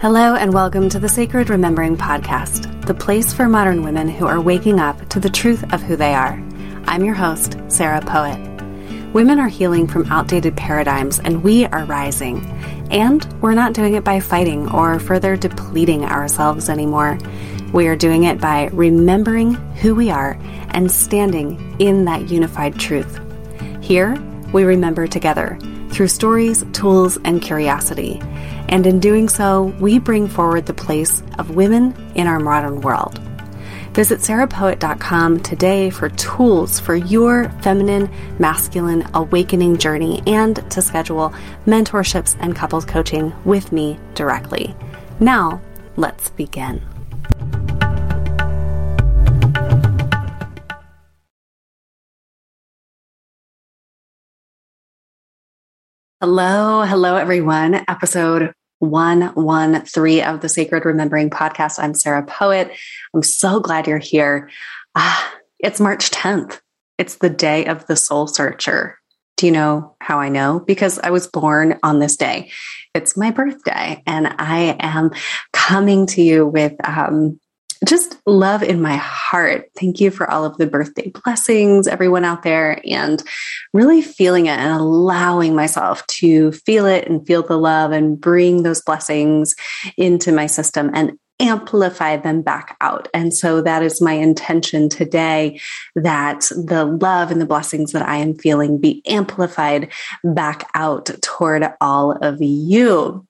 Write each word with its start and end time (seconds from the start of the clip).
Hello, 0.00 0.34
and 0.34 0.54
welcome 0.54 0.88
to 0.88 0.98
the 0.98 1.10
Sacred 1.10 1.50
Remembering 1.50 1.98
Podcast, 1.98 2.86
the 2.86 2.94
place 2.94 3.34
for 3.34 3.46
modern 3.46 3.82
women 3.82 4.08
who 4.08 4.26
are 4.26 4.40
waking 4.40 4.80
up 4.80 5.06
to 5.10 5.20
the 5.20 5.28
truth 5.28 5.70
of 5.74 5.82
who 5.82 5.96
they 5.96 6.14
are. 6.14 6.42
I'm 6.86 7.04
your 7.04 7.14
host, 7.14 7.58
Sarah 7.68 8.00
Poet. 8.00 8.38
Women 9.12 9.38
are 9.38 9.48
healing 9.48 9.86
from 9.86 10.10
outdated 10.10 10.56
paradigms, 10.56 11.18
and 11.18 11.42
we 11.42 11.66
are 11.66 11.84
rising. 11.84 12.46
And 12.90 13.22
we're 13.42 13.52
not 13.52 13.74
doing 13.74 13.92
it 13.92 14.04
by 14.04 14.20
fighting 14.20 14.66
or 14.70 14.98
further 14.98 15.36
depleting 15.36 16.06
ourselves 16.06 16.70
anymore. 16.70 17.18
We 17.74 17.86
are 17.86 17.96
doing 17.96 18.24
it 18.24 18.40
by 18.40 18.70
remembering 18.72 19.54
who 19.76 19.94
we 19.94 20.10
are 20.10 20.38
and 20.72 20.90
standing 20.90 21.76
in 21.78 22.04
that 22.04 22.30
unified 22.30 22.78
truth. 22.78 23.20
Here, 23.80 24.14
we 24.52 24.64
remember 24.64 25.06
together 25.06 25.58
through 25.90 26.08
stories, 26.08 26.64
tools, 26.72 27.18
and 27.24 27.42
curiosity. 27.42 28.20
And 28.68 28.86
in 28.86 29.00
doing 29.00 29.28
so, 29.28 29.74
we 29.80 29.98
bring 29.98 30.28
forward 30.28 30.66
the 30.66 30.74
place 30.74 31.22
of 31.38 31.56
women 31.56 31.94
in 32.14 32.26
our 32.26 32.38
modern 32.38 32.80
world. 32.80 33.20
Visit 33.92 34.20
sarahpoet.com 34.20 35.40
today 35.40 35.90
for 35.90 36.10
tools 36.10 36.78
for 36.78 36.94
your 36.94 37.50
feminine, 37.60 38.08
masculine 38.38 39.06
awakening 39.14 39.78
journey 39.78 40.22
and 40.26 40.56
to 40.70 40.80
schedule 40.80 41.34
mentorships 41.66 42.36
and 42.38 42.54
couples 42.54 42.84
coaching 42.84 43.32
with 43.44 43.72
me 43.72 43.98
directly. 44.14 44.76
Now, 45.18 45.60
let's 45.96 46.30
begin. 46.30 46.80
Hello, 56.22 56.82
hello, 56.82 57.16
everyone. 57.16 57.74
Episode 57.88 58.52
113 58.80 60.22
of 60.22 60.42
the 60.42 60.50
Sacred 60.50 60.84
Remembering 60.84 61.30
podcast. 61.30 61.82
I'm 61.82 61.94
Sarah 61.94 62.26
Poet. 62.26 62.70
I'm 63.14 63.22
so 63.22 63.58
glad 63.58 63.86
you're 63.86 63.96
here. 63.96 64.50
Ah, 64.94 65.34
it's 65.58 65.80
March 65.80 66.10
10th. 66.10 66.60
It's 66.98 67.14
the 67.14 67.30
day 67.30 67.64
of 67.64 67.86
the 67.86 67.96
soul 67.96 68.26
searcher. 68.26 68.98
Do 69.38 69.46
you 69.46 69.52
know 69.52 69.96
how 69.98 70.20
I 70.20 70.28
know? 70.28 70.60
Because 70.60 70.98
I 70.98 71.08
was 71.08 71.26
born 71.26 71.78
on 71.82 72.00
this 72.00 72.16
day. 72.16 72.50
It's 72.94 73.16
my 73.16 73.30
birthday, 73.30 74.02
and 74.06 74.26
I 74.26 74.76
am 74.78 75.12
coming 75.54 76.04
to 76.08 76.20
you 76.20 76.46
with 76.46 76.74
um, 76.86 77.40
just 77.86 78.20
love 78.26 78.62
in 78.62 78.82
my 78.82 78.96
heart. 78.96 79.70
Thank 79.78 80.00
you 80.00 80.10
for 80.10 80.30
all 80.30 80.44
of 80.44 80.58
the 80.58 80.66
birthday 80.66 81.10
blessings, 81.24 81.88
everyone 81.88 82.24
out 82.24 82.42
there, 82.42 82.80
and 82.84 83.22
really 83.72 84.02
feeling 84.02 84.46
it 84.46 84.58
and 84.58 84.78
allowing 84.78 85.54
myself 85.54 86.06
to 86.06 86.52
feel 86.52 86.86
it 86.86 87.08
and 87.08 87.26
feel 87.26 87.42
the 87.42 87.58
love 87.58 87.92
and 87.92 88.20
bring 88.20 88.62
those 88.62 88.82
blessings 88.82 89.54
into 89.96 90.32
my 90.32 90.46
system 90.46 90.90
and 90.92 91.18
amplify 91.40 92.18
them 92.18 92.42
back 92.42 92.76
out. 92.82 93.08
And 93.14 93.34
so 93.34 93.62
that 93.62 93.82
is 93.82 94.02
my 94.02 94.12
intention 94.12 94.90
today 94.90 95.58
that 95.96 96.50
the 96.54 96.84
love 96.84 97.30
and 97.30 97.40
the 97.40 97.46
blessings 97.46 97.92
that 97.92 98.06
I 98.06 98.16
am 98.16 98.34
feeling 98.34 98.78
be 98.78 99.02
amplified 99.06 99.90
back 100.22 100.68
out 100.74 101.06
toward 101.22 101.64
all 101.80 102.12
of 102.12 102.42
you. 102.42 103.26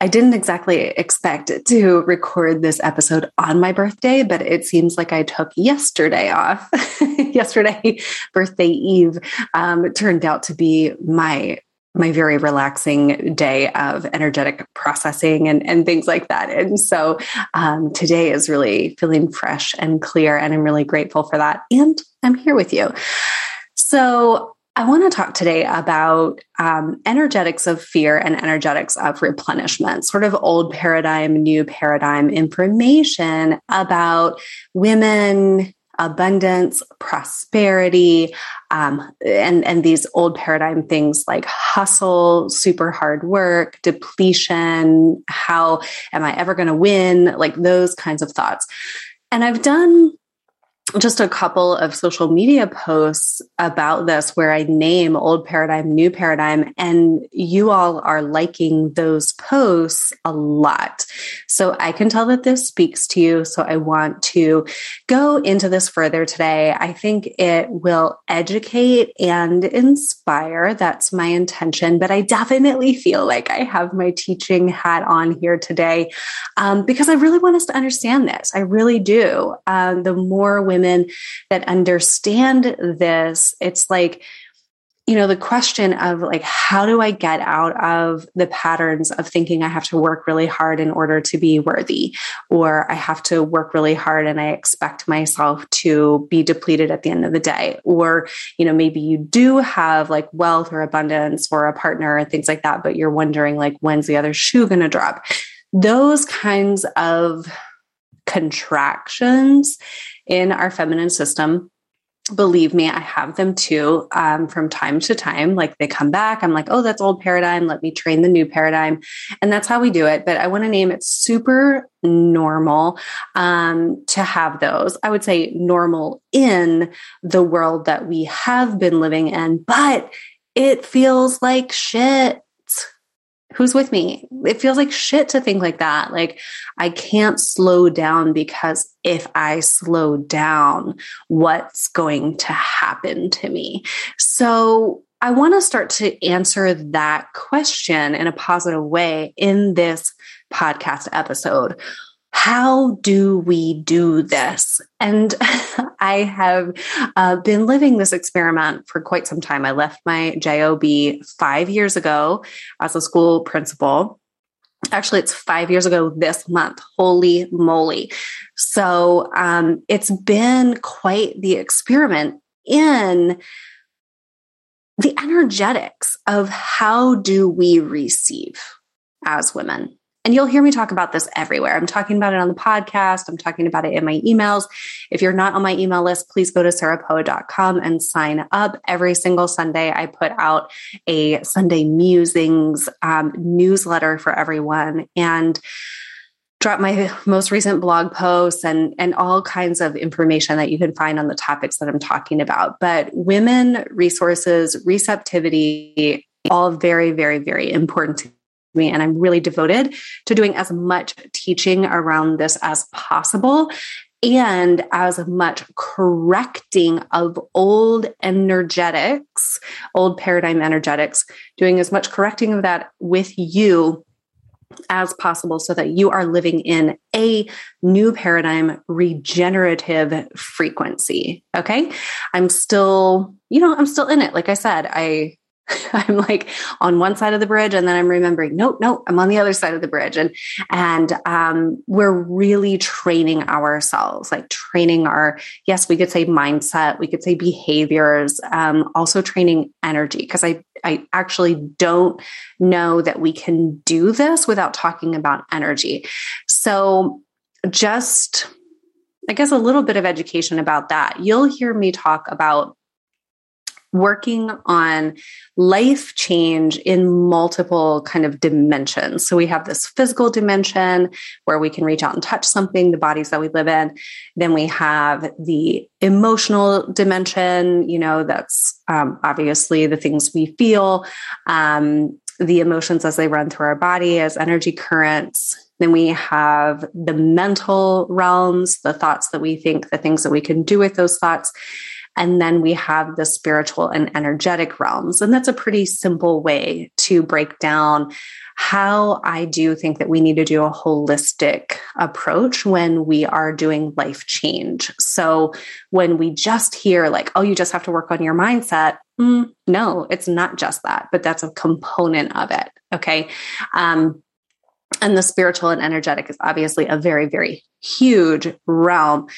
I 0.00 0.06
didn't 0.06 0.34
exactly 0.34 0.88
expect 0.90 1.50
to 1.66 2.02
record 2.02 2.62
this 2.62 2.80
episode 2.84 3.30
on 3.36 3.58
my 3.58 3.72
birthday, 3.72 4.22
but 4.22 4.42
it 4.42 4.64
seems 4.64 4.96
like 4.96 5.12
I 5.12 5.24
took 5.24 5.50
yesterday 5.56 6.30
off. 6.30 6.68
yesterday, 7.18 7.98
birthday 8.32 8.68
eve, 8.68 9.18
um, 9.54 9.92
turned 9.92 10.24
out 10.24 10.42
to 10.44 10.54
be 10.54 10.92
my 11.04 11.58
my 11.94 12.12
very 12.12 12.38
relaxing 12.38 13.34
day 13.34 13.72
of 13.72 14.06
energetic 14.12 14.64
processing 14.74 15.48
and, 15.48 15.66
and 15.68 15.84
things 15.84 16.06
like 16.06 16.28
that. 16.28 16.48
And 16.48 16.78
so 16.78 17.18
um, 17.54 17.92
today 17.92 18.30
is 18.30 18.48
really 18.48 18.94
feeling 19.00 19.32
fresh 19.32 19.74
and 19.78 20.00
clear, 20.00 20.38
and 20.38 20.54
I'm 20.54 20.60
really 20.60 20.84
grateful 20.84 21.24
for 21.24 21.38
that. 21.38 21.62
And 21.72 22.00
I'm 22.22 22.36
here 22.36 22.54
with 22.54 22.72
you. 22.72 22.92
So 23.74 24.54
I 24.78 24.84
want 24.84 25.02
to 25.02 25.16
talk 25.16 25.34
today 25.34 25.64
about 25.64 26.40
um, 26.60 27.00
energetics 27.04 27.66
of 27.66 27.82
fear 27.82 28.16
and 28.16 28.40
energetics 28.40 28.96
of 28.96 29.20
replenishment, 29.22 30.04
sort 30.06 30.22
of 30.22 30.36
old 30.40 30.72
paradigm, 30.72 31.42
new 31.42 31.64
paradigm 31.64 32.30
information 32.30 33.58
about 33.68 34.40
women, 34.74 35.74
abundance, 35.98 36.80
prosperity, 37.00 38.32
um, 38.70 39.12
and, 39.26 39.64
and 39.64 39.82
these 39.82 40.06
old 40.14 40.36
paradigm 40.36 40.86
things 40.86 41.24
like 41.26 41.44
hustle, 41.44 42.48
super 42.48 42.92
hard 42.92 43.24
work, 43.24 43.80
depletion, 43.82 45.24
how 45.26 45.80
am 46.12 46.22
I 46.22 46.38
ever 46.38 46.54
going 46.54 46.68
to 46.68 46.74
win? 46.74 47.34
Like 47.36 47.56
those 47.56 47.96
kinds 47.96 48.22
of 48.22 48.30
thoughts. 48.30 48.64
And 49.32 49.42
I've 49.42 49.60
done 49.60 50.12
just 50.96 51.20
a 51.20 51.28
couple 51.28 51.76
of 51.76 51.94
social 51.94 52.30
media 52.30 52.66
posts 52.66 53.42
about 53.58 54.06
this 54.06 54.34
where 54.34 54.52
I 54.52 54.62
name 54.62 55.16
old 55.16 55.44
paradigm, 55.44 55.94
new 55.94 56.10
paradigm, 56.10 56.72
and 56.78 57.26
you 57.30 57.70
all 57.70 58.00
are 58.00 58.22
liking 58.22 58.94
those 58.94 59.32
posts 59.34 60.14
a 60.24 60.32
lot. 60.32 61.04
So 61.46 61.76
I 61.78 61.92
can 61.92 62.08
tell 62.08 62.24
that 62.26 62.42
this 62.42 62.66
speaks 62.66 63.06
to 63.08 63.20
you. 63.20 63.44
So 63.44 63.62
I 63.62 63.76
want 63.76 64.22
to 64.22 64.66
go 65.08 65.36
into 65.36 65.68
this 65.68 65.90
further 65.90 66.24
today. 66.24 66.72
I 66.72 66.94
think 66.94 67.34
it 67.38 67.68
will 67.68 68.18
educate 68.26 69.12
and 69.20 69.64
inspire. 69.64 70.72
That's 70.72 71.12
my 71.12 71.26
intention. 71.26 71.98
But 71.98 72.10
I 72.10 72.22
definitely 72.22 72.94
feel 72.94 73.26
like 73.26 73.50
I 73.50 73.58
have 73.58 73.92
my 73.92 74.12
teaching 74.16 74.68
hat 74.68 75.02
on 75.02 75.38
here 75.38 75.58
today 75.58 76.10
um, 76.56 76.86
because 76.86 77.10
I 77.10 77.14
really 77.14 77.38
want 77.38 77.56
us 77.56 77.66
to 77.66 77.76
understand 77.76 78.26
this. 78.26 78.52
I 78.54 78.60
really 78.60 78.98
do. 78.98 79.54
Um, 79.66 80.02
the 80.02 80.14
more 80.14 80.62
women 80.62 80.77
women 80.78 81.06
that 81.50 81.66
understand 81.68 82.76
this, 82.78 83.54
it's 83.60 83.90
like, 83.90 84.22
you 85.06 85.14
know, 85.14 85.26
the 85.26 85.36
question 85.36 85.94
of 85.94 86.20
like, 86.20 86.42
how 86.42 86.84
do 86.84 87.00
I 87.00 87.12
get 87.12 87.40
out 87.40 87.82
of 87.82 88.26
the 88.34 88.46
patterns 88.46 89.10
of 89.10 89.26
thinking 89.26 89.62
I 89.62 89.68
have 89.68 89.84
to 89.84 89.96
work 89.96 90.26
really 90.26 90.44
hard 90.44 90.80
in 90.80 90.90
order 90.90 91.18
to 91.22 91.38
be 91.38 91.60
worthy, 91.60 92.14
or 92.50 92.90
I 92.92 92.94
have 92.94 93.22
to 93.24 93.42
work 93.42 93.72
really 93.72 93.94
hard 93.94 94.26
and 94.26 94.38
I 94.38 94.48
expect 94.48 95.08
myself 95.08 95.68
to 95.70 96.28
be 96.30 96.42
depleted 96.42 96.90
at 96.90 97.04
the 97.04 97.10
end 97.10 97.24
of 97.24 97.32
the 97.32 97.40
day, 97.40 97.80
or, 97.84 98.28
you 98.58 98.66
know, 98.66 98.74
maybe 98.74 99.00
you 99.00 99.16
do 99.16 99.56
have 99.56 100.10
like 100.10 100.28
wealth 100.32 100.74
or 100.74 100.82
abundance 100.82 101.48
or 101.50 101.66
a 101.66 101.72
partner 101.72 102.18
and 102.18 102.30
things 102.30 102.46
like 102.46 102.62
that, 102.62 102.82
but 102.82 102.94
you're 102.94 103.08
wondering 103.08 103.56
like, 103.56 103.78
when's 103.80 104.06
the 104.06 104.18
other 104.18 104.34
shoe 104.34 104.68
going 104.68 104.80
to 104.80 104.90
drop? 104.90 105.24
Those 105.72 106.26
kinds 106.26 106.84
of 106.96 107.50
contractions 108.28 109.78
in 110.26 110.52
our 110.52 110.70
feminine 110.70 111.10
system 111.10 111.70
believe 112.34 112.74
me, 112.74 112.88
I 112.88 113.00
have 113.00 113.36
them 113.36 113.54
too 113.54 114.06
um, 114.12 114.48
from 114.48 114.68
time 114.68 115.00
to 115.00 115.14
time. 115.14 115.54
Like 115.54 115.78
they 115.78 115.86
come 115.86 116.10
back, 116.10 116.42
I'm 116.42 116.52
like, 116.52 116.68
oh, 116.70 116.82
that's 116.82 117.00
old 117.00 117.20
paradigm. 117.20 117.66
Let 117.66 117.82
me 117.82 117.90
train 117.90 118.22
the 118.22 118.28
new 118.28 118.46
paradigm. 118.46 119.00
And 119.40 119.52
that's 119.52 119.68
how 119.68 119.80
we 119.80 119.90
do 119.90 120.06
it. 120.06 120.24
But 120.26 120.36
I 120.36 120.46
want 120.46 120.64
to 120.64 120.70
name 120.70 120.90
it 120.90 121.02
super 121.02 121.88
normal 122.02 122.98
um, 123.34 124.04
to 124.08 124.22
have 124.22 124.60
those. 124.60 124.96
I 125.02 125.10
would 125.10 125.24
say 125.24 125.52
normal 125.54 126.22
in 126.32 126.92
the 127.22 127.42
world 127.42 127.86
that 127.86 128.06
we 128.06 128.24
have 128.24 128.78
been 128.78 129.00
living 129.00 129.28
in, 129.28 129.58
but 129.58 130.12
it 130.54 130.84
feels 130.84 131.40
like 131.40 131.72
shit 131.72 132.42
who's 133.54 133.74
with 133.74 133.92
me? 133.92 134.28
It 134.44 134.60
feels 134.60 134.76
like 134.76 134.92
shit 134.92 135.30
to 135.30 135.40
think 135.40 135.62
like 135.62 135.78
that. 135.78 136.12
Like, 136.12 136.40
I 136.76 136.90
can't 136.90 137.40
slow 137.40 137.88
down 137.88 138.32
because 138.32 138.88
if 139.02 139.26
I 139.34 139.60
slow 139.60 140.16
down, 140.16 140.96
what's 141.28 141.88
going 141.88 142.36
to 142.38 142.52
happen 142.52 143.30
to 143.30 143.48
me? 143.48 143.84
So, 144.18 145.02
I 145.20 145.32
want 145.32 145.54
to 145.54 145.60
start 145.60 145.90
to 145.90 146.24
answer 146.24 146.74
that 146.74 147.32
question 147.32 148.14
in 148.14 148.28
a 148.28 148.32
positive 148.32 148.84
way 148.84 149.34
in 149.36 149.74
this 149.74 150.14
podcast 150.52 151.08
episode 151.10 151.80
how 152.38 152.92
do 153.00 153.40
we 153.40 153.74
do 153.82 154.22
this? 154.22 154.80
And 155.00 155.34
I 155.98 156.18
have 156.18 156.72
uh, 157.16 157.34
been 157.40 157.66
living 157.66 157.98
this 157.98 158.12
experiment 158.12 158.86
for 158.86 159.00
quite 159.00 159.26
some 159.26 159.40
time. 159.40 159.66
I 159.66 159.72
left 159.72 160.00
my 160.06 160.36
job 160.36 160.84
five 161.36 161.68
years 161.68 161.96
ago 161.96 162.44
as 162.80 162.94
a 162.94 163.00
school 163.00 163.40
principal. 163.40 164.20
Actually, 164.92 165.18
it's 165.18 165.34
five 165.34 165.68
years 165.68 165.84
ago 165.84 166.10
this 166.16 166.48
month. 166.48 166.80
Holy 166.96 167.48
moly. 167.50 168.12
So 168.56 169.28
um, 169.34 169.82
it's 169.88 170.12
been 170.12 170.78
quite 170.80 171.40
the 171.40 171.54
experiment 171.54 172.40
in 172.64 173.40
the 174.96 175.18
energetics 175.20 176.16
of 176.28 176.48
how 176.48 177.16
do 177.16 177.48
we 177.48 177.80
receive 177.80 178.60
as 179.26 179.56
women 179.56 179.97
And 180.28 180.34
you'll 180.34 180.44
hear 180.44 180.60
me 180.60 180.70
talk 180.70 180.92
about 180.92 181.12
this 181.12 181.26
everywhere. 181.36 181.74
I'm 181.74 181.86
talking 181.86 182.18
about 182.18 182.34
it 182.34 182.38
on 182.38 182.48
the 182.48 182.54
podcast. 182.54 183.30
I'm 183.30 183.38
talking 183.38 183.66
about 183.66 183.86
it 183.86 183.94
in 183.94 184.04
my 184.04 184.20
emails. 184.26 184.64
If 185.10 185.22
you're 185.22 185.32
not 185.32 185.54
on 185.54 185.62
my 185.62 185.74
email 185.74 186.02
list, 186.02 186.28
please 186.28 186.50
go 186.50 186.62
to 186.62 186.68
sarahpoet.com 186.68 187.78
and 187.78 188.02
sign 188.02 188.46
up. 188.52 188.78
Every 188.86 189.14
single 189.14 189.48
Sunday, 189.48 189.90
I 189.90 190.04
put 190.04 190.32
out 190.36 190.70
a 191.06 191.42
Sunday 191.44 191.84
musings 191.84 192.90
um, 193.00 193.32
newsletter 193.38 194.18
for 194.18 194.38
everyone. 194.38 195.06
And 195.16 195.58
drop 196.60 196.78
my 196.78 197.10
most 197.24 197.50
recent 197.50 197.80
blog 197.80 198.12
posts 198.12 198.66
and 198.66 198.94
and 198.98 199.14
all 199.14 199.40
kinds 199.40 199.80
of 199.80 199.96
information 199.96 200.58
that 200.58 200.70
you 200.70 200.76
can 200.76 200.94
find 200.94 201.18
on 201.18 201.28
the 201.28 201.34
topics 201.34 201.78
that 201.78 201.88
I'm 201.88 201.98
talking 201.98 202.42
about. 202.42 202.80
But 202.80 203.08
women 203.14 203.86
resources, 203.88 204.76
receptivity, 204.84 206.28
all 206.50 206.72
very, 206.72 207.12
very, 207.12 207.38
very 207.38 207.72
important 207.72 208.18
to 208.18 208.32
me. 208.74 208.90
And 208.90 209.02
I'm 209.02 209.18
really 209.18 209.40
devoted 209.40 209.94
to 210.26 210.34
doing 210.34 210.54
as 210.56 210.70
much 210.70 211.14
teaching 211.32 211.84
around 211.84 212.38
this 212.38 212.58
as 212.62 212.86
possible 212.92 213.70
and 214.22 214.84
as 214.90 215.24
much 215.28 215.62
correcting 215.76 216.98
of 217.12 217.38
old 217.54 218.12
energetics, 218.22 219.60
old 219.94 220.18
paradigm 220.18 220.60
energetics, 220.60 221.24
doing 221.56 221.78
as 221.78 221.92
much 221.92 222.10
correcting 222.10 222.52
of 222.52 222.62
that 222.62 222.90
with 222.98 223.32
you 223.36 224.04
as 224.90 225.14
possible 225.14 225.58
so 225.58 225.72
that 225.72 225.90
you 225.90 226.10
are 226.10 226.26
living 226.26 226.60
in 226.60 226.98
a 227.14 227.48
new 227.82 228.12
paradigm 228.12 228.82
regenerative 228.86 230.28
frequency 230.36 231.42
okay 231.56 231.90
i'm 232.34 232.50
still 232.50 233.34
you 233.48 233.60
know 233.60 233.74
i'm 233.74 233.86
still 233.86 234.08
in 234.08 234.20
it 234.20 234.34
like 234.34 234.50
i 234.50 234.54
said 234.54 234.86
i 234.92 235.34
I'm 235.92 236.16
like 236.16 236.48
on 236.80 236.98
one 236.98 237.16
side 237.16 237.34
of 237.34 237.40
the 237.40 237.46
bridge, 237.46 237.74
and 237.74 237.86
then 237.86 237.96
I'm 237.96 238.08
remembering, 238.08 238.56
nope, 238.56 238.78
nope, 238.80 239.04
I'm 239.06 239.18
on 239.18 239.28
the 239.28 239.38
other 239.38 239.52
side 239.52 239.74
of 239.74 239.80
the 239.80 239.88
bridge, 239.88 240.16
and 240.16 240.34
and 240.70 241.12
um, 241.26 241.82
we're 241.86 242.12
really 242.12 242.78
training 242.78 243.42
ourselves, 243.44 244.32
like 244.32 244.48
training 244.48 245.06
our 245.06 245.38
yes, 245.66 245.88
we 245.88 245.96
could 245.96 246.10
say 246.10 246.24
mindset, 246.24 246.98
we 246.98 247.06
could 247.06 247.22
say 247.22 247.34
behaviors, 247.34 248.40
um, 248.50 248.90
also 248.94 249.22
training 249.22 249.72
energy, 249.82 250.18
because 250.18 250.44
I 250.44 250.64
I 250.84 251.06
actually 251.12 251.54
don't 251.54 252.20
know 252.58 253.02
that 253.02 253.20
we 253.20 253.32
can 253.32 253.78
do 253.84 254.12
this 254.12 254.46
without 254.46 254.74
talking 254.74 255.14
about 255.14 255.44
energy. 255.52 256.06
So 256.48 257.22
just 257.68 258.48
I 259.28 259.34
guess 259.34 259.52
a 259.52 259.58
little 259.58 259.82
bit 259.82 259.98
of 259.98 260.06
education 260.06 260.58
about 260.58 260.88
that. 260.88 261.20
You'll 261.20 261.44
hear 261.44 261.74
me 261.74 261.92
talk 261.92 262.26
about 262.30 262.77
working 263.92 264.50
on 264.66 265.14
life 265.56 266.14
change 266.14 266.76
in 266.78 267.10
multiple 267.10 268.02
kind 268.02 268.24
of 268.24 268.40
dimensions. 268.40 269.26
So 269.26 269.36
we 269.36 269.46
have 269.46 269.64
this 269.64 269.86
physical 269.86 270.30
dimension 270.30 271.10
where 271.44 271.58
we 271.58 271.70
can 271.70 271.84
reach 271.84 272.02
out 272.02 272.14
and 272.14 272.22
touch 272.22 272.44
something, 272.44 272.90
the 272.90 272.98
bodies 272.98 273.30
that 273.30 273.40
we 273.40 273.48
live 273.48 273.68
in. 273.68 273.96
Then 274.36 274.52
we 274.52 274.66
have 274.66 275.30
the 275.38 275.88
emotional 276.00 276.90
dimension, 276.92 277.88
you 277.88 277.98
know, 277.98 278.24
that's 278.24 278.80
um, 278.88 279.18
obviously 279.24 279.86
the 279.86 279.96
things 279.96 280.32
we 280.34 280.54
feel, 280.58 281.04
um, 281.46 282.18
the 282.38 282.60
emotions 282.60 283.04
as 283.04 283.16
they 283.16 283.28
run 283.28 283.50
through 283.50 283.66
our 283.66 283.76
body 283.76 284.20
as 284.20 284.36
energy 284.36 284.72
currents. 284.72 285.56
Then 285.78 285.92
we 285.92 286.08
have 286.08 286.84
the 286.92 287.14
mental 287.14 288.06
realms, 288.10 288.80
the 288.80 288.92
thoughts 288.92 289.28
that 289.30 289.40
we 289.40 289.56
think, 289.56 289.90
the 289.90 289.98
things 289.98 290.22
that 290.22 290.30
we 290.30 290.40
can 290.40 290.62
do 290.62 290.78
with 290.78 290.94
those 290.94 291.18
thoughts. 291.18 291.52
And 292.18 292.40
then 292.40 292.60
we 292.60 292.72
have 292.74 293.16
the 293.16 293.24
spiritual 293.24 293.88
and 293.88 294.14
energetic 294.16 294.80
realms. 294.80 295.22
And 295.22 295.32
that's 295.32 295.48
a 295.48 295.52
pretty 295.52 295.86
simple 295.86 296.42
way 296.42 296.90
to 296.98 297.22
break 297.22 297.58
down 297.60 298.12
how 298.56 299.20
I 299.22 299.44
do 299.44 299.76
think 299.76 300.00
that 300.00 300.08
we 300.08 300.20
need 300.20 300.34
to 300.34 300.44
do 300.44 300.64
a 300.64 300.70
holistic 300.70 301.76
approach 301.96 302.66
when 302.66 303.06
we 303.06 303.24
are 303.24 303.52
doing 303.52 303.94
life 303.96 304.26
change. 304.26 304.92
So 304.98 305.54
when 305.90 306.18
we 306.18 306.34
just 306.34 306.74
hear, 306.74 307.08
like, 307.08 307.30
oh, 307.36 307.42
you 307.42 307.54
just 307.54 307.70
have 307.70 307.84
to 307.84 307.92
work 307.92 308.10
on 308.10 308.20
your 308.20 308.34
mindset, 308.34 308.98
mm, 309.20 309.48
no, 309.68 310.08
it's 310.10 310.26
not 310.26 310.58
just 310.58 310.82
that, 310.82 311.08
but 311.12 311.22
that's 311.22 311.44
a 311.44 311.52
component 311.52 312.34
of 312.34 312.50
it. 312.50 312.68
Okay. 312.92 313.28
Um, 313.74 314.24
and 315.00 315.16
the 315.16 315.22
spiritual 315.22 315.68
and 315.68 315.80
energetic 315.80 316.28
is 316.28 316.36
obviously 316.40 316.86
a 316.86 316.96
very, 316.96 317.26
very 317.26 317.62
huge 317.80 318.52
realm. 318.66 319.28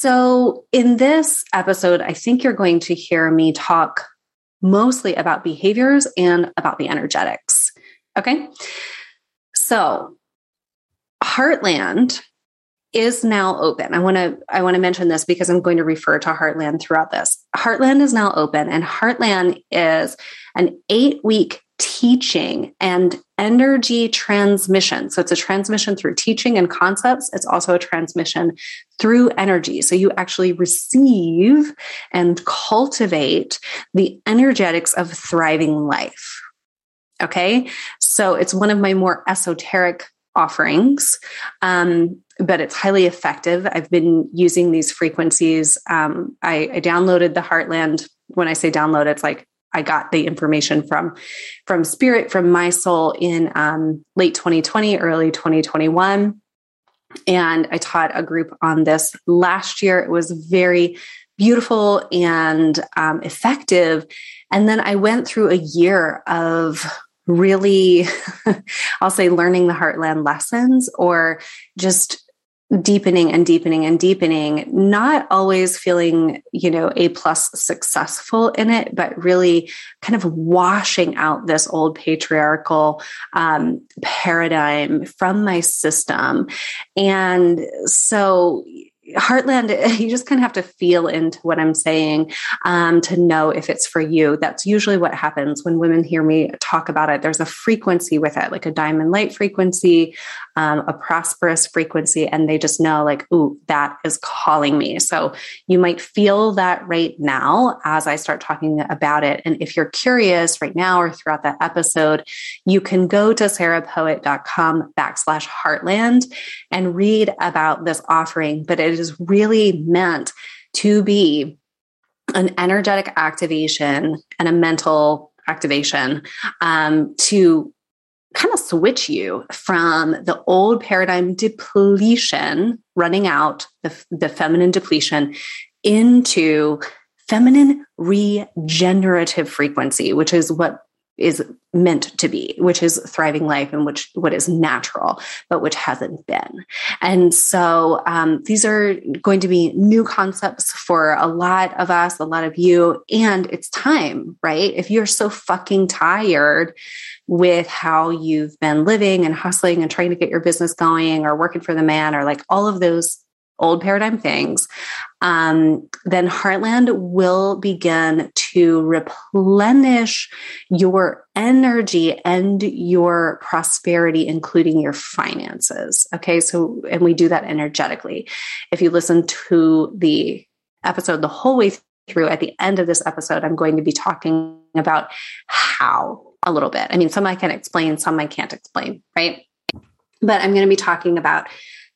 So, 0.00 0.64
in 0.72 0.96
this 0.96 1.44
episode, 1.52 2.00
I 2.00 2.14
think 2.14 2.42
you're 2.42 2.54
going 2.54 2.80
to 2.80 2.94
hear 2.94 3.30
me 3.30 3.52
talk 3.52 4.06
mostly 4.62 5.14
about 5.14 5.44
behaviors 5.44 6.08
and 6.16 6.50
about 6.56 6.78
the 6.78 6.88
energetics. 6.88 7.70
Okay. 8.18 8.48
So, 9.54 10.16
Heartland 11.22 12.22
is 12.94 13.24
now 13.24 13.60
open. 13.60 13.92
I 13.92 13.98
want 13.98 14.16
to 14.16 14.38
I 14.48 14.62
want 14.62 14.76
to 14.76 14.80
mention 14.80 15.08
this 15.08 15.26
because 15.26 15.50
I'm 15.50 15.60
going 15.60 15.76
to 15.76 15.84
refer 15.84 16.18
to 16.18 16.32
Heartland 16.32 16.80
throughout 16.80 17.10
this. 17.10 17.36
Heartland 17.54 18.00
is 18.00 18.14
now 18.14 18.32
open 18.32 18.70
and 18.70 18.82
Heartland 18.82 19.62
is 19.70 20.16
an 20.56 20.80
8-week 20.90 21.60
teaching 21.80 22.74
and 22.78 23.18
energy 23.38 24.08
transmission. 24.08 25.10
So 25.10 25.20
it's 25.22 25.32
a 25.32 25.36
transmission 25.36 25.96
through 25.96 26.14
teaching 26.14 26.58
and 26.58 26.68
concepts. 26.68 27.30
It's 27.32 27.46
also 27.46 27.74
a 27.74 27.78
transmission 27.78 28.52
through 29.00 29.30
energy. 29.30 29.80
So 29.80 29.94
you 29.94 30.12
actually 30.18 30.52
receive 30.52 31.72
and 32.12 32.44
cultivate 32.44 33.58
the 33.94 34.20
energetics 34.26 34.92
of 34.92 35.10
thriving 35.10 35.86
life. 35.86 36.40
Okay. 37.22 37.68
So 37.98 38.34
it's 38.34 38.54
one 38.54 38.70
of 38.70 38.78
my 38.78 38.94
more 38.94 39.24
esoteric 39.26 40.04
offerings, 40.36 41.18
um, 41.62 42.20
but 42.38 42.60
it's 42.60 42.74
highly 42.74 43.06
effective. 43.06 43.66
I've 43.72 43.90
been 43.90 44.28
using 44.32 44.70
these 44.70 44.92
frequencies. 44.92 45.76
Um, 45.88 46.36
I, 46.42 46.70
I 46.74 46.80
downloaded 46.80 47.34
the 47.34 47.40
Heartland. 47.40 48.08
When 48.28 48.48
I 48.48 48.52
say 48.52 48.70
download, 48.70 49.06
it's 49.06 49.22
like 49.22 49.46
I 49.72 49.82
got 49.82 50.10
the 50.10 50.26
information 50.26 50.86
from 50.86 51.14
from 51.66 51.84
spirit 51.84 52.30
from 52.30 52.50
my 52.50 52.70
soul 52.70 53.12
in 53.12 53.52
um, 53.54 54.04
late 54.16 54.34
2020, 54.34 54.98
early 54.98 55.30
2021. 55.30 56.40
And 57.26 57.68
I 57.70 57.78
taught 57.78 58.12
a 58.14 58.22
group 58.22 58.56
on 58.62 58.84
this 58.84 59.14
last 59.26 59.82
year. 59.82 59.98
It 59.98 60.10
was 60.10 60.30
very 60.30 60.96
beautiful 61.36 62.06
and 62.12 62.78
um, 62.96 63.22
effective. 63.22 64.06
And 64.52 64.68
then 64.68 64.80
I 64.80 64.94
went 64.94 65.26
through 65.26 65.50
a 65.50 65.54
year 65.54 66.22
of 66.26 66.84
really, 67.26 68.06
I'll 69.00 69.10
say, 69.10 69.28
learning 69.28 69.66
the 69.66 69.74
heartland 69.74 70.24
lessons 70.24 70.90
or 70.98 71.40
just 71.78 72.29
deepening 72.82 73.32
and 73.32 73.44
deepening 73.44 73.84
and 73.84 73.98
deepening 73.98 74.64
not 74.72 75.26
always 75.28 75.76
feeling 75.76 76.40
you 76.52 76.70
know 76.70 76.92
a 76.94 77.08
plus 77.10 77.50
successful 77.52 78.50
in 78.50 78.70
it 78.70 78.94
but 78.94 79.16
really 79.22 79.68
kind 80.02 80.14
of 80.14 80.24
washing 80.24 81.16
out 81.16 81.48
this 81.48 81.68
old 81.68 81.96
patriarchal 81.96 83.02
um, 83.32 83.80
paradigm 84.02 85.04
from 85.04 85.42
my 85.42 85.58
system 85.58 86.48
and 86.96 87.60
so 87.86 88.64
Heartland, 89.16 89.70
you 89.98 90.08
just 90.08 90.26
kind 90.26 90.38
of 90.38 90.42
have 90.42 90.52
to 90.52 90.62
feel 90.62 91.06
into 91.06 91.38
what 91.40 91.58
I'm 91.58 91.74
saying 91.74 92.32
um, 92.64 93.00
to 93.02 93.16
know 93.16 93.50
if 93.50 93.70
it's 93.70 93.86
for 93.86 94.00
you. 94.00 94.36
That's 94.36 94.66
usually 94.66 94.96
what 94.96 95.14
happens 95.14 95.64
when 95.64 95.78
women 95.78 96.04
hear 96.04 96.22
me 96.22 96.50
talk 96.60 96.88
about 96.88 97.10
it. 97.10 97.22
There's 97.22 97.40
a 97.40 97.46
frequency 97.46 98.18
with 98.18 98.36
it, 98.36 98.52
like 98.52 98.66
a 98.66 98.70
diamond 98.70 99.10
light 99.10 99.34
frequency, 99.34 100.16
um, 100.56 100.80
a 100.88 100.92
prosperous 100.92 101.66
frequency, 101.66 102.26
and 102.26 102.48
they 102.48 102.58
just 102.58 102.80
know, 102.80 103.04
like, 103.04 103.26
ooh, 103.32 103.58
that 103.66 103.96
is 104.04 104.18
calling 104.18 104.78
me. 104.78 104.98
So 104.98 105.34
you 105.66 105.78
might 105.78 106.00
feel 106.00 106.52
that 106.52 106.86
right 106.86 107.14
now 107.18 107.80
as 107.84 108.06
I 108.06 108.16
start 108.16 108.40
talking 108.40 108.80
about 108.88 109.24
it. 109.24 109.42
And 109.44 109.60
if 109.60 109.76
you're 109.76 109.86
curious 109.86 110.60
right 110.60 110.74
now 110.74 111.00
or 111.00 111.10
throughout 111.10 111.42
that 111.42 111.56
episode, 111.60 112.24
you 112.66 112.80
can 112.80 113.06
go 113.06 113.32
to 113.32 113.44
sarahpoet.com 113.44 114.92
backslash 114.98 115.46
heartland 115.46 116.32
and 116.70 116.94
read 116.94 117.34
about 117.40 117.84
this 117.84 118.02
offering. 118.08 118.64
But 118.64 118.80
it 118.80 118.98
is 118.98 119.18
really 119.20 119.82
meant 119.86 120.32
to 120.74 121.02
be 121.02 121.58
an 122.34 122.54
energetic 122.58 123.12
activation 123.16 124.16
and 124.38 124.48
a 124.48 124.52
mental 124.52 125.32
activation 125.48 126.22
um, 126.60 127.14
to 127.18 127.72
kind 128.34 128.52
of 128.52 128.60
switch 128.60 129.08
you 129.08 129.44
from 129.52 130.12
the 130.24 130.40
old 130.46 130.82
paradigm 130.82 131.34
depletion 131.34 132.82
running 132.94 133.26
out 133.26 133.66
the, 133.82 134.04
the 134.10 134.28
feminine 134.28 134.70
depletion 134.70 135.34
into 135.82 136.78
feminine 137.28 137.84
regenerative 137.96 139.48
frequency 139.48 140.12
which 140.12 140.32
is 140.32 140.52
what 140.52 140.80
is 141.20 141.44
meant 141.72 142.16
to 142.18 142.28
be, 142.28 142.54
which 142.58 142.82
is 142.82 143.00
thriving 143.06 143.46
life 143.46 143.72
and 143.72 143.86
which 143.86 144.10
what 144.14 144.34
is 144.34 144.48
natural, 144.48 145.20
but 145.48 145.60
which 145.60 145.74
hasn't 145.74 146.26
been. 146.26 146.64
And 147.00 147.32
so 147.32 148.02
um, 148.06 148.42
these 148.44 148.64
are 148.64 148.94
going 149.22 149.40
to 149.40 149.48
be 149.48 149.72
new 149.74 150.02
concepts 150.02 150.72
for 150.72 151.14
a 151.14 151.26
lot 151.26 151.78
of 151.78 151.90
us, 151.90 152.18
a 152.18 152.24
lot 152.24 152.44
of 152.44 152.56
you, 152.56 153.04
and 153.10 153.46
it's 153.46 153.68
time, 153.68 154.36
right? 154.42 154.72
If 154.74 154.90
you're 154.90 155.06
so 155.06 155.28
fucking 155.28 155.88
tired 155.88 156.76
with 157.26 157.68
how 157.68 158.10
you've 158.10 158.58
been 158.58 158.84
living 158.84 159.24
and 159.24 159.34
hustling 159.34 159.82
and 159.82 159.90
trying 159.90 160.10
to 160.10 160.16
get 160.16 160.30
your 160.30 160.40
business 160.40 160.74
going 160.74 161.24
or 161.24 161.36
working 161.36 161.60
for 161.60 161.74
the 161.74 161.82
man 161.82 162.14
or 162.14 162.24
like 162.24 162.42
all 162.48 162.66
of 162.66 162.80
those 162.80 163.22
old 163.60 163.82
paradigm 163.82 164.18
things, 164.18 164.66
um, 165.22 165.88
then 166.04 166.28
Heartland 166.28 166.96
will 166.98 167.56
begin 167.56 168.30
to 168.34 168.80
replenish 168.82 170.30
your 170.70 171.26
energy 171.36 172.18
and 172.24 172.62
your 172.62 173.38
prosperity, 173.42 174.26
including 174.26 174.80
your 174.80 174.94
finances. 174.94 176.06
Okay. 176.14 176.40
So, 176.40 176.82
and 176.90 177.02
we 177.02 177.14
do 177.14 177.28
that 177.28 177.44
energetically. 177.44 178.28
If 178.72 178.80
you 178.80 178.90
listen 178.90 179.26
to 179.48 179.94
the 179.96 180.46
episode 180.84 181.20
the 181.20 181.28
whole 181.28 181.56
way 181.56 181.72
through, 182.08 182.28
at 182.28 182.40
the 182.40 182.54
end 182.58 182.78
of 182.78 182.86
this 182.86 183.04
episode, 183.06 183.44
I'm 183.44 183.56
going 183.56 183.76
to 183.76 183.82
be 183.82 183.92
talking 183.92 184.58
about 184.74 185.10
how 185.46 186.32
a 186.44 186.52
little 186.52 186.70
bit. 186.70 186.86
I 186.90 186.96
mean, 186.96 187.10
some 187.10 187.26
I 187.26 187.36
can 187.36 187.50
explain, 187.50 187.98
some 187.98 188.18
I 188.18 188.26
can't 188.26 188.52
explain, 188.52 189.02
right? 189.14 189.42
But 190.22 190.40
I'm 190.40 190.50
going 190.50 190.64
to 190.64 190.68
be 190.68 190.76
talking 190.76 191.18
about 191.18 191.46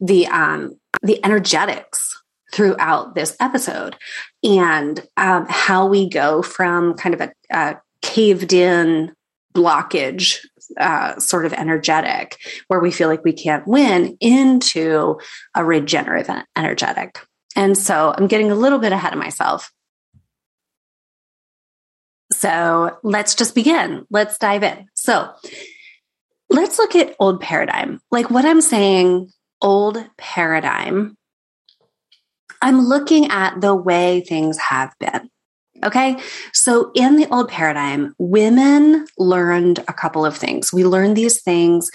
the 0.00 0.26
um, 0.26 0.78
the 1.02 1.24
energetics 1.24 2.22
throughout 2.54 3.14
this 3.14 3.36
episode 3.40 3.96
and 4.44 5.04
um, 5.16 5.46
how 5.48 5.86
we 5.86 6.08
go 6.08 6.40
from 6.40 6.94
kind 6.94 7.14
of 7.14 7.20
a, 7.20 7.32
a 7.50 7.76
caved 8.00 8.52
in 8.52 9.12
blockage 9.54 10.38
uh, 10.78 11.18
sort 11.18 11.46
of 11.46 11.52
energetic 11.52 12.38
where 12.68 12.80
we 12.80 12.90
feel 12.90 13.08
like 13.08 13.24
we 13.24 13.32
can't 13.32 13.66
win 13.66 14.16
into 14.20 15.18
a 15.54 15.64
regenerative 15.64 16.44
energetic. 16.56 17.20
And 17.56 17.76
so 17.76 18.14
I'm 18.16 18.26
getting 18.26 18.50
a 18.50 18.56
little 18.56 18.78
bit 18.78 18.92
ahead 18.92 19.12
of 19.12 19.18
myself. 19.18 19.72
So 22.32 22.98
let's 23.02 23.34
just 23.34 23.54
begin. 23.54 24.06
Let's 24.10 24.38
dive 24.38 24.62
in. 24.62 24.88
So 24.94 25.32
let's 26.50 26.78
look 26.78 26.96
at 26.96 27.14
old 27.18 27.40
paradigm. 27.40 28.00
Like 28.10 28.30
what 28.30 28.44
I'm 28.44 28.60
saying 28.60 29.30
old 29.60 30.04
paradigm, 30.18 31.16
I'm 32.64 32.80
looking 32.80 33.30
at 33.30 33.60
the 33.60 33.74
way 33.74 34.22
things 34.22 34.58
have 34.58 34.94
been. 34.98 35.28
Okay. 35.82 36.16
So 36.54 36.90
in 36.94 37.16
the 37.16 37.28
old 37.30 37.50
paradigm, 37.50 38.14
women 38.18 39.06
learned 39.18 39.80
a 39.80 39.92
couple 39.92 40.24
of 40.24 40.34
things. 40.34 40.72
We 40.72 40.86
learned 40.86 41.14
these 41.14 41.42
things 41.42 41.90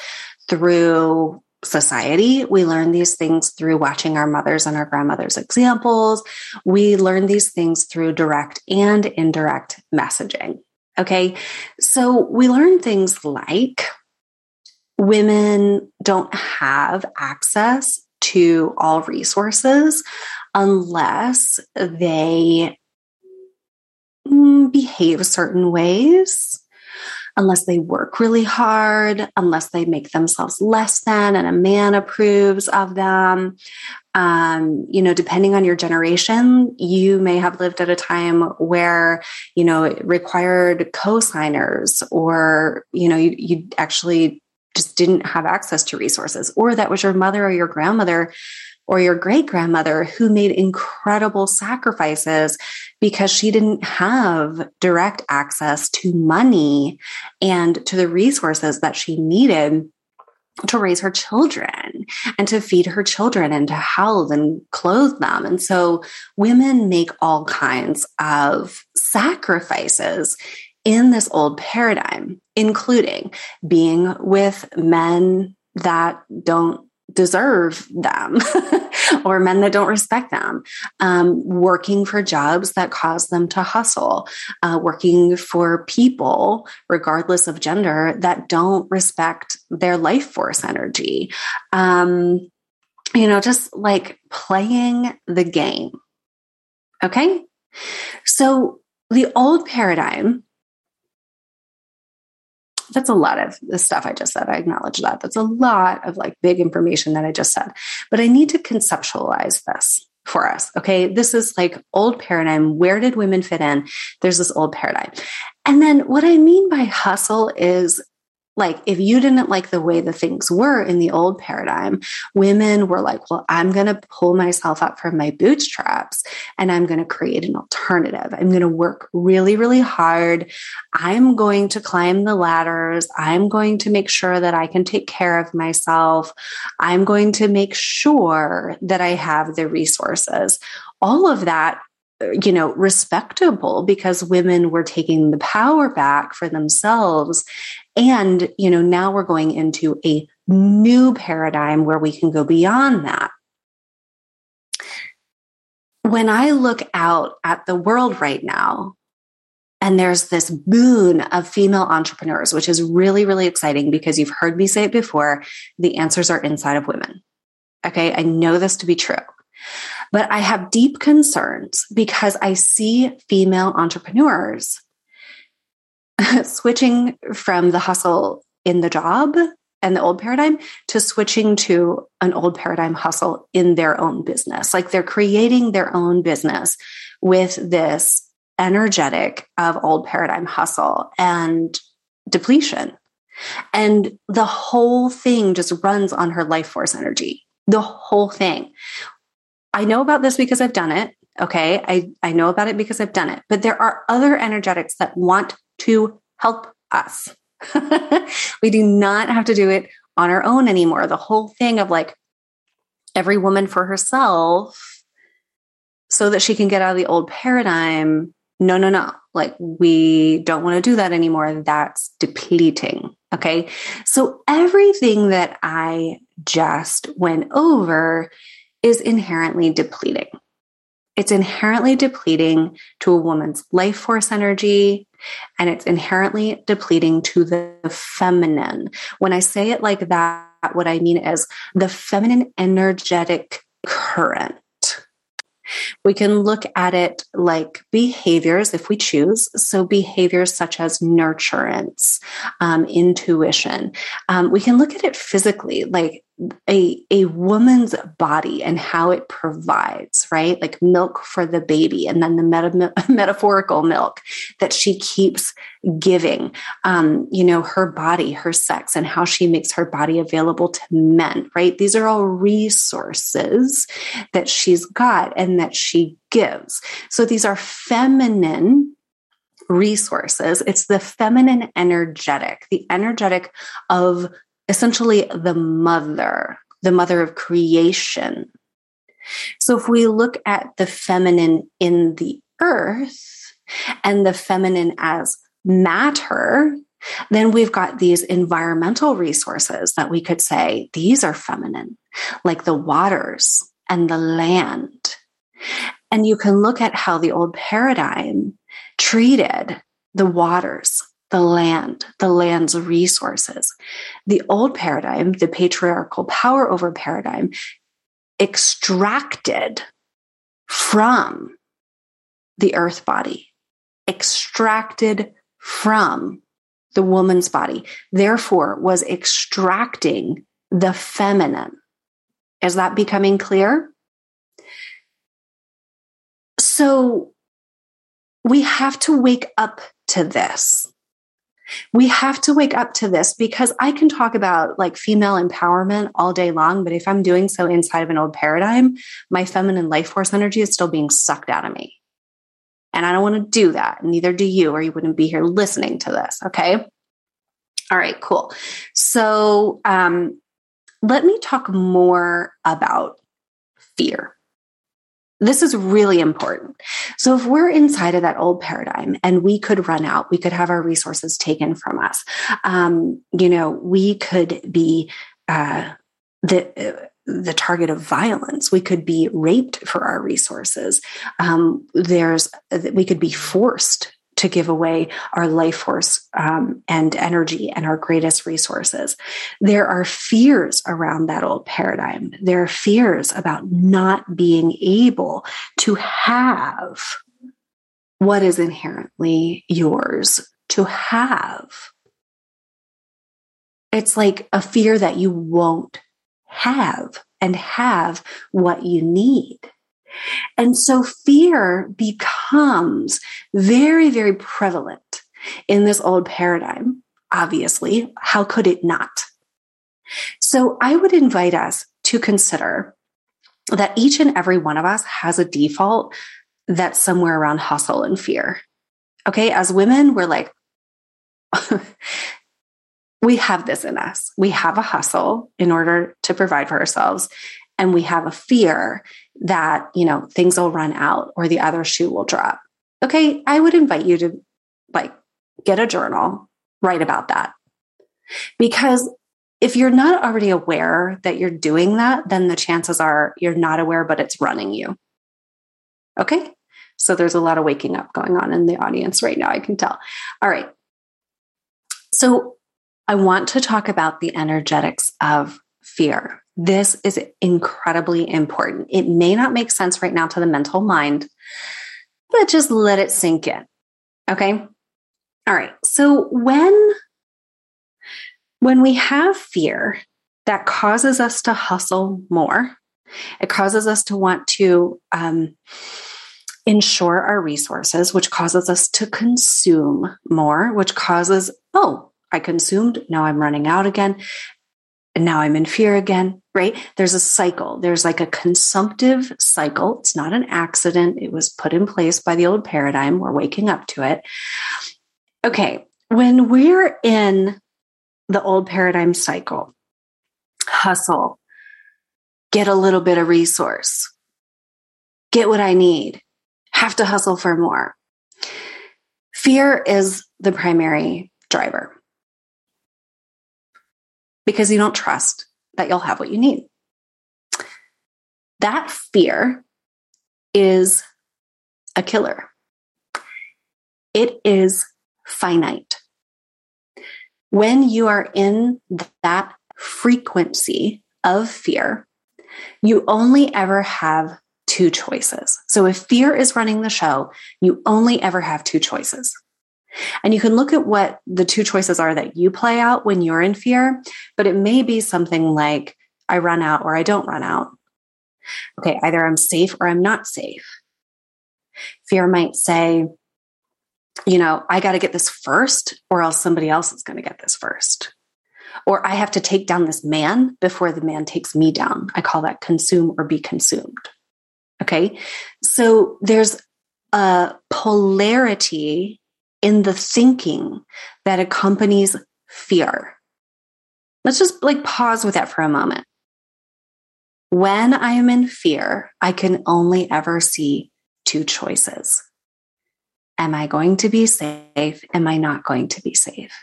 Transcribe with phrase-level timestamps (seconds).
[0.47, 2.45] through society.
[2.45, 6.23] We learn these things through watching our mothers and our grandmothers' examples.
[6.65, 10.59] We learn these things through direct and indirect messaging.
[10.99, 11.35] Okay.
[11.79, 13.85] So we learn things like
[14.99, 20.03] women don't have access to all resources
[20.53, 22.77] unless they
[24.27, 26.61] mm, behave certain ways,
[27.37, 32.67] unless they work really hard, unless they make themselves less than and a man approves
[32.69, 33.55] of them.
[34.15, 39.21] Um, you know, depending on your generation, you may have lived at a time where,
[39.55, 44.41] you know, it required co-signers or, you know, you, you actually
[44.75, 48.33] just didn't have access to resources, or that was your mother or your grandmother
[48.87, 52.57] or your great grandmother who made incredible sacrifices
[52.99, 56.97] because she didn't have direct access to money
[57.39, 59.87] and to the resources that she needed
[60.67, 62.05] to raise her children
[62.37, 65.45] and to feed her children and to house and clothe them.
[65.45, 66.03] And so
[66.35, 70.35] women make all kinds of sacrifices
[70.85, 73.31] in this old paradigm, including
[73.67, 78.37] being with men that don't deserve them
[79.25, 80.63] or men that don't respect them,
[80.99, 84.27] um, working for jobs that cause them to hustle,
[84.61, 91.31] uh, working for people, regardless of gender, that don't respect their life force energy.
[91.73, 92.49] Um,
[93.15, 95.91] you know, just like playing the game.
[97.03, 97.43] Okay.
[98.25, 100.43] So the old paradigm
[102.93, 104.49] that's a lot of the stuff I just said.
[104.49, 105.19] I acknowledge that.
[105.21, 107.71] That's a lot of like big information that I just said.
[108.11, 110.71] But I need to conceptualize this for us.
[110.77, 111.11] Okay.
[111.11, 112.77] This is like old paradigm.
[112.77, 113.87] Where did women fit in?
[114.21, 115.11] There's this old paradigm.
[115.65, 118.01] And then what I mean by hustle is
[118.57, 121.99] like if you didn't like the way the things were in the old paradigm
[122.35, 126.23] women were like well i'm going to pull myself up from my bootstraps
[126.57, 128.33] and i'm going to create an alternative.
[128.33, 130.51] I'm going to work really really hard.
[130.93, 133.07] I'm going to climb the ladders.
[133.17, 136.31] I'm going to make sure that i can take care of myself.
[136.79, 140.59] I'm going to make sure that i have the resources.
[141.01, 141.79] All of that
[142.21, 147.45] uh, you know, respectable because women were taking the power back for themselves.
[147.99, 153.05] And, you know, now we're going into a new paradigm where we can go beyond
[153.05, 153.29] that.
[156.03, 158.95] When I look out at the world right now,
[159.81, 164.55] and there's this boon of female entrepreneurs, which is really, really exciting because you've heard
[164.57, 165.43] me say it before.
[165.77, 167.21] The answers are inside of women.
[167.85, 168.13] Okay.
[168.13, 169.15] I know this to be true.
[170.11, 174.81] But I have deep concerns because I see female entrepreneurs
[176.43, 179.35] switching from the hustle in the job
[179.81, 180.59] and the old paradigm
[180.89, 184.73] to switching to an old paradigm hustle in their own business.
[184.73, 186.75] Like they're creating their own business
[187.21, 188.27] with this
[188.59, 191.79] energetic of old paradigm hustle and
[192.27, 192.97] depletion.
[193.73, 197.45] And the whole thing just runs on her life force energy.
[197.67, 198.73] The whole thing.
[199.73, 201.13] I know about this because I've done it.
[201.39, 201.81] Okay.
[201.87, 205.15] I, I know about it because I've done it, but there are other energetics that
[205.15, 207.35] want to help us.
[208.61, 211.07] we do not have to do it on our own anymore.
[211.07, 212.15] The whole thing of like
[213.15, 215.03] every woman for herself
[216.09, 218.33] so that she can get out of the old paradigm.
[218.59, 219.11] No, no, no.
[219.33, 221.61] Like we don't want to do that anymore.
[221.61, 223.15] That's depleting.
[223.33, 223.69] Okay.
[224.05, 228.31] So everything that I just went over
[228.81, 230.27] is inherently depleting.
[231.15, 235.05] It's inherently depleting to a woman's life force energy,
[235.57, 238.89] and it's inherently depleting to the feminine.
[239.19, 244.55] When I say it like that, what I mean is the feminine energetic current.
[246.03, 249.49] We can look at it like behaviors if we choose.
[249.55, 252.19] So, behaviors such as nurturance,
[252.59, 253.91] um, intuition.
[254.27, 256.23] Um, we can look at it physically, like
[256.69, 260.61] a, a woman's body and how it provides, right?
[260.61, 264.21] Like milk for the baby and then the meta- metaphorical milk
[264.59, 265.53] that she keeps
[265.97, 266.53] giving.
[266.83, 270.81] Um, you know, her body, her sex, and how she makes her body available to
[270.91, 271.77] men, right?
[271.77, 273.85] These are all resources
[274.33, 276.81] that she's got and that she gives.
[277.09, 278.95] So these are feminine
[279.67, 280.63] resources.
[280.65, 283.53] It's the feminine energetic, the energetic
[283.89, 284.33] of
[284.69, 288.49] essentially the mother, the mother of creation.
[289.59, 293.53] So if we look at the feminine in the earth
[294.03, 296.77] and the feminine as matter,
[297.29, 301.97] then we've got these environmental resources that we could say these are feminine,
[302.43, 305.15] like the waters and the land.
[306.11, 308.57] And you can look at how the old paradigm
[308.97, 309.81] treated
[310.13, 313.73] the waters the land, the land's resources.
[314.25, 317.51] The old paradigm, the patriarchal power over paradigm,
[318.39, 319.81] extracted
[320.67, 321.55] from
[322.57, 323.49] the earth body,
[324.07, 326.41] extracted from
[326.95, 331.77] the woman's body, therefore was extracting the feminine.
[332.61, 333.91] Is that becoming clear?
[336.59, 337.33] So
[338.43, 340.88] we have to wake up to this
[341.93, 346.11] we have to wake up to this because I can talk about like female empowerment
[346.15, 348.95] all day long, but if I'm doing so inside of an old paradigm,
[349.29, 351.95] my feminine life force energy is still being sucked out of me.
[352.93, 354.03] And I don't want to do that.
[354.03, 356.39] Neither do you, or you wouldn't be here listening to this.
[356.47, 356.85] Okay.
[357.91, 358.53] All right, cool.
[358.93, 360.39] So um,
[361.01, 363.19] let me talk more about
[363.97, 364.35] fear.
[365.39, 366.81] This is really important.
[367.17, 370.53] So, if we're inside of that old paradigm and we could run out, we could
[370.53, 372.25] have our resources taken from us.
[372.63, 375.11] Um, you know, we could be
[375.47, 375.93] uh,
[376.43, 378.71] the uh, the target of violence.
[378.71, 381.01] We could be raped for our resources.
[381.37, 382.49] Um, there's
[382.93, 387.97] we could be forced to give away our life force um, and energy and our
[387.97, 389.17] greatest resources.
[389.59, 392.33] There are fears around that old paradigm.
[392.41, 395.45] There are fears about not being able
[395.79, 397.01] to have
[398.19, 401.69] what is inherently yours to have.
[403.91, 405.99] It's like a fear that you won't
[406.45, 409.59] have and have what you need.
[410.57, 413.19] And so fear becomes
[413.53, 415.21] very, very prevalent
[415.67, 417.03] in this old paradigm.
[417.31, 419.09] Obviously, how could it not?
[420.39, 422.95] So I would invite us to consider
[423.71, 426.15] that each and every one of us has a default
[426.67, 428.61] that's somewhere around hustle and fear.
[429.27, 429.51] Okay.
[429.51, 430.51] As women, we're like,
[433.21, 434.31] we have this in us.
[434.37, 437.29] We have a hustle in order to provide for ourselves
[437.79, 439.03] and we have a fear
[439.41, 442.59] that, you know, things will run out or the other shoe will drop.
[443.03, 444.43] Okay, I would invite you to
[444.93, 445.13] like
[445.65, 446.49] get a journal,
[446.81, 447.53] write about that.
[448.59, 449.09] Because
[449.61, 453.79] if you're not already aware that you're doing that, then the chances are you're not
[453.79, 454.97] aware, but it's running you.
[456.19, 456.51] Okay.
[456.97, 459.59] So there's a lot of waking up going on in the audience right now, I
[459.59, 459.97] can tell.
[460.41, 460.69] All right.
[462.13, 462.57] So
[463.07, 466.43] I want to talk about the energetics of fear.
[466.57, 468.87] This is incredibly important.
[468.89, 471.27] It may not make sense right now to the mental mind,
[472.29, 473.65] but just let it sink in.
[474.29, 474.65] Okay.
[475.47, 475.71] All right.
[475.83, 476.91] So when,
[478.59, 479.99] when we have fear
[480.45, 482.75] that causes us to hustle more,
[483.39, 485.55] it causes us to want to um,
[486.65, 493.23] ensure our resources, which causes us to consume more, which causes, oh, I consumed, now
[493.23, 494.17] I'm running out again
[495.19, 496.73] and now I'm in fear again, right?
[496.95, 497.77] There's a cycle.
[497.77, 499.99] There's like a consumptive cycle.
[499.99, 501.19] It's not an accident.
[501.21, 503.19] It was put in place by the old paradigm.
[503.19, 504.21] We're waking up to it.
[505.45, 505.85] Okay.
[506.07, 507.59] when we're in
[508.29, 509.75] the old paradigm cycle,
[510.65, 511.37] hustle,
[512.53, 514.09] get a little bit of resource,
[515.33, 516.21] get what I need,
[516.71, 517.93] have to hustle for more.
[519.33, 521.98] Fear is the primary driver
[524.49, 525.45] because you don't trust
[525.77, 526.65] that you'll have what you need.
[528.61, 529.63] That fear
[530.55, 531.03] is
[531.95, 532.49] a killer.
[534.15, 534.87] It is
[535.27, 535.97] finite.
[537.51, 538.81] When you are in
[539.21, 542.07] that frequency of fear,
[542.81, 544.35] you only ever have
[544.65, 545.59] two choices.
[545.67, 547.31] So if fear is running the show,
[547.61, 549.31] you only ever have two choices.
[550.23, 553.21] And you can look at what the two choices are that you play out when
[553.21, 554.01] you're in fear,
[554.37, 555.97] but it may be something like
[556.27, 557.69] I run out or I don't run out.
[558.79, 560.65] Okay, either I'm safe or I'm not safe.
[562.07, 563.05] Fear might say,
[564.25, 567.23] you know, I got to get this first, or else somebody else is going to
[567.23, 568.13] get this first.
[568.85, 572.07] Or I have to take down this man before the man takes me down.
[572.15, 573.97] I call that consume or be consumed.
[574.81, 575.17] Okay.
[575.63, 576.61] So there's
[577.13, 579.19] a polarity
[579.61, 580.81] in the thinking
[581.25, 582.15] that accompanies
[582.49, 583.15] fear.
[584.23, 586.05] Let's just like pause with that for a moment.
[587.49, 590.91] When I am in fear, I can only ever see
[591.25, 592.23] two choices.
[593.37, 595.01] Am I going to be safe?
[595.13, 596.53] Am I not going to be safe?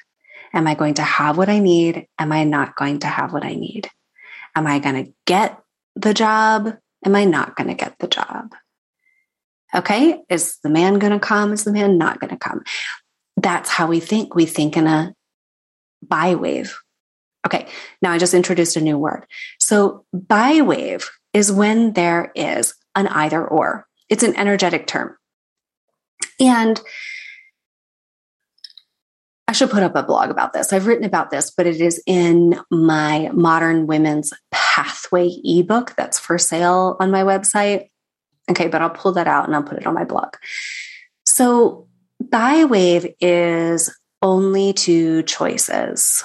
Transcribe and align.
Am 0.52 0.66
I 0.66 0.74
going 0.74 0.94
to 0.94 1.02
have 1.02 1.38
what 1.38 1.48
I 1.48 1.58
need? 1.58 2.06
Am 2.18 2.32
I 2.32 2.44
not 2.44 2.76
going 2.76 3.00
to 3.00 3.06
have 3.06 3.32
what 3.32 3.44
I 3.44 3.54
need? 3.54 3.90
Am 4.54 4.66
I 4.66 4.78
going 4.78 5.04
to 5.04 5.12
get 5.26 5.58
the 5.96 6.14
job? 6.14 6.76
Am 7.04 7.16
I 7.16 7.24
not 7.24 7.56
going 7.56 7.68
to 7.68 7.74
get 7.74 7.98
the 7.98 8.08
job? 8.08 8.54
Okay. 9.76 10.22
Is 10.28 10.58
the 10.62 10.70
man 10.70 10.98
going 10.98 11.12
to 11.12 11.20
come? 11.20 11.52
Is 11.52 11.64
the 11.64 11.72
man 11.72 11.98
not 11.98 12.18
going 12.20 12.30
to 12.30 12.38
come? 12.38 12.62
That's 13.36 13.68
how 13.68 13.86
we 13.86 14.00
think. 14.00 14.34
We 14.34 14.46
think 14.46 14.76
in 14.76 14.86
a 14.86 15.14
bi 16.02 16.34
wave. 16.34 16.78
Okay. 17.46 17.68
Now 18.00 18.12
I 18.12 18.18
just 18.18 18.34
introduced 18.34 18.76
a 18.76 18.80
new 18.80 18.98
word. 18.98 19.26
So 19.60 20.04
bi 20.12 20.62
wave 20.62 21.10
is 21.32 21.52
when 21.52 21.92
there 21.92 22.32
is 22.34 22.74
an 22.94 23.06
either 23.08 23.46
or. 23.46 23.86
It's 24.08 24.22
an 24.22 24.36
energetic 24.36 24.86
term. 24.86 25.16
And 26.40 26.80
I 29.48 29.52
should 29.52 29.70
put 29.70 29.82
up 29.82 29.94
a 29.94 30.02
blog 30.02 30.30
about 30.30 30.52
this. 30.52 30.72
I've 30.72 30.86
written 30.86 31.04
about 31.04 31.30
this, 31.30 31.52
but 31.56 31.66
it 31.66 31.80
is 31.80 32.02
in 32.06 32.58
my 32.70 33.30
Modern 33.32 33.86
Women's 33.86 34.32
Pathway 34.50 35.30
ebook 35.44 35.94
that's 35.96 36.18
for 36.18 36.36
sale 36.36 36.96
on 36.98 37.10
my 37.10 37.22
website. 37.22 37.90
Okay, 38.50 38.68
but 38.68 38.80
I'll 38.80 38.90
pull 38.90 39.12
that 39.12 39.26
out 39.26 39.46
and 39.46 39.54
I'll 39.54 39.62
put 39.62 39.78
it 39.78 39.86
on 39.86 39.94
my 39.94 40.04
blog. 40.04 40.34
So, 41.24 41.88
bi-wave 42.20 43.14
is 43.20 43.94
only 44.22 44.72
two 44.72 45.22
choices. 45.24 46.24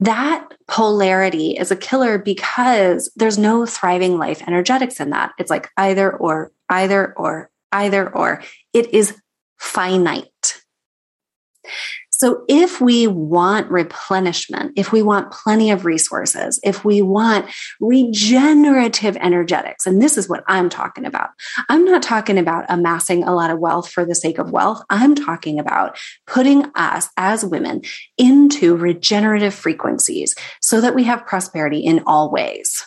That 0.00 0.48
polarity 0.66 1.56
is 1.58 1.70
a 1.70 1.76
killer 1.76 2.16
because 2.18 3.10
there's 3.16 3.36
no 3.36 3.66
thriving 3.66 4.16
life 4.16 4.42
energetics 4.46 4.98
in 4.98 5.10
that. 5.10 5.32
It's 5.38 5.50
like 5.50 5.68
either 5.76 6.10
or, 6.16 6.52
either 6.70 7.12
or, 7.14 7.50
either 7.70 8.08
or. 8.14 8.42
It 8.72 8.92
is 8.94 9.14
finite. 9.58 10.62
So 12.20 12.44
if 12.48 12.82
we 12.82 13.06
want 13.06 13.70
replenishment, 13.70 14.74
if 14.76 14.92
we 14.92 15.00
want 15.00 15.32
plenty 15.32 15.70
of 15.70 15.86
resources, 15.86 16.60
if 16.62 16.84
we 16.84 17.00
want 17.00 17.46
regenerative 17.80 19.16
energetics, 19.16 19.86
and 19.86 20.02
this 20.02 20.18
is 20.18 20.28
what 20.28 20.44
I'm 20.46 20.68
talking 20.68 21.06
about. 21.06 21.30
I'm 21.70 21.86
not 21.86 22.02
talking 22.02 22.36
about 22.36 22.66
amassing 22.68 23.22
a 23.22 23.34
lot 23.34 23.50
of 23.50 23.58
wealth 23.58 23.90
for 23.90 24.04
the 24.04 24.14
sake 24.14 24.36
of 24.36 24.50
wealth. 24.50 24.82
I'm 24.90 25.14
talking 25.14 25.58
about 25.58 25.96
putting 26.26 26.66
us 26.74 27.08
as 27.16 27.42
women 27.42 27.84
into 28.18 28.76
regenerative 28.76 29.54
frequencies 29.54 30.34
so 30.60 30.82
that 30.82 30.94
we 30.94 31.04
have 31.04 31.24
prosperity 31.24 31.78
in 31.78 32.02
all 32.06 32.30
ways 32.30 32.86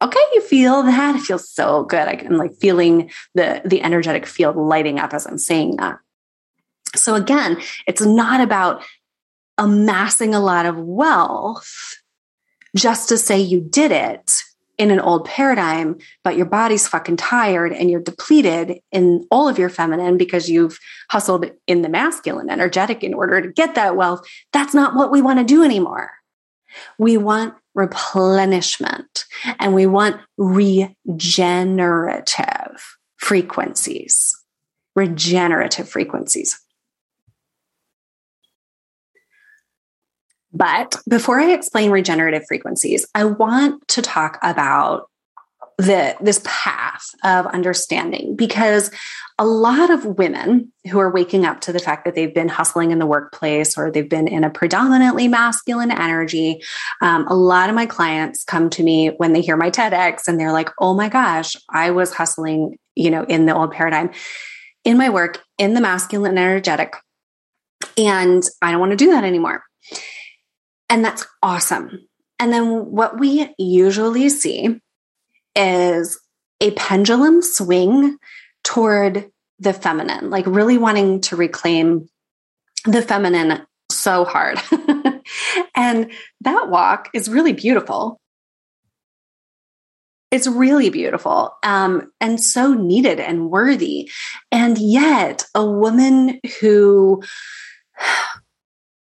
okay 0.00 0.20
you 0.32 0.40
feel 0.40 0.84
that 0.84 1.16
it 1.16 1.20
feels 1.20 1.50
so 1.50 1.82
good 1.82 2.06
i'm 2.06 2.36
like 2.36 2.54
feeling 2.60 3.10
the 3.34 3.60
the 3.64 3.82
energetic 3.82 4.26
field 4.26 4.54
lighting 4.54 5.00
up 5.00 5.12
as 5.12 5.26
i'm 5.26 5.38
saying 5.38 5.74
that 5.76 5.98
so 6.94 7.14
again, 7.14 7.60
it's 7.86 8.02
not 8.02 8.40
about 8.40 8.82
amassing 9.56 10.34
a 10.34 10.40
lot 10.40 10.66
of 10.66 10.78
wealth 10.78 11.96
just 12.76 13.08
to 13.08 13.18
say 13.18 13.38
you 13.38 13.60
did 13.60 13.90
it 13.90 14.42
in 14.78 14.90
an 14.92 15.00
old 15.00 15.24
paradigm, 15.24 15.98
but 16.22 16.36
your 16.36 16.46
body's 16.46 16.86
fucking 16.86 17.16
tired 17.16 17.72
and 17.72 17.90
you're 17.90 18.00
depleted 18.00 18.78
in 18.92 19.26
all 19.30 19.48
of 19.48 19.58
your 19.58 19.68
feminine 19.68 20.16
because 20.16 20.48
you've 20.48 20.78
hustled 21.10 21.50
in 21.66 21.82
the 21.82 21.88
masculine 21.88 22.48
energetic 22.48 23.02
in 23.02 23.12
order 23.12 23.42
to 23.42 23.52
get 23.52 23.74
that 23.74 23.96
wealth. 23.96 24.24
That's 24.52 24.74
not 24.74 24.94
what 24.94 25.10
we 25.10 25.20
want 25.20 25.40
to 25.40 25.44
do 25.44 25.64
anymore. 25.64 26.12
We 26.96 27.16
want 27.16 27.54
replenishment 27.74 29.24
and 29.58 29.74
we 29.74 29.86
want 29.86 30.20
regenerative 30.36 30.86
frequencies, 33.16 34.36
regenerative 34.94 35.88
frequencies. 35.88 36.60
But 40.58 40.96
before 41.08 41.38
I 41.38 41.52
explain 41.52 41.92
regenerative 41.92 42.42
frequencies, 42.48 43.06
I 43.14 43.24
want 43.24 43.86
to 43.88 44.02
talk 44.02 44.40
about 44.42 45.08
the 45.76 46.16
this 46.20 46.40
path 46.44 47.04
of 47.22 47.46
understanding 47.46 48.34
because 48.34 48.90
a 49.38 49.46
lot 49.46 49.90
of 49.90 50.04
women 50.04 50.72
who 50.90 50.98
are 50.98 51.12
waking 51.12 51.46
up 51.46 51.60
to 51.60 51.72
the 51.72 51.78
fact 51.78 52.04
that 52.04 52.16
they've 52.16 52.34
been 52.34 52.48
hustling 52.48 52.90
in 52.90 52.98
the 52.98 53.06
workplace 53.06 53.78
or 53.78 53.88
they've 53.88 54.08
been 54.08 54.26
in 54.26 54.42
a 54.42 54.50
predominantly 54.50 55.28
masculine 55.28 55.92
energy 55.92 56.60
um, 57.00 57.28
a 57.28 57.36
lot 57.36 57.68
of 57.68 57.76
my 57.76 57.86
clients 57.86 58.42
come 58.42 58.68
to 58.68 58.82
me 58.82 59.10
when 59.18 59.32
they 59.32 59.40
hear 59.40 59.56
my 59.56 59.70
tedx 59.70 60.26
and 60.26 60.40
they're 60.40 60.50
like 60.50 60.70
oh 60.80 60.94
my 60.94 61.08
gosh 61.08 61.54
i 61.70 61.92
was 61.92 62.12
hustling 62.12 62.76
you 62.96 63.12
know 63.12 63.22
in 63.22 63.46
the 63.46 63.54
old 63.54 63.70
paradigm 63.70 64.10
in 64.84 64.98
my 64.98 65.08
work 65.08 65.44
in 65.58 65.74
the 65.74 65.80
masculine 65.80 66.36
energetic 66.36 66.96
and 67.96 68.42
i 68.62 68.72
don't 68.72 68.80
want 68.80 68.90
to 68.90 68.96
do 68.96 69.12
that 69.12 69.22
anymore 69.22 69.62
and 70.88 71.04
that's 71.04 71.26
awesome. 71.42 72.08
And 72.38 72.52
then 72.52 72.86
what 72.86 73.18
we 73.18 73.52
usually 73.58 74.28
see 74.28 74.80
is 75.56 76.18
a 76.60 76.70
pendulum 76.72 77.42
swing 77.42 78.16
toward 78.62 79.30
the 79.58 79.72
feminine, 79.72 80.30
like 80.30 80.46
really 80.46 80.78
wanting 80.78 81.20
to 81.22 81.36
reclaim 81.36 82.08
the 82.84 83.02
feminine 83.02 83.66
so 83.90 84.24
hard. 84.24 84.60
and 85.74 86.12
that 86.42 86.68
walk 86.68 87.08
is 87.12 87.28
really 87.28 87.52
beautiful. 87.52 88.20
It's 90.30 90.46
really 90.46 90.90
beautiful 90.90 91.54
um, 91.62 92.12
and 92.20 92.40
so 92.40 92.74
needed 92.74 93.18
and 93.18 93.50
worthy. 93.50 94.10
And 94.52 94.76
yet, 94.78 95.44
a 95.54 95.64
woman 95.64 96.38
who 96.60 97.22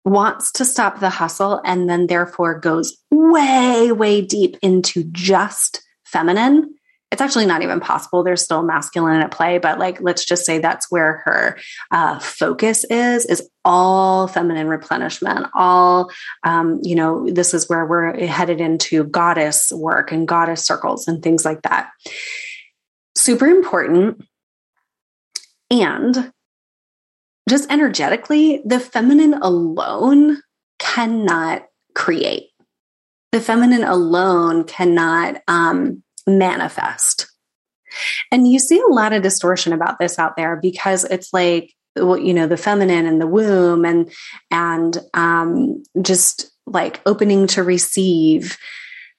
wants 0.06 0.52
to 0.52 0.64
stop 0.64 1.00
the 1.00 1.10
hustle 1.10 1.60
and 1.64 1.90
then 1.90 2.06
therefore 2.06 2.58
goes 2.58 2.96
way, 3.10 3.90
way 3.92 4.22
deep 4.22 4.56
into 4.62 5.04
just 5.12 5.82
feminine, 6.04 6.72
it's 7.12 7.20
actually 7.20 7.46
not 7.46 7.62
even 7.62 7.80
possible. 7.80 8.22
There's 8.22 8.42
still 8.42 8.62
masculine 8.62 9.20
at 9.20 9.30
play, 9.30 9.58
but 9.58 9.78
like, 9.78 10.00
let's 10.00 10.24
just 10.24 10.44
say 10.44 10.58
that's 10.58 10.90
where 10.90 11.22
her 11.24 11.58
uh, 11.90 12.18
focus 12.18 12.84
is, 12.84 13.26
is 13.26 13.48
all 13.64 14.28
feminine 14.28 14.68
replenishment, 14.68 15.46
all, 15.54 16.10
um, 16.44 16.80
you 16.82 16.94
know, 16.94 17.28
this 17.28 17.52
is 17.52 17.68
where 17.68 17.84
we're 17.84 18.26
headed 18.26 18.60
into 18.60 19.04
goddess 19.04 19.70
work 19.72 20.12
and 20.12 20.28
goddess 20.28 20.64
circles 20.64 21.06
and 21.08 21.22
things 21.22 21.44
like 21.44 21.62
that. 21.62 21.90
Super 23.16 23.46
important. 23.46 24.24
And 25.70 26.32
just 27.48 27.70
energetically, 27.70 28.62
the 28.64 28.80
feminine 28.80 29.34
alone 29.34 30.40
cannot 30.78 31.66
create. 31.94 32.50
The 33.32 33.40
feminine 33.40 33.84
alone 33.84 34.64
cannot 34.64 35.42
um, 35.48 36.02
manifest. 36.26 37.30
And 38.30 38.50
you 38.50 38.58
see 38.58 38.80
a 38.80 38.92
lot 38.92 39.12
of 39.12 39.22
distortion 39.22 39.72
about 39.72 39.98
this 39.98 40.18
out 40.18 40.36
there 40.36 40.56
because 40.56 41.04
it's 41.04 41.32
like, 41.32 41.72
well, 41.94 42.18
you 42.18 42.34
know, 42.34 42.46
the 42.46 42.56
feminine 42.56 43.06
and 43.06 43.20
the 43.20 43.26
womb 43.26 43.84
and 43.84 44.12
and 44.50 44.98
um, 45.14 45.82
just 46.02 46.50
like 46.66 47.00
opening 47.06 47.46
to 47.46 47.62
receive 47.62 48.58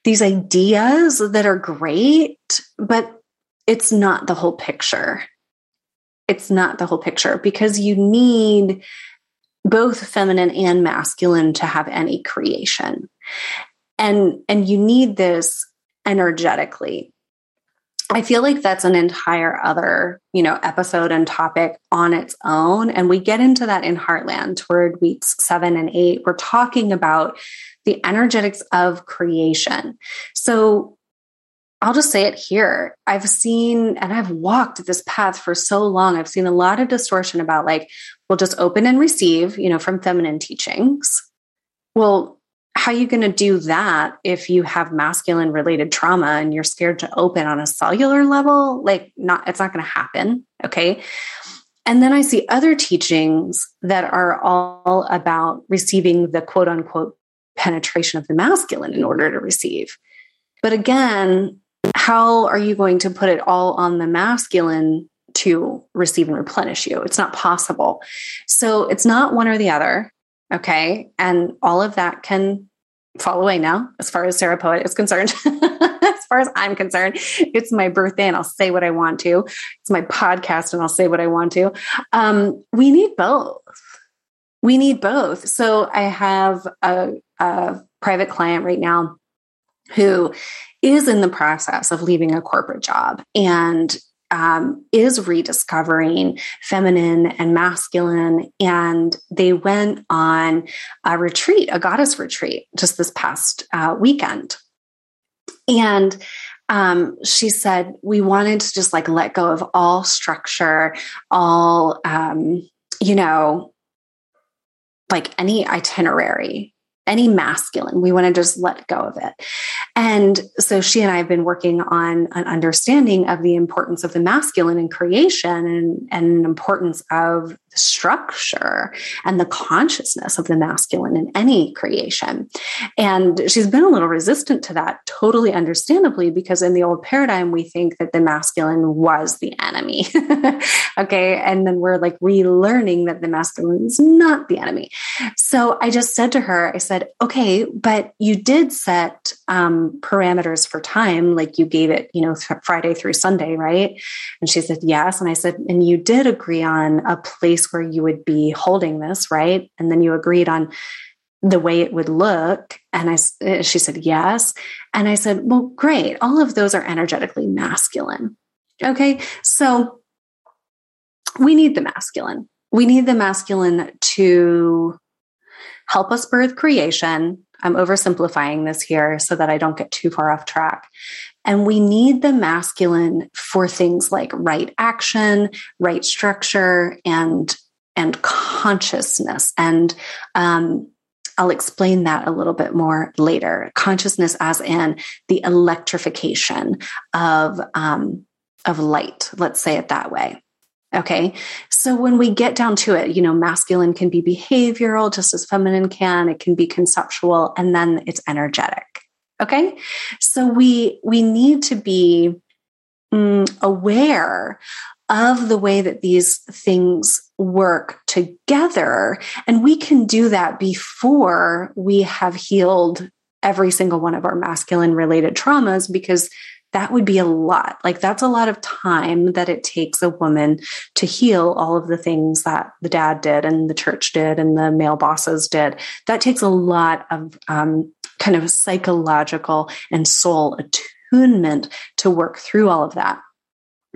these 0.04 0.22
ideas 0.22 1.18
that 1.18 1.46
are 1.46 1.58
great, 1.58 2.60
but 2.78 3.20
it's 3.66 3.90
not 3.90 4.26
the 4.26 4.34
whole 4.34 4.52
picture. 4.52 5.24
It's 6.28 6.50
not 6.50 6.78
the 6.78 6.86
whole 6.86 6.98
picture 6.98 7.38
because 7.38 7.80
you 7.80 7.96
need 7.96 8.84
both 9.64 10.06
feminine 10.06 10.50
and 10.50 10.82
masculine 10.82 11.52
to 11.54 11.66
have 11.66 11.88
any 11.88 12.22
creation. 12.22 13.08
And 13.98 14.40
and 14.48 14.68
you 14.68 14.78
need 14.78 15.16
this 15.16 15.66
energetically. 16.06 17.12
I 18.10 18.22
feel 18.22 18.40
like 18.40 18.62
that's 18.62 18.84
an 18.84 18.94
entire 18.94 19.62
other, 19.62 20.20
you 20.32 20.42
know, 20.42 20.58
episode 20.62 21.12
and 21.12 21.26
topic 21.26 21.78
on 21.92 22.14
its 22.14 22.34
own. 22.42 22.90
And 22.90 23.08
we 23.08 23.18
get 23.18 23.40
into 23.40 23.66
that 23.66 23.84
in 23.84 23.96
Heartland 23.96 24.56
toward 24.56 25.00
weeks 25.02 25.36
seven 25.38 25.76
and 25.76 25.90
eight. 25.92 26.22
We're 26.24 26.36
talking 26.36 26.92
about 26.92 27.38
the 27.84 28.04
energetics 28.06 28.62
of 28.72 29.06
creation. 29.06 29.98
So 30.34 30.97
I'll 31.80 31.94
just 31.94 32.10
say 32.10 32.24
it 32.24 32.34
here. 32.34 32.96
I've 33.06 33.28
seen 33.28 33.96
and 33.98 34.12
I've 34.12 34.30
walked 34.30 34.84
this 34.84 35.02
path 35.06 35.38
for 35.38 35.54
so 35.54 35.84
long. 35.84 36.16
I've 36.16 36.28
seen 36.28 36.46
a 36.46 36.52
lot 36.52 36.80
of 36.80 36.88
distortion 36.88 37.40
about 37.40 37.66
like, 37.66 37.88
we'll 38.28 38.36
just 38.36 38.58
open 38.58 38.84
and 38.86 38.98
receive, 38.98 39.58
you 39.58 39.68
know, 39.68 39.78
from 39.78 40.00
feminine 40.00 40.40
teachings. 40.40 41.22
Well, 41.94 42.40
how 42.74 42.92
are 42.92 42.96
you 42.96 43.06
going 43.06 43.22
to 43.22 43.32
do 43.32 43.58
that 43.60 44.18
if 44.24 44.50
you 44.50 44.62
have 44.62 44.92
masculine 44.92 45.52
related 45.52 45.92
trauma 45.92 46.26
and 46.26 46.52
you're 46.52 46.64
scared 46.64 47.00
to 47.00 47.18
open 47.18 47.46
on 47.46 47.60
a 47.60 47.66
cellular 47.66 48.24
level? 48.24 48.82
Like, 48.84 49.12
not, 49.16 49.48
it's 49.48 49.60
not 49.60 49.72
going 49.72 49.84
to 49.84 49.90
happen. 49.90 50.46
Okay. 50.64 51.02
And 51.86 52.02
then 52.02 52.12
I 52.12 52.22
see 52.22 52.46
other 52.48 52.74
teachings 52.74 53.66
that 53.82 54.04
are 54.12 54.40
all 54.42 55.04
about 55.10 55.62
receiving 55.68 56.32
the 56.32 56.42
quote 56.42 56.68
unquote 56.68 57.16
penetration 57.56 58.18
of 58.18 58.26
the 58.26 58.34
masculine 58.34 58.94
in 58.94 59.04
order 59.04 59.30
to 59.30 59.40
receive. 59.40 59.96
But 60.62 60.72
again, 60.72 61.60
how 61.98 62.46
are 62.46 62.58
you 62.58 62.76
going 62.76 63.00
to 63.00 63.10
put 63.10 63.28
it 63.28 63.40
all 63.40 63.74
on 63.74 63.98
the 63.98 64.06
masculine 64.06 65.10
to 65.34 65.84
receive 65.94 66.28
and 66.28 66.36
replenish 66.36 66.86
you? 66.86 67.02
It's 67.02 67.18
not 67.18 67.32
possible. 67.32 68.00
So 68.46 68.88
it's 68.88 69.04
not 69.04 69.34
one 69.34 69.48
or 69.48 69.58
the 69.58 69.70
other. 69.70 70.12
Okay. 70.54 71.10
And 71.18 71.54
all 71.60 71.82
of 71.82 71.96
that 71.96 72.22
can 72.22 72.68
fall 73.18 73.42
away 73.42 73.58
now, 73.58 73.88
as 73.98 74.08
far 74.10 74.24
as 74.24 74.38
Sarah 74.38 74.56
Poet 74.56 74.86
is 74.86 74.94
concerned. 74.94 75.34
as 75.44 76.24
far 76.28 76.38
as 76.38 76.48
I'm 76.54 76.76
concerned, 76.76 77.16
it's 77.18 77.72
my 77.72 77.88
birthday 77.88 78.28
and 78.28 78.36
I'll 78.36 78.44
say 78.44 78.70
what 78.70 78.84
I 78.84 78.90
want 78.90 79.18
to. 79.20 79.44
It's 79.80 79.90
my 79.90 80.02
podcast 80.02 80.72
and 80.72 80.80
I'll 80.80 80.88
say 80.88 81.08
what 81.08 81.20
I 81.20 81.26
want 81.26 81.50
to. 81.52 81.72
Um, 82.12 82.64
we 82.72 82.92
need 82.92 83.16
both. 83.16 83.58
We 84.62 84.78
need 84.78 85.00
both. 85.00 85.48
So 85.48 85.90
I 85.92 86.02
have 86.02 86.64
a, 86.80 87.14
a 87.40 87.80
private 88.00 88.28
client 88.28 88.64
right 88.64 88.78
now 88.78 89.17
who 89.90 90.32
is 90.82 91.08
in 91.08 91.20
the 91.20 91.28
process 91.28 91.90
of 91.90 92.02
leaving 92.02 92.34
a 92.34 92.40
corporate 92.40 92.82
job 92.82 93.22
and 93.34 93.98
um, 94.30 94.84
is 94.92 95.26
rediscovering 95.26 96.38
feminine 96.62 97.26
and 97.26 97.54
masculine. 97.54 98.52
And 98.60 99.16
they 99.30 99.52
went 99.52 100.04
on 100.10 100.68
a 101.04 101.18
retreat, 101.18 101.68
a 101.72 101.78
goddess 101.78 102.18
retreat, 102.18 102.66
just 102.76 102.98
this 102.98 103.10
past 103.14 103.64
uh, 103.72 103.96
weekend. 103.98 104.56
And 105.66 106.16
um, 106.68 107.16
she 107.24 107.48
said, 107.48 107.94
we 108.02 108.20
wanted 108.20 108.60
to 108.60 108.72
just 108.72 108.92
like 108.92 109.08
let 109.08 109.32
go 109.32 109.50
of 109.50 109.64
all 109.72 110.04
structure, 110.04 110.94
all, 111.30 111.98
um, 112.04 112.68
you 113.00 113.14
know, 113.14 113.72
like 115.10 115.30
any 115.40 115.66
itinerary 115.66 116.74
any 117.08 117.26
masculine. 117.26 118.00
We 118.00 118.12
want 118.12 118.26
to 118.26 118.32
just 118.32 118.58
let 118.58 118.86
go 118.86 118.96
of 118.96 119.16
it. 119.16 119.34
And 119.96 120.40
so 120.58 120.80
she 120.80 121.00
and 121.02 121.10
I 121.10 121.16
have 121.16 121.28
been 121.28 121.44
working 121.44 121.80
on 121.80 122.28
an 122.32 122.44
understanding 122.44 123.28
of 123.28 123.42
the 123.42 123.54
importance 123.54 124.04
of 124.04 124.12
the 124.12 124.20
masculine 124.20 124.78
in 124.78 124.88
creation 124.88 125.66
and, 125.66 126.08
and 126.10 126.44
importance 126.44 127.02
of 127.10 127.58
the 127.70 127.78
structure 127.78 128.92
and 129.24 129.38
the 129.38 129.46
consciousness 129.46 130.38
of 130.38 130.46
the 130.46 130.56
masculine 130.56 131.16
in 131.16 131.30
any 131.34 131.72
creation. 131.72 132.48
And 132.96 133.40
she's 133.48 133.66
been 133.66 133.84
a 133.84 133.88
little 133.88 134.08
resistant 134.08 134.62
to 134.64 134.74
that, 134.74 135.04
totally 135.06 135.52
understandably, 135.52 136.30
because 136.30 136.62
in 136.62 136.74
the 136.74 136.82
old 136.82 137.02
paradigm, 137.02 137.50
we 137.50 137.62
think 137.62 137.98
that 137.98 138.12
the 138.12 138.20
masculine 138.20 138.94
was 138.94 139.38
the 139.38 139.54
enemy. 139.60 140.06
okay. 140.98 141.40
And 141.40 141.66
then 141.66 141.76
we're 141.76 141.98
like 141.98 142.18
relearning 142.20 143.06
that 143.06 143.20
the 143.20 143.28
masculine 143.28 143.86
is 143.86 143.98
not 143.98 144.48
the 144.48 144.58
enemy. 144.58 144.90
So 145.36 145.78
I 145.80 145.90
just 145.90 146.14
said 146.14 146.32
to 146.32 146.40
her, 146.40 146.74
I 146.74 146.78
said, 146.78 147.08
okay, 147.20 147.64
but 147.64 148.14
you 148.18 148.36
did 148.36 148.72
set 148.72 149.32
um, 149.48 149.98
parameters 150.00 150.66
for 150.66 150.80
time, 150.80 151.34
like 151.34 151.58
you 151.58 151.66
gave 151.66 151.90
it, 151.90 152.10
you 152.14 152.22
know, 152.22 152.34
th- 152.34 152.60
Friday 152.62 152.94
through 152.94 153.14
Sunday, 153.14 153.56
right? 153.56 154.00
And 154.40 154.48
she 154.48 154.60
said, 154.60 154.78
yes. 154.82 155.20
And 155.20 155.28
I 155.28 155.34
said, 155.34 155.56
and 155.68 155.86
you 155.86 155.96
did 155.96 156.26
agree 156.26 156.62
on 156.62 157.00
a 157.06 157.16
place 157.16 157.57
where 157.66 157.82
you 157.82 158.02
would 158.02 158.24
be 158.24 158.50
holding 158.50 159.00
this, 159.00 159.30
right? 159.30 159.70
And 159.78 159.90
then 159.90 160.02
you 160.02 160.14
agreed 160.14 160.48
on 160.48 160.70
the 161.42 161.60
way 161.60 161.80
it 161.80 161.92
would 161.92 162.08
look. 162.08 162.78
And 162.92 163.10
I, 163.10 163.16
eh, 163.40 163.62
she 163.62 163.78
said, 163.78 163.98
yes. 163.98 164.54
And 164.92 165.08
I 165.08 165.14
said, 165.14 165.40
well, 165.42 165.72
great. 165.76 166.16
All 166.20 166.40
of 166.40 166.54
those 166.54 166.74
are 166.74 166.84
energetically 166.84 167.46
masculine. 167.46 168.36
Okay. 168.82 169.20
So 169.42 170.00
we 171.38 171.54
need 171.54 171.74
the 171.74 171.82
masculine. 171.82 172.48
We 172.72 172.86
need 172.86 173.06
the 173.06 173.14
masculine 173.14 173.92
to 174.00 174.98
help 175.88 176.10
us 176.12 176.26
birth 176.26 176.56
creation. 176.56 177.44
I'm 177.62 177.74
oversimplifying 177.74 178.64
this 178.64 178.82
here 178.82 179.18
so 179.18 179.34
that 179.36 179.50
I 179.50 179.58
don't 179.58 179.76
get 179.76 179.90
too 179.90 180.10
far 180.10 180.30
off 180.30 180.44
track. 180.44 180.86
And 181.44 181.66
we 181.66 181.80
need 181.80 182.22
the 182.22 182.32
masculine 182.32 183.30
for 183.34 183.66
things 183.66 184.12
like 184.12 184.30
right 184.34 184.74
action, 184.78 185.50
right 185.78 186.04
structure, 186.04 186.98
and 187.04 187.54
and 187.96 188.20
consciousness. 188.22 189.52
And 189.56 189.94
um, 190.34 190.88
I'll 191.36 191.50
explain 191.50 192.04
that 192.04 192.28
a 192.28 192.32
little 192.32 192.52
bit 192.52 192.74
more 192.74 193.12
later. 193.16 193.70
Consciousness, 193.74 194.36
as 194.40 194.60
in 194.60 194.98
the 195.28 195.40
electrification 195.44 196.78
of 197.14 197.60
um, 197.74 198.26
of 198.66 198.78
light. 198.78 199.30
Let's 199.36 199.60
say 199.60 199.76
it 199.78 199.88
that 199.88 200.10
way. 200.10 200.42
Okay. 200.94 201.34
So 201.70 201.94
when 201.94 202.16
we 202.18 202.30
get 202.30 202.54
down 202.54 202.74
to 202.76 202.94
it, 202.94 203.14
you 203.14 203.20
know, 203.20 203.34
masculine 203.34 203.92
can 203.92 204.08
be 204.08 204.22
behavioral 204.22 205.12
just 205.12 205.34
as 205.34 205.44
feminine 205.44 205.88
can, 205.90 206.28
it 206.28 206.40
can 206.40 206.54
be 206.54 206.66
conceptual, 206.66 207.52
and 207.58 207.74
then 207.74 208.02
it's 208.06 208.22
energetic. 208.26 208.87
Okay. 209.40 209.78
So 210.20 210.46
we, 210.46 211.00
we 211.04 211.22
need 211.22 211.62
to 211.64 211.76
be 211.76 212.34
mm, 213.12 213.58
aware 213.62 214.58
of 215.08 215.48
the 215.48 215.58
way 215.58 215.80
that 215.80 216.02
these 216.02 216.38
things 216.38 217.22
work 217.38 218.00
together. 218.06 219.18
And 219.46 219.64
we 219.64 219.76
can 219.76 220.06
do 220.06 220.28
that 220.28 220.58
before 220.58 221.72
we 221.76 222.02
have 222.02 222.34
healed 222.34 223.08
every 223.42 223.70
single 223.70 224.00
one 224.00 224.14
of 224.14 224.24
our 224.24 224.34
masculine 224.34 224.94
related 224.94 225.34
traumas 225.34 225.90
because 225.90 226.28
that 226.72 226.92
would 226.92 227.06
be 227.06 227.16
a 227.18 227.24
lot. 227.24 227.78
Like 227.82 228.00
that's 228.00 228.22
a 228.22 228.28
lot 228.28 228.48
of 228.48 228.60
time 228.60 229.32
that 229.32 229.48
it 229.48 229.64
takes 229.64 230.02
a 230.02 230.10
woman 230.10 230.58
to 230.96 231.06
heal 231.06 231.54
all 231.56 231.76
of 231.76 231.88
the 231.88 231.96
things 231.96 232.42
that 232.42 232.72
the 232.82 232.90
dad 232.90 233.22
did 233.22 233.46
and 233.46 233.70
the 233.70 233.74
church 233.74 234.12
did 234.12 234.38
and 234.38 234.58
the 234.58 234.70
male 234.70 234.96
bosses 234.96 235.48
did. 235.48 235.76
That 236.06 236.20
takes 236.20 236.42
a 236.42 236.48
lot 236.48 237.06
of 237.10 237.38
um, 237.48 237.92
kind 238.18 238.36
of 238.36 238.50
psychological 238.50 239.70
and 239.90 240.06
soul 240.06 240.58
attunement 240.58 241.68
to 241.98 242.10
work 242.10 242.38
through 242.38 242.68
all 242.68 242.84
of 242.84 242.94
that. 242.94 243.20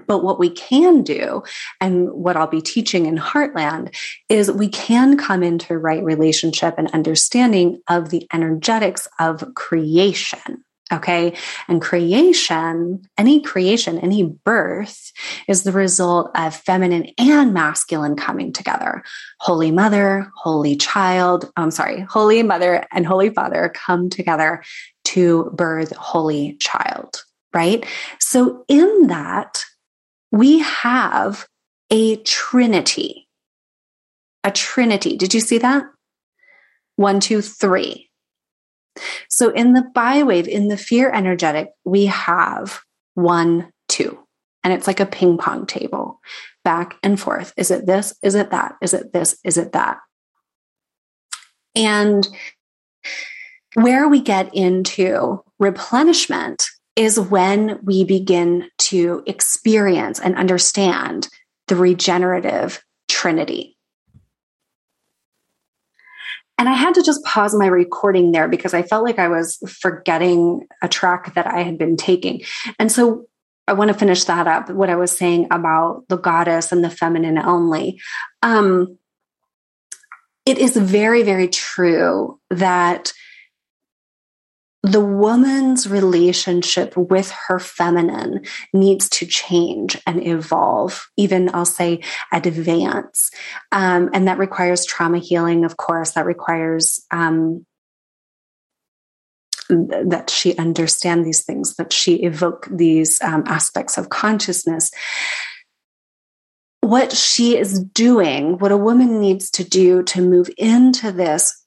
But 0.06 0.24
what 0.24 0.38
we 0.38 0.50
can 0.50 1.02
do, 1.02 1.42
and 1.80 2.10
what 2.10 2.36
I'll 2.36 2.46
be 2.46 2.62
teaching 2.62 3.06
in 3.06 3.16
Heartland, 3.16 3.94
is 4.28 4.50
we 4.50 4.68
can 4.68 5.16
come 5.16 5.42
into 5.42 5.76
right 5.76 6.02
relationship 6.02 6.74
and 6.78 6.90
understanding 6.92 7.82
of 7.88 8.08
the 8.08 8.26
energetics 8.32 9.06
of 9.20 9.54
creation. 9.54 10.64
Okay. 10.92 11.34
And 11.68 11.80
creation, 11.80 13.02
any 13.16 13.40
creation, 13.40 13.98
any 13.98 14.24
birth 14.24 15.12
is 15.48 15.62
the 15.62 15.72
result 15.72 16.30
of 16.34 16.54
feminine 16.54 17.06
and 17.18 17.54
masculine 17.54 18.14
coming 18.14 18.52
together. 18.52 19.02
Holy 19.40 19.70
Mother, 19.70 20.30
Holy 20.36 20.76
Child, 20.76 21.50
I'm 21.56 21.70
sorry, 21.70 22.02
Holy 22.02 22.42
Mother 22.42 22.86
and 22.92 23.06
Holy 23.06 23.30
Father 23.30 23.72
come 23.74 24.10
together 24.10 24.62
to 25.04 25.50
birth 25.54 25.96
Holy 25.96 26.56
Child, 26.58 27.24
right? 27.54 27.86
So 28.20 28.64
in 28.68 29.06
that, 29.06 29.64
we 30.30 30.60
have 30.60 31.46
a 31.90 32.16
trinity. 32.16 33.28
a 34.44 34.50
trinity. 34.50 35.16
Did 35.16 35.34
you 35.34 35.40
see 35.40 35.58
that? 35.58 35.84
One, 36.96 37.20
two, 37.20 37.40
three. 37.40 38.10
So 39.28 39.50
in 39.50 39.72
the 39.72 39.84
bi 39.94 40.22
wave, 40.22 40.48
in 40.48 40.68
the 40.68 40.76
fear 40.76 41.10
energetic, 41.10 41.70
we 41.84 42.06
have 42.06 42.80
one, 43.14 43.72
two, 43.88 44.18
and 44.64 44.72
it's 44.72 44.86
like 44.86 45.00
a 45.00 45.06
ping 45.06 45.38
pong 45.38 45.66
table 45.66 46.20
back 46.64 46.96
and 47.02 47.18
forth. 47.18 47.52
Is 47.56 47.70
it 47.70 47.86
this? 47.86 48.14
Is 48.22 48.34
it 48.34 48.50
that? 48.50 48.76
Is 48.80 48.94
it 48.94 49.12
this? 49.12 49.36
Is 49.44 49.56
it 49.56 49.72
that? 49.72 49.98
And 51.74 52.28
where 53.74 54.08
we 54.08 54.20
get 54.20 54.54
into 54.54 55.42
replenishment 55.58 56.64
is 56.94 57.18
when 57.18 57.78
we 57.82 58.04
begin 58.04 58.68
to 58.76 59.22
experience 59.26 60.20
and 60.20 60.36
understand 60.36 61.28
the 61.68 61.76
regenerative 61.76 62.84
trinity. 63.08 63.71
And 66.62 66.68
I 66.68 66.74
had 66.74 66.94
to 66.94 67.02
just 67.02 67.24
pause 67.24 67.56
my 67.56 67.66
recording 67.66 68.30
there 68.30 68.46
because 68.46 68.72
I 68.72 68.84
felt 68.84 69.02
like 69.02 69.18
I 69.18 69.26
was 69.26 69.58
forgetting 69.66 70.68
a 70.80 70.86
track 70.86 71.34
that 71.34 71.44
I 71.44 71.62
had 71.62 71.76
been 71.76 71.96
taking. 71.96 72.42
And 72.78 72.92
so 72.92 73.26
I 73.66 73.72
want 73.72 73.88
to 73.88 73.98
finish 73.98 74.22
that 74.26 74.46
up, 74.46 74.70
what 74.70 74.88
I 74.88 74.94
was 74.94 75.10
saying 75.10 75.48
about 75.50 76.04
the 76.08 76.18
goddess 76.18 76.70
and 76.70 76.84
the 76.84 76.88
feminine 76.88 77.36
only. 77.36 78.00
Um, 78.44 78.96
it 80.46 80.56
is 80.58 80.76
very, 80.76 81.24
very 81.24 81.48
true 81.48 82.38
that 82.50 83.12
the 84.82 85.00
woman's 85.00 85.88
relationship 85.88 86.96
with 86.96 87.30
her 87.30 87.60
feminine 87.60 88.44
needs 88.72 89.08
to 89.10 89.26
change 89.26 90.00
and 90.06 90.26
evolve, 90.26 91.08
even 91.16 91.54
I'll 91.54 91.64
say 91.64 92.02
advance. 92.32 93.30
Um, 93.70 94.10
and 94.12 94.26
that 94.26 94.38
requires 94.38 94.84
trauma 94.84 95.18
healing, 95.18 95.64
of 95.64 95.76
course, 95.76 96.12
that 96.12 96.26
requires 96.26 97.06
um, 97.12 97.64
that 99.68 100.30
she 100.30 100.56
understand 100.56 101.24
these 101.24 101.44
things, 101.44 101.76
that 101.76 101.92
she 101.92 102.16
evoke 102.24 102.66
these 102.68 103.22
um, 103.22 103.44
aspects 103.46 103.96
of 103.96 104.08
consciousness. 104.08 104.90
What 106.80 107.12
she 107.12 107.56
is 107.56 107.78
doing, 107.78 108.58
what 108.58 108.72
a 108.72 108.76
woman 108.76 109.20
needs 109.20 109.48
to 109.52 109.64
do 109.64 110.02
to 110.04 110.20
move 110.20 110.50
into 110.58 111.12
this 111.12 111.61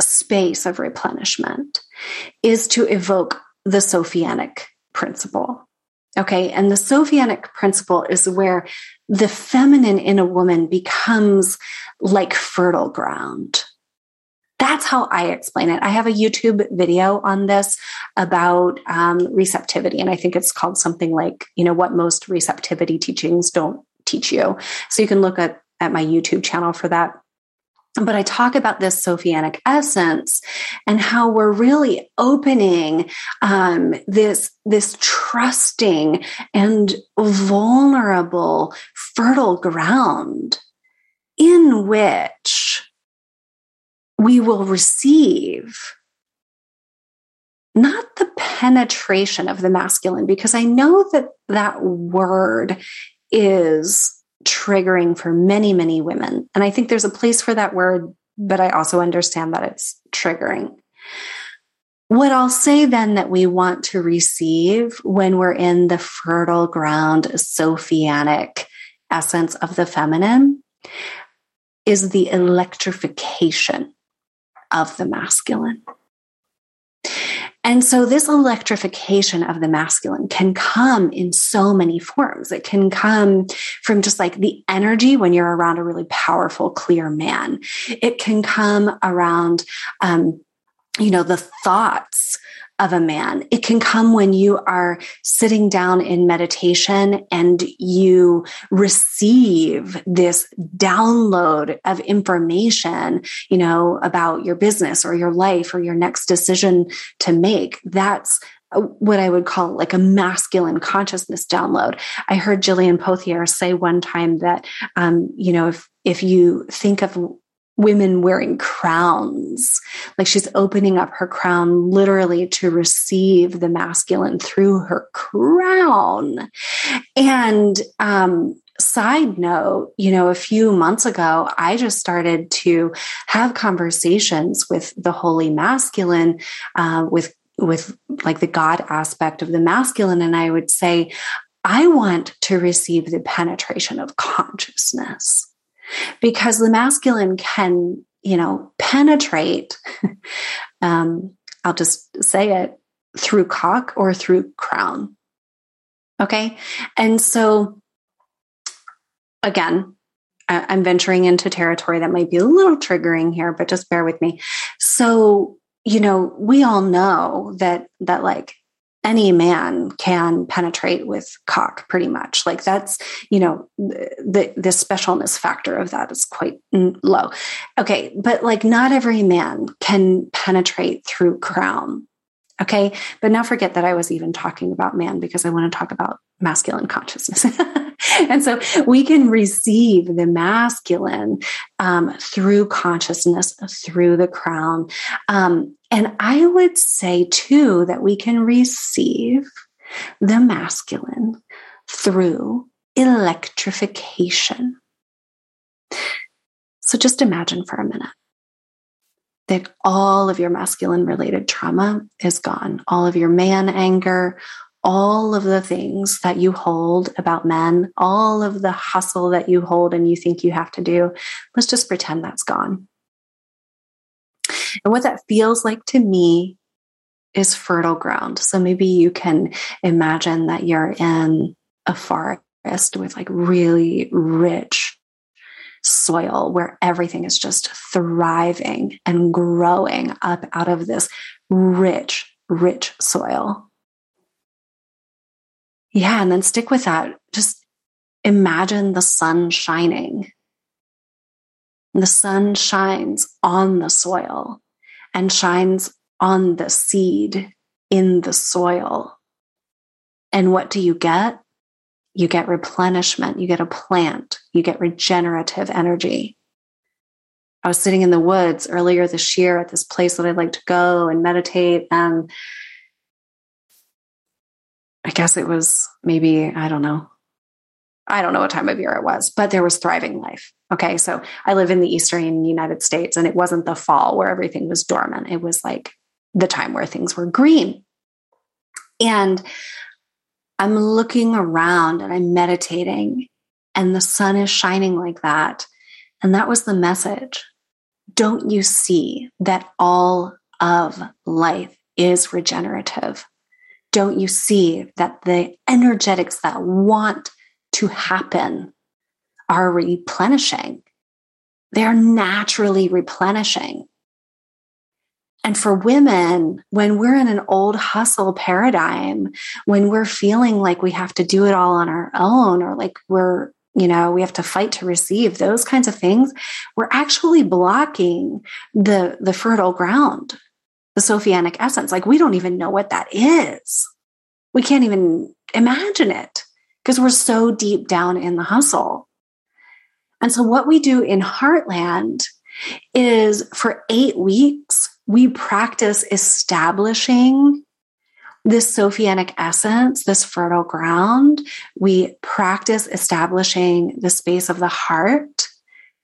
space 0.00 0.66
of 0.66 0.78
replenishment 0.78 1.80
is 2.42 2.68
to 2.68 2.86
evoke 2.86 3.40
the 3.64 3.78
Sophianic 3.78 4.60
principle. 4.92 5.66
Okay. 6.18 6.50
And 6.50 6.70
the 6.70 6.76
Sophianic 6.76 7.52
principle 7.52 8.04
is 8.08 8.28
where 8.28 8.66
the 9.08 9.28
feminine 9.28 9.98
in 9.98 10.18
a 10.18 10.24
woman 10.24 10.66
becomes 10.66 11.58
like 12.00 12.32
fertile 12.32 12.88
ground. 12.88 13.64
That's 14.58 14.86
how 14.86 15.04
I 15.10 15.26
explain 15.26 15.68
it. 15.68 15.82
I 15.82 15.90
have 15.90 16.06
a 16.06 16.12
YouTube 16.12 16.66
video 16.70 17.20
on 17.20 17.44
this 17.44 17.76
about 18.16 18.80
um, 18.86 19.18
receptivity, 19.34 20.00
and 20.00 20.08
I 20.08 20.16
think 20.16 20.34
it's 20.34 20.50
called 20.50 20.78
something 20.78 21.12
like, 21.12 21.44
you 21.56 21.64
know, 21.64 21.74
what 21.74 21.92
most 21.92 22.26
receptivity 22.26 22.98
teachings 22.98 23.50
don't 23.50 23.84
teach 24.06 24.32
you. 24.32 24.56
So 24.88 25.02
you 25.02 25.08
can 25.08 25.20
look 25.20 25.38
at, 25.38 25.60
at 25.80 25.92
my 25.92 26.02
YouTube 26.02 26.42
channel 26.42 26.72
for 26.72 26.88
that 26.88 27.12
but 28.04 28.14
I 28.14 28.22
talk 28.22 28.54
about 28.54 28.80
this 28.80 29.04
Sophianic 29.04 29.60
essence 29.66 30.40
and 30.86 31.00
how 31.00 31.28
we're 31.28 31.52
really 31.52 32.10
opening 32.18 33.10
um, 33.42 33.94
this 34.06 34.50
this 34.64 34.96
trusting 35.00 36.24
and 36.52 36.94
vulnerable, 37.18 38.74
fertile 38.94 39.56
ground 39.56 40.58
in 41.38 41.86
which 41.86 42.82
we 44.18 44.40
will 44.40 44.64
receive 44.64 45.78
not 47.74 48.16
the 48.16 48.30
penetration 48.38 49.48
of 49.48 49.60
the 49.60 49.68
masculine, 49.68 50.24
because 50.24 50.54
I 50.54 50.62
know 50.62 51.06
that 51.12 51.28
that 51.48 51.82
word 51.82 52.78
is 53.30 54.15
triggering 54.46 55.18
for 55.18 55.32
many, 55.32 55.72
many 55.72 56.00
women. 56.00 56.48
And 56.54 56.64
I 56.64 56.70
think 56.70 56.88
there's 56.88 57.04
a 57.04 57.10
place 57.10 57.42
for 57.42 57.54
that 57.54 57.74
word, 57.74 58.14
but 58.38 58.60
I 58.60 58.70
also 58.70 59.00
understand 59.00 59.52
that 59.54 59.64
it's 59.64 60.00
triggering. 60.10 60.76
What 62.08 62.30
I'll 62.30 62.48
say 62.48 62.84
then 62.84 63.16
that 63.16 63.30
we 63.30 63.46
want 63.46 63.84
to 63.86 64.00
receive 64.00 64.98
when 65.02 65.38
we're 65.38 65.54
in 65.54 65.88
the 65.88 65.98
fertile 65.98 66.68
ground, 66.68 67.24
Sophianic 67.34 68.64
essence 69.10 69.56
of 69.56 69.74
the 69.76 69.86
feminine 69.86 70.62
is 71.84 72.10
the 72.10 72.30
electrification 72.30 73.94
of 74.70 74.96
the 74.96 75.06
masculine. 75.06 75.82
And 77.66 77.84
so 77.84 78.06
this 78.06 78.28
electrification 78.28 79.42
of 79.42 79.60
the 79.60 79.66
masculine 79.66 80.28
can 80.28 80.54
come 80.54 81.10
in 81.10 81.32
so 81.32 81.74
many 81.74 81.98
forms. 81.98 82.52
It 82.52 82.62
can 82.62 82.90
come 82.90 83.48
from 83.82 84.02
just 84.02 84.20
like 84.20 84.36
the 84.36 84.62
energy 84.68 85.16
when 85.16 85.32
you're 85.32 85.56
around 85.56 85.78
a 85.78 85.82
really 85.82 86.04
powerful, 86.04 86.70
clear 86.70 87.10
man. 87.10 87.58
It 87.88 88.18
can 88.18 88.44
come 88.44 88.96
around, 89.02 89.64
um, 90.00 90.40
you 91.00 91.10
know, 91.10 91.24
the 91.24 91.38
thoughts 91.38 92.38
of 92.78 92.92
a 92.92 93.00
man. 93.00 93.46
It 93.50 93.62
can 93.62 93.80
come 93.80 94.12
when 94.12 94.32
you 94.32 94.58
are 94.58 94.98
sitting 95.22 95.68
down 95.68 96.00
in 96.00 96.26
meditation 96.26 97.26
and 97.30 97.62
you 97.78 98.44
receive 98.70 100.02
this 100.06 100.46
download 100.76 101.78
of 101.84 102.00
information, 102.00 103.22
you 103.48 103.58
know, 103.58 103.98
about 104.02 104.44
your 104.44 104.56
business 104.56 105.04
or 105.04 105.14
your 105.14 105.32
life 105.32 105.74
or 105.74 105.82
your 105.82 105.94
next 105.94 106.26
decision 106.26 106.86
to 107.20 107.32
make. 107.32 107.80
That's 107.84 108.40
what 108.72 109.20
I 109.20 109.30
would 109.30 109.46
call 109.46 109.76
like 109.76 109.92
a 109.92 109.98
masculine 109.98 110.80
consciousness 110.80 111.46
download. 111.46 111.98
I 112.28 112.36
heard 112.36 112.62
Jillian 112.62 112.98
Pothier 112.98 113.48
say 113.48 113.74
one 113.74 114.00
time 114.00 114.38
that, 114.38 114.66
um, 114.96 115.30
you 115.36 115.52
know, 115.52 115.68
if 115.68 115.88
if 116.04 116.22
you 116.22 116.66
think 116.70 117.02
of 117.02 117.16
women 117.76 118.22
wearing 118.22 118.58
crowns. 118.58 119.80
Like 120.18 120.26
she's 120.26 120.48
opening 120.54 120.98
up 120.98 121.10
her 121.14 121.26
crown 121.26 121.90
literally 121.90 122.46
to 122.48 122.70
receive 122.70 123.60
the 123.60 123.68
masculine 123.68 124.38
through 124.38 124.80
her 124.80 125.08
crown. 125.12 126.50
And, 127.14 127.80
um, 127.98 128.60
side 128.78 129.38
note, 129.38 129.92
you 129.96 130.10
know, 130.10 130.28
a 130.28 130.34
few 130.34 130.72
months 130.72 131.06
ago, 131.06 131.48
I 131.56 131.76
just 131.76 131.98
started 131.98 132.50
to 132.50 132.92
have 133.26 133.54
conversations 133.54 134.66
with 134.68 134.92
the 134.96 135.12
holy 135.12 135.50
masculine, 135.50 136.40
uh, 136.74 137.06
with 137.10 137.34
with 137.58 137.96
like 138.22 138.40
the 138.40 138.46
God 138.46 138.84
aspect 138.90 139.40
of 139.40 139.48
the 139.48 139.58
masculine. 139.58 140.20
And 140.20 140.36
I 140.36 140.50
would 140.50 140.70
say, 140.70 141.10
I 141.64 141.86
want 141.86 142.36
to 142.42 142.58
receive 142.58 143.10
the 143.10 143.20
penetration 143.20 143.98
of 143.98 144.16
consciousness 144.16 145.50
because 146.20 146.58
the 146.58 146.70
masculine 146.70 147.36
can, 147.36 148.04
you 148.22 148.36
know, 148.36 148.72
penetrate. 148.78 149.78
um, 150.82 151.34
I'll 151.64 151.74
just 151.74 152.22
say 152.22 152.62
it 152.62 152.78
through 153.18 153.46
cock 153.46 153.92
or 153.96 154.14
through 154.14 154.52
crown. 154.56 155.16
Okay. 156.20 156.56
And 156.96 157.20
so, 157.20 157.80
again, 159.42 159.96
I'm 160.48 160.84
venturing 160.84 161.24
into 161.24 161.50
territory 161.50 161.98
that 161.98 162.12
might 162.12 162.30
be 162.30 162.36
a 162.36 162.44
little 162.44 162.76
triggering 162.76 163.34
here, 163.34 163.52
but 163.52 163.68
just 163.68 163.90
bear 163.90 164.04
with 164.04 164.20
me. 164.20 164.40
So, 164.78 165.58
you 165.84 166.00
know, 166.00 166.34
we 166.38 166.62
all 166.62 166.82
know 166.82 167.54
that, 167.58 167.88
that 168.00 168.22
like 168.22 168.54
any 169.06 169.30
man 169.30 169.92
can 169.92 170.46
penetrate 170.46 171.06
with 171.06 171.38
cock 171.46 171.88
pretty 171.88 172.08
much. 172.08 172.44
Like 172.44 172.64
that's 172.64 172.98
you 173.30 173.40
know 173.40 173.68
the 173.78 174.52
the 174.56 174.70
specialness 174.70 175.38
factor 175.38 175.76
of 175.76 175.90
that 175.90 176.10
is 176.10 176.24
quite 176.24 176.58
low. 176.72 177.30
Okay 177.78 178.14
but 178.16 178.42
like 178.42 178.64
not 178.64 178.92
every 178.92 179.22
man 179.22 179.68
can 179.80 180.28
penetrate 180.32 181.06
through 181.06 181.38
crown. 181.38 182.06
Okay 182.60 182.92
but 183.22 183.30
now 183.30 183.42
forget 183.42 183.74
that 183.74 183.84
i 183.84 183.92
was 183.94 184.10
even 184.10 184.32
talking 184.32 184.72
about 184.72 184.96
man 184.96 185.20
because 185.20 185.44
i 185.44 185.50
want 185.50 185.70
to 185.70 185.78
talk 185.78 185.92
about 185.92 186.18
masculine 186.40 186.86
consciousness. 186.86 187.44
And 188.20 188.42
so 188.42 188.60
we 188.86 189.04
can 189.04 189.30
receive 189.30 190.06
the 190.16 190.26
masculine 190.26 191.38
um, 191.78 192.14
through 192.18 192.66
consciousness, 192.66 193.54
through 193.84 194.16
the 194.16 194.28
crown. 194.28 194.88
Um, 195.28 195.75
and 195.90 196.16
I 196.18 196.46
would 196.46 196.76
say 196.78 197.26
too 197.30 197.86
that 197.86 198.02
we 198.02 198.16
can 198.16 198.40
receive 198.40 199.48
the 200.20 200.40
masculine 200.40 201.42
through 201.88 202.68
electrification. 202.96 204.80
So 206.80 206.98
just 206.98 207.22
imagine 207.22 207.64
for 207.64 207.76
a 207.76 207.84
minute 207.84 208.10
that 209.48 209.72
all 209.84 210.28
of 210.28 210.38
your 210.38 210.50
masculine 210.50 211.06
related 211.06 211.46
trauma 211.46 212.00
is 212.20 212.38
gone, 212.38 212.82
all 212.88 213.06
of 213.06 213.16
your 213.16 213.28
man 213.28 213.68
anger, 213.68 214.38
all 214.82 215.34
of 215.34 215.44
the 215.44 215.60
things 215.60 216.20
that 216.20 216.36
you 216.36 216.52
hold 216.52 217.10
about 217.18 217.44
men, 217.44 217.92
all 217.96 218.42
of 218.42 218.62
the 218.62 218.72
hustle 218.72 219.30
that 219.30 219.48
you 219.48 219.60
hold 219.60 219.94
and 219.94 220.08
you 220.08 220.16
think 220.16 220.42
you 220.42 220.52
have 220.52 220.70
to 220.72 220.80
do, 220.80 221.12
let's 221.56 221.66
just 221.66 221.88
pretend 221.88 222.22
that's 222.22 222.42
gone. 222.42 222.88
And 224.84 224.92
what 224.92 225.02
that 225.02 225.20
feels 225.28 225.64
like 225.64 225.84
to 225.86 226.00
me 226.00 226.56
is 227.34 227.54
fertile 227.54 227.94
ground. 227.94 228.38
So 228.38 228.58
maybe 228.58 228.86
you 228.86 229.10
can 229.10 229.52
imagine 229.82 230.46
that 230.46 230.66
you're 230.66 230.94
in 230.98 231.54
a 231.84 231.94
forest 231.94 232.96
with 232.96 233.16
like 233.16 233.28
really 233.30 234.08
rich 234.10 234.98
soil 235.82 236.52
where 236.52 236.78
everything 236.82 237.24
is 237.24 237.38
just 237.38 237.70
thriving 237.92 238.98
and 239.06 239.32
growing 239.32 240.12
up 240.22 240.44
out 240.52 240.68
of 240.68 240.86
this 240.86 241.08
rich, 241.50 242.32
rich 242.48 242.92
soil. 243.00 243.68
Yeah, 245.92 246.20
and 246.20 246.32
then 246.32 246.42
stick 246.42 246.70
with 246.70 246.84
that. 246.84 247.16
Just 247.32 247.64
imagine 248.24 248.92
the 248.92 249.02
sun 249.02 249.50
shining. 249.50 250.32
The 251.94 252.06
sun 252.06 252.54
shines 252.54 253.28
on 253.42 253.78
the 253.78 253.88
soil 253.88 254.60
and 255.16 255.32
shines 255.32 255.94
on 256.20 256.56
the 256.56 256.68
seed 256.68 257.50
in 257.88 258.20
the 258.20 258.34
soil. 258.34 259.18
And 260.30 260.52
what 260.52 260.68
do 260.68 260.78
you 260.78 260.94
get? 260.94 261.40
You 262.12 262.28
get 262.28 262.48
replenishment, 262.48 263.40
you 263.40 263.46
get 263.46 263.60
a 263.60 263.66
plant, 263.66 264.38
you 264.52 264.62
get 264.62 264.78
regenerative 264.78 265.70
energy. 265.70 266.36
I 267.64 267.68
was 267.68 267.78
sitting 267.78 268.02
in 268.02 268.10
the 268.10 268.20
woods 268.20 268.68
earlier 268.68 269.08
this 269.08 269.38
year 269.38 269.58
at 269.58 269.70
this 269.70 269.84
place 269.84 270.18
that 270.18 270.26
I 270.26 270.32
like 270.32 270.52
to 270.52 270.62
go 270.66 271.08
and 271.08 271.22
meditate. 271.22 271.88
And 271.90 272.30
I 275.02 275.10
guess 275.10 275.38
it 275.38 275.48
was 275.48 275.88
maybe, 276.04 276.44
I 276.44 276.68
don't 276.68 276.82
know, 276.82 277.08
I 278.08 278.22
don't 278.22 278.32
know 278.32 278.40
what 278.40 278.50
time 278.50 278.68
of 278.68 278.78
year 278.78 278.92
it 278.92 279.04
was, 279.04 279.30
but 279.30 279.50
there 279.50 279.62
was 279.62 279.78
thriving 279.78 280.20
life. 280.20 280.52
Okay. 280.72 280.96
So 280.96 281.22
I 281.44 281.54
live 281.54 281.70
in 281.70 281.80
the 281.80 281.88
Eastern 281.88 282.44
United 282.44 282.82
States 282.82 283.16
and 283.16 283.26
it 283.26 283.34
wasn't 283.34 283.66
the 283.66 283.74
fall 283.74 284.16
where 284.16 284.28
everything 284.28 284.68
was 284.68 284.84
dormant. 284.84 285.30
It 285.30 285.40
was 285.40 285.64
like 285.64 285.92
the 286.34 286.46
time 286.46 286.72
where 286.72 286.86
things 286.86 287.16
were 287.16 287.26
green. 287.26 287.84
And 289.00 289.42
I'm 290.58 290.76
looking 290.76 291.34
around 291.34 292.00
and 292.00 292.12
I'm 292.12 292.32
meditating, 292.32 293.26
and 293.74 293.94
the 293.94 294.00
sun 294.00 294.36
is 294.36 294.48
shining 294.48 294.96
like 294.96 295.20
that. 295.20 295.66
And 296.22 296.34
that 296.34 296.48
was 296.48 296.64
the 296.64 296.74
message. 296.74 297.44
Don't 298.14 298.50
you 298.50 298.62
see 298.62 299.28
that 299.40 299.68
all 299.78 300.34
of 300.60 301.02
life 301.26 301.76
is 301.96 302.32
regenerative? 302.32 303.26
Don't 303.92 304.18
you 304.18 304.28
see 304.28 304.90
that 304.96 305.20
the 305.26 305.54
energetics 305.68 306.40
that 306.40 306.62
want 306.62 307.30
to 307.76 307.88
happen 307.88 308.72
are 309.48 309.70
replenishing? 309.70 310.82
They're 311.72 311.94
naturally 311.94 312.88
replenishing. 312.88 313.86
And 315.44 315.56
for 315.56 315.74
women, 315.74 316.64
when 316.70 316.98
we're 316.98 317.14
in 317.16 317.28
an 317.28 317.42
old 317.48 317.76
hustle 317.76 318.32
paradigm, 318.32 319.32
when 319.66 319.90
we're 319.90 320.06
feeling 320.06 320.56
like 320.56 320.82
we 320.82 320.90
have 320.92 321.12
to 321.14 321.24
do 321.24 321.44
it 321.44 321.54
all 321.54 321.74
on 321.74 321.88
our 321.88 322.10
own 322.14 322.62
or 322.62 322.74
like 322.74 322.98
we're, 323.08 323.52
you 323.74 323.86
know, 323.86 324.10
we 324.10 324.22
have 324.22 324.32
to 324.32 324.42
fight 324.42 324.72
to 324.72 324.86
receive 324.86 325.36
those 325.36 325.64
kinds 325.64 325.86
of 325.86 325.94
things, 325.94 326.32
we're 326.76 326.88
actually 326.90 327.42
blocking 327.42 328.40
the, 328.74 329.18
the 329.20 329.34
fertile 329.34 329.72
ground, 329.72 330.38
the 330.94 331.02
Sophianic 331.02 331.56
essence. 331.60 331.92
Like 331.92 332.06
we 332.06 332.16
don't 332.16 332.34
even 332.34 332.56
know 332.56 332.70
what 332.70 332.90
that 332.90 333.06
is. 333.12 333.86
We 334.54 334.62
can't 334.62 334.84
even 334.84 335.34
imagine 335.54 336.10
it 336.10 336.45
because 336.86 337.00
we're 337.00 337.10
so 337.10 337.50
deep 337.50 337.88
down 337.88 338.16
in 338.16 338.36
the 338.36 338.44
hustle. 338.44 339.08
And 340.20 340.30
so 340.30 340.44
what 340.44 340.68
we 340.68 340.78
do 340.78 341.02
in 341.02 341.20
Heartland 341.20 342.22
is 342.94 343.42
for 343.52 343.82
eight 343.90 344.16
weeks, 344.16 344.96
we 345.04 345.26
practice 345.26 346.04
establishing 346.12 347.64
this 348.44 348.72
Sophianic 348.72 349.34
essence, 349.36 350.04
this 350.04 350.22
fertile 350.24 350.62
ground. 350.62 351.40
We 351.76 352.14
practice 352.22 352.86
establishing 352.86 353.98
the 354.00 354.10
space 354.10 354.48
of 354.48 354.60
the 354.60 354.68
heart 354.68 355.48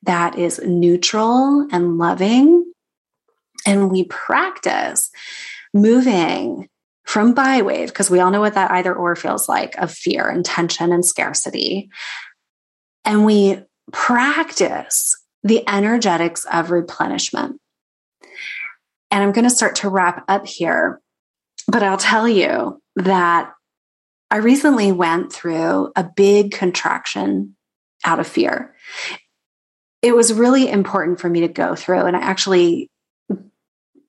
that 0.03 0.37
is 0.37 0.61
neutral 0.66 1.68
and 1.70 1.97
loving. 1.97 2.72
And 3.64 3.89
we 3.89 4.03
practice 4.07 5.12
moving 5.72 6.68
from 7.05 7.35
bywave, 7.35 7.89
because 7.89 8.11
we 8.11 8.21
all 8.21 8.31
know 8.31 8.41
what 8.41 8.55
that 8.55 8.71
either 8.71 8.95
or 8.95 9.17
feels 9.17 9.49
like 9.49 9.77
of 9.77 9.91
fear 9.91 10.29
and 10.29 10.45
tension 10.45 10.93
and 10.93 11.05
scarcity. 11.05 11.91
And 13.05 13.25
we 13.25 13.59
practice 13.91 15.17
the 15.43 15.69
energetics 15.69 16.45
of 16.45 16.71
replenishment. 16.71 17.61
And 19.11 19.23
I'm 19.23 19.33
going 19.33 19.45
to 19.45 19.51
start 19.51 19.77
to 19.77 19.89
wrap 19.89 20.25
up 20.29 20.47
here, 20.47 21.01
but 21.67 21.83
I'll 21.83 21.99
tell 21.99 22.29
you 22.29 22.81
that 22.97 23.53
I 24.31 24.37
recently 24.37 24.93
went 24.93 25.33
through 25.33 25.93
a 25.97 26.05
big 26.05 26.53
contraction 26.53 27.57
out 28.05 28.21
of 28.21 28.27
fear. 28.27 28.75
It 30.01 30.17
was 30.17 30.33
really 30.33 30.71
important 30.71 31.21
for 31.21 31.29
me 31.29 31.41
to 31.41 31.49
go 31.49 31.75
through, 31.75 32.07
and 32.07 32.17
I 32.17 32.21
actually 32.21 32.89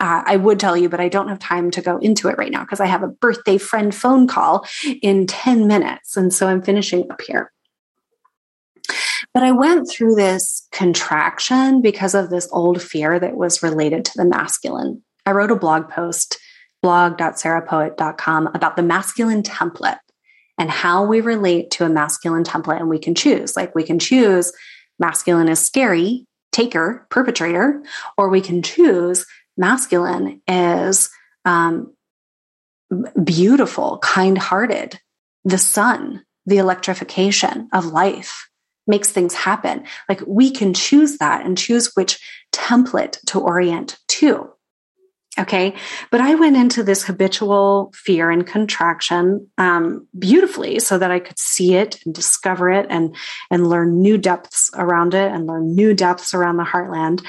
uh, 0.04 0.22
I 0.26 0.36
would 0.36 0.60
tell 0.60 0.76
you, 0.76 0.89
but 0.89 0.99
I 0.99 1.08
don't 1.08 1.30
have 1.30 1.39
time 1.39 1.72
to 1.72 1.82
go 1.82 1.97
into 1.97 2.28
it 2.28 2.38
right 2.38 2.51
now 2.51 2.60
because 2.60 2.82
I 2.82 2.88
have 2.88 3.04
a 3.04 3.08
birthday 3.08 3.58
friend 3.58 3.95
phone 3.95 4.28
call 4.28 4.68
in 5.01 5.28
10 5.28 5.66
minutes. 5.66 6.18
And 6.18 6.34
so 6.34 6.49
I'm 6.49 6.62
finishing 6.62 7.10
up 7.10 7.22
here. 7.22 7.54
But 9.34 9.43
I 9.43 9.54
went 9.54 9.89
through 9.89 10.16
this 10.16 10.68
contraction 10.74 11.82
because 11.82 12.16
of 12.16 12.30
this 12.30 12.49
old 12.51 12.82
fear 12.82 13.18
that 13.18 13.38
was 13.38 13.64
related 13.64 14.04
to 14.04 14.12
the 14.18 14.26
masculine. 14.26 15.01
I 15.26 15.32
wrote 15.32 15.51
a 15.51 15.56
blog 15.56 15.88
post, 15.88 16.38
blog.sarahpoet.com, 16.82 18.47
about 18.54 18.76
the 18.76 18.84
masculine 18.84 19.41
template 19.41 19.99
and 20.58 20.70
how 20.70 21.06
we 21.06 21.22
relate 21.22 21.72
to 21.72 21.86
a 21.86 21.89
masculine 21.89 22.43
template. 22.43 22.82
And 22.82 22.89
we 22.89 22.99
can 22.99 23.16
choose, 23.16 23.56
like, 23.56 23.74
we 23.74 23.86
can 23.86 23.99
choose 23.99 24.51
masculine 24.99 25.47
is 25.47 25.60
scary, 25.60 26.28
taker, 26.51 27.08
perpetrator, 27.10 27.82
or 28.18 28.28
we 28.28 28.41
can 28.41 28.62
choose 28.62 29.26
masculine 29.58 30.41
is 30.47 31.10
um, 31.45 31.93
beautiful, 33.24 33.99
kind 33.99 34.38
hearted, 34.38 34.99
the 35.43 35.58
sun, 35.58 36.24
the 36.45 36.58
electrification 36.58 37.70
of 37.74 37.86
life 37.86 38.47
makes 38.88 39.12
things 39.12 39.34
happen. 39.34 39.86
Like 40.10 40.22
we 40.28 40.51
can 40.51 40.74
choose 40.74 41.18
that 41.18 41.45
and 41.45 41.58
choose 41.58 41.91
which 41.95 42.20
template 42.51 43.20
to 43.28 43.39
orient 43.39 43.97
to. 44.10 44.49
Okay. 45.39 45.73
But 46.11 46.21
I 46.21 46.36
went 46.36 46.57
into 46.57 46.84
this 46.84 47.03
habitual 47.03 47.91
fear 47.95 48.29
and 48.29 48.45
contraction 48.45 49.49
um, 49.57 50.07
beautifully 50.17 50.77
so 50.77 50.99
that 50.99 51.09
I 51.09 51.19
could 51.19 51.39
see 51.39 51.73
it 51.73 51.99
and 52.05 52.13
discover 52.13 52.69
it 52.69 52.86
and, 52.91 53.15
and 53.49 53.67
learn 53.67 53.99
new 53.99 54.19
depths 54.19 54.69
around 54.75 55.15
it 55.15 55.31
and 55.31 55.47
learn 55.47 55.73
new 55.73 55.95
depths 55.95 56.36
around 56.36 56.57
the 56.57 56.63
heartland. 56.63 57.25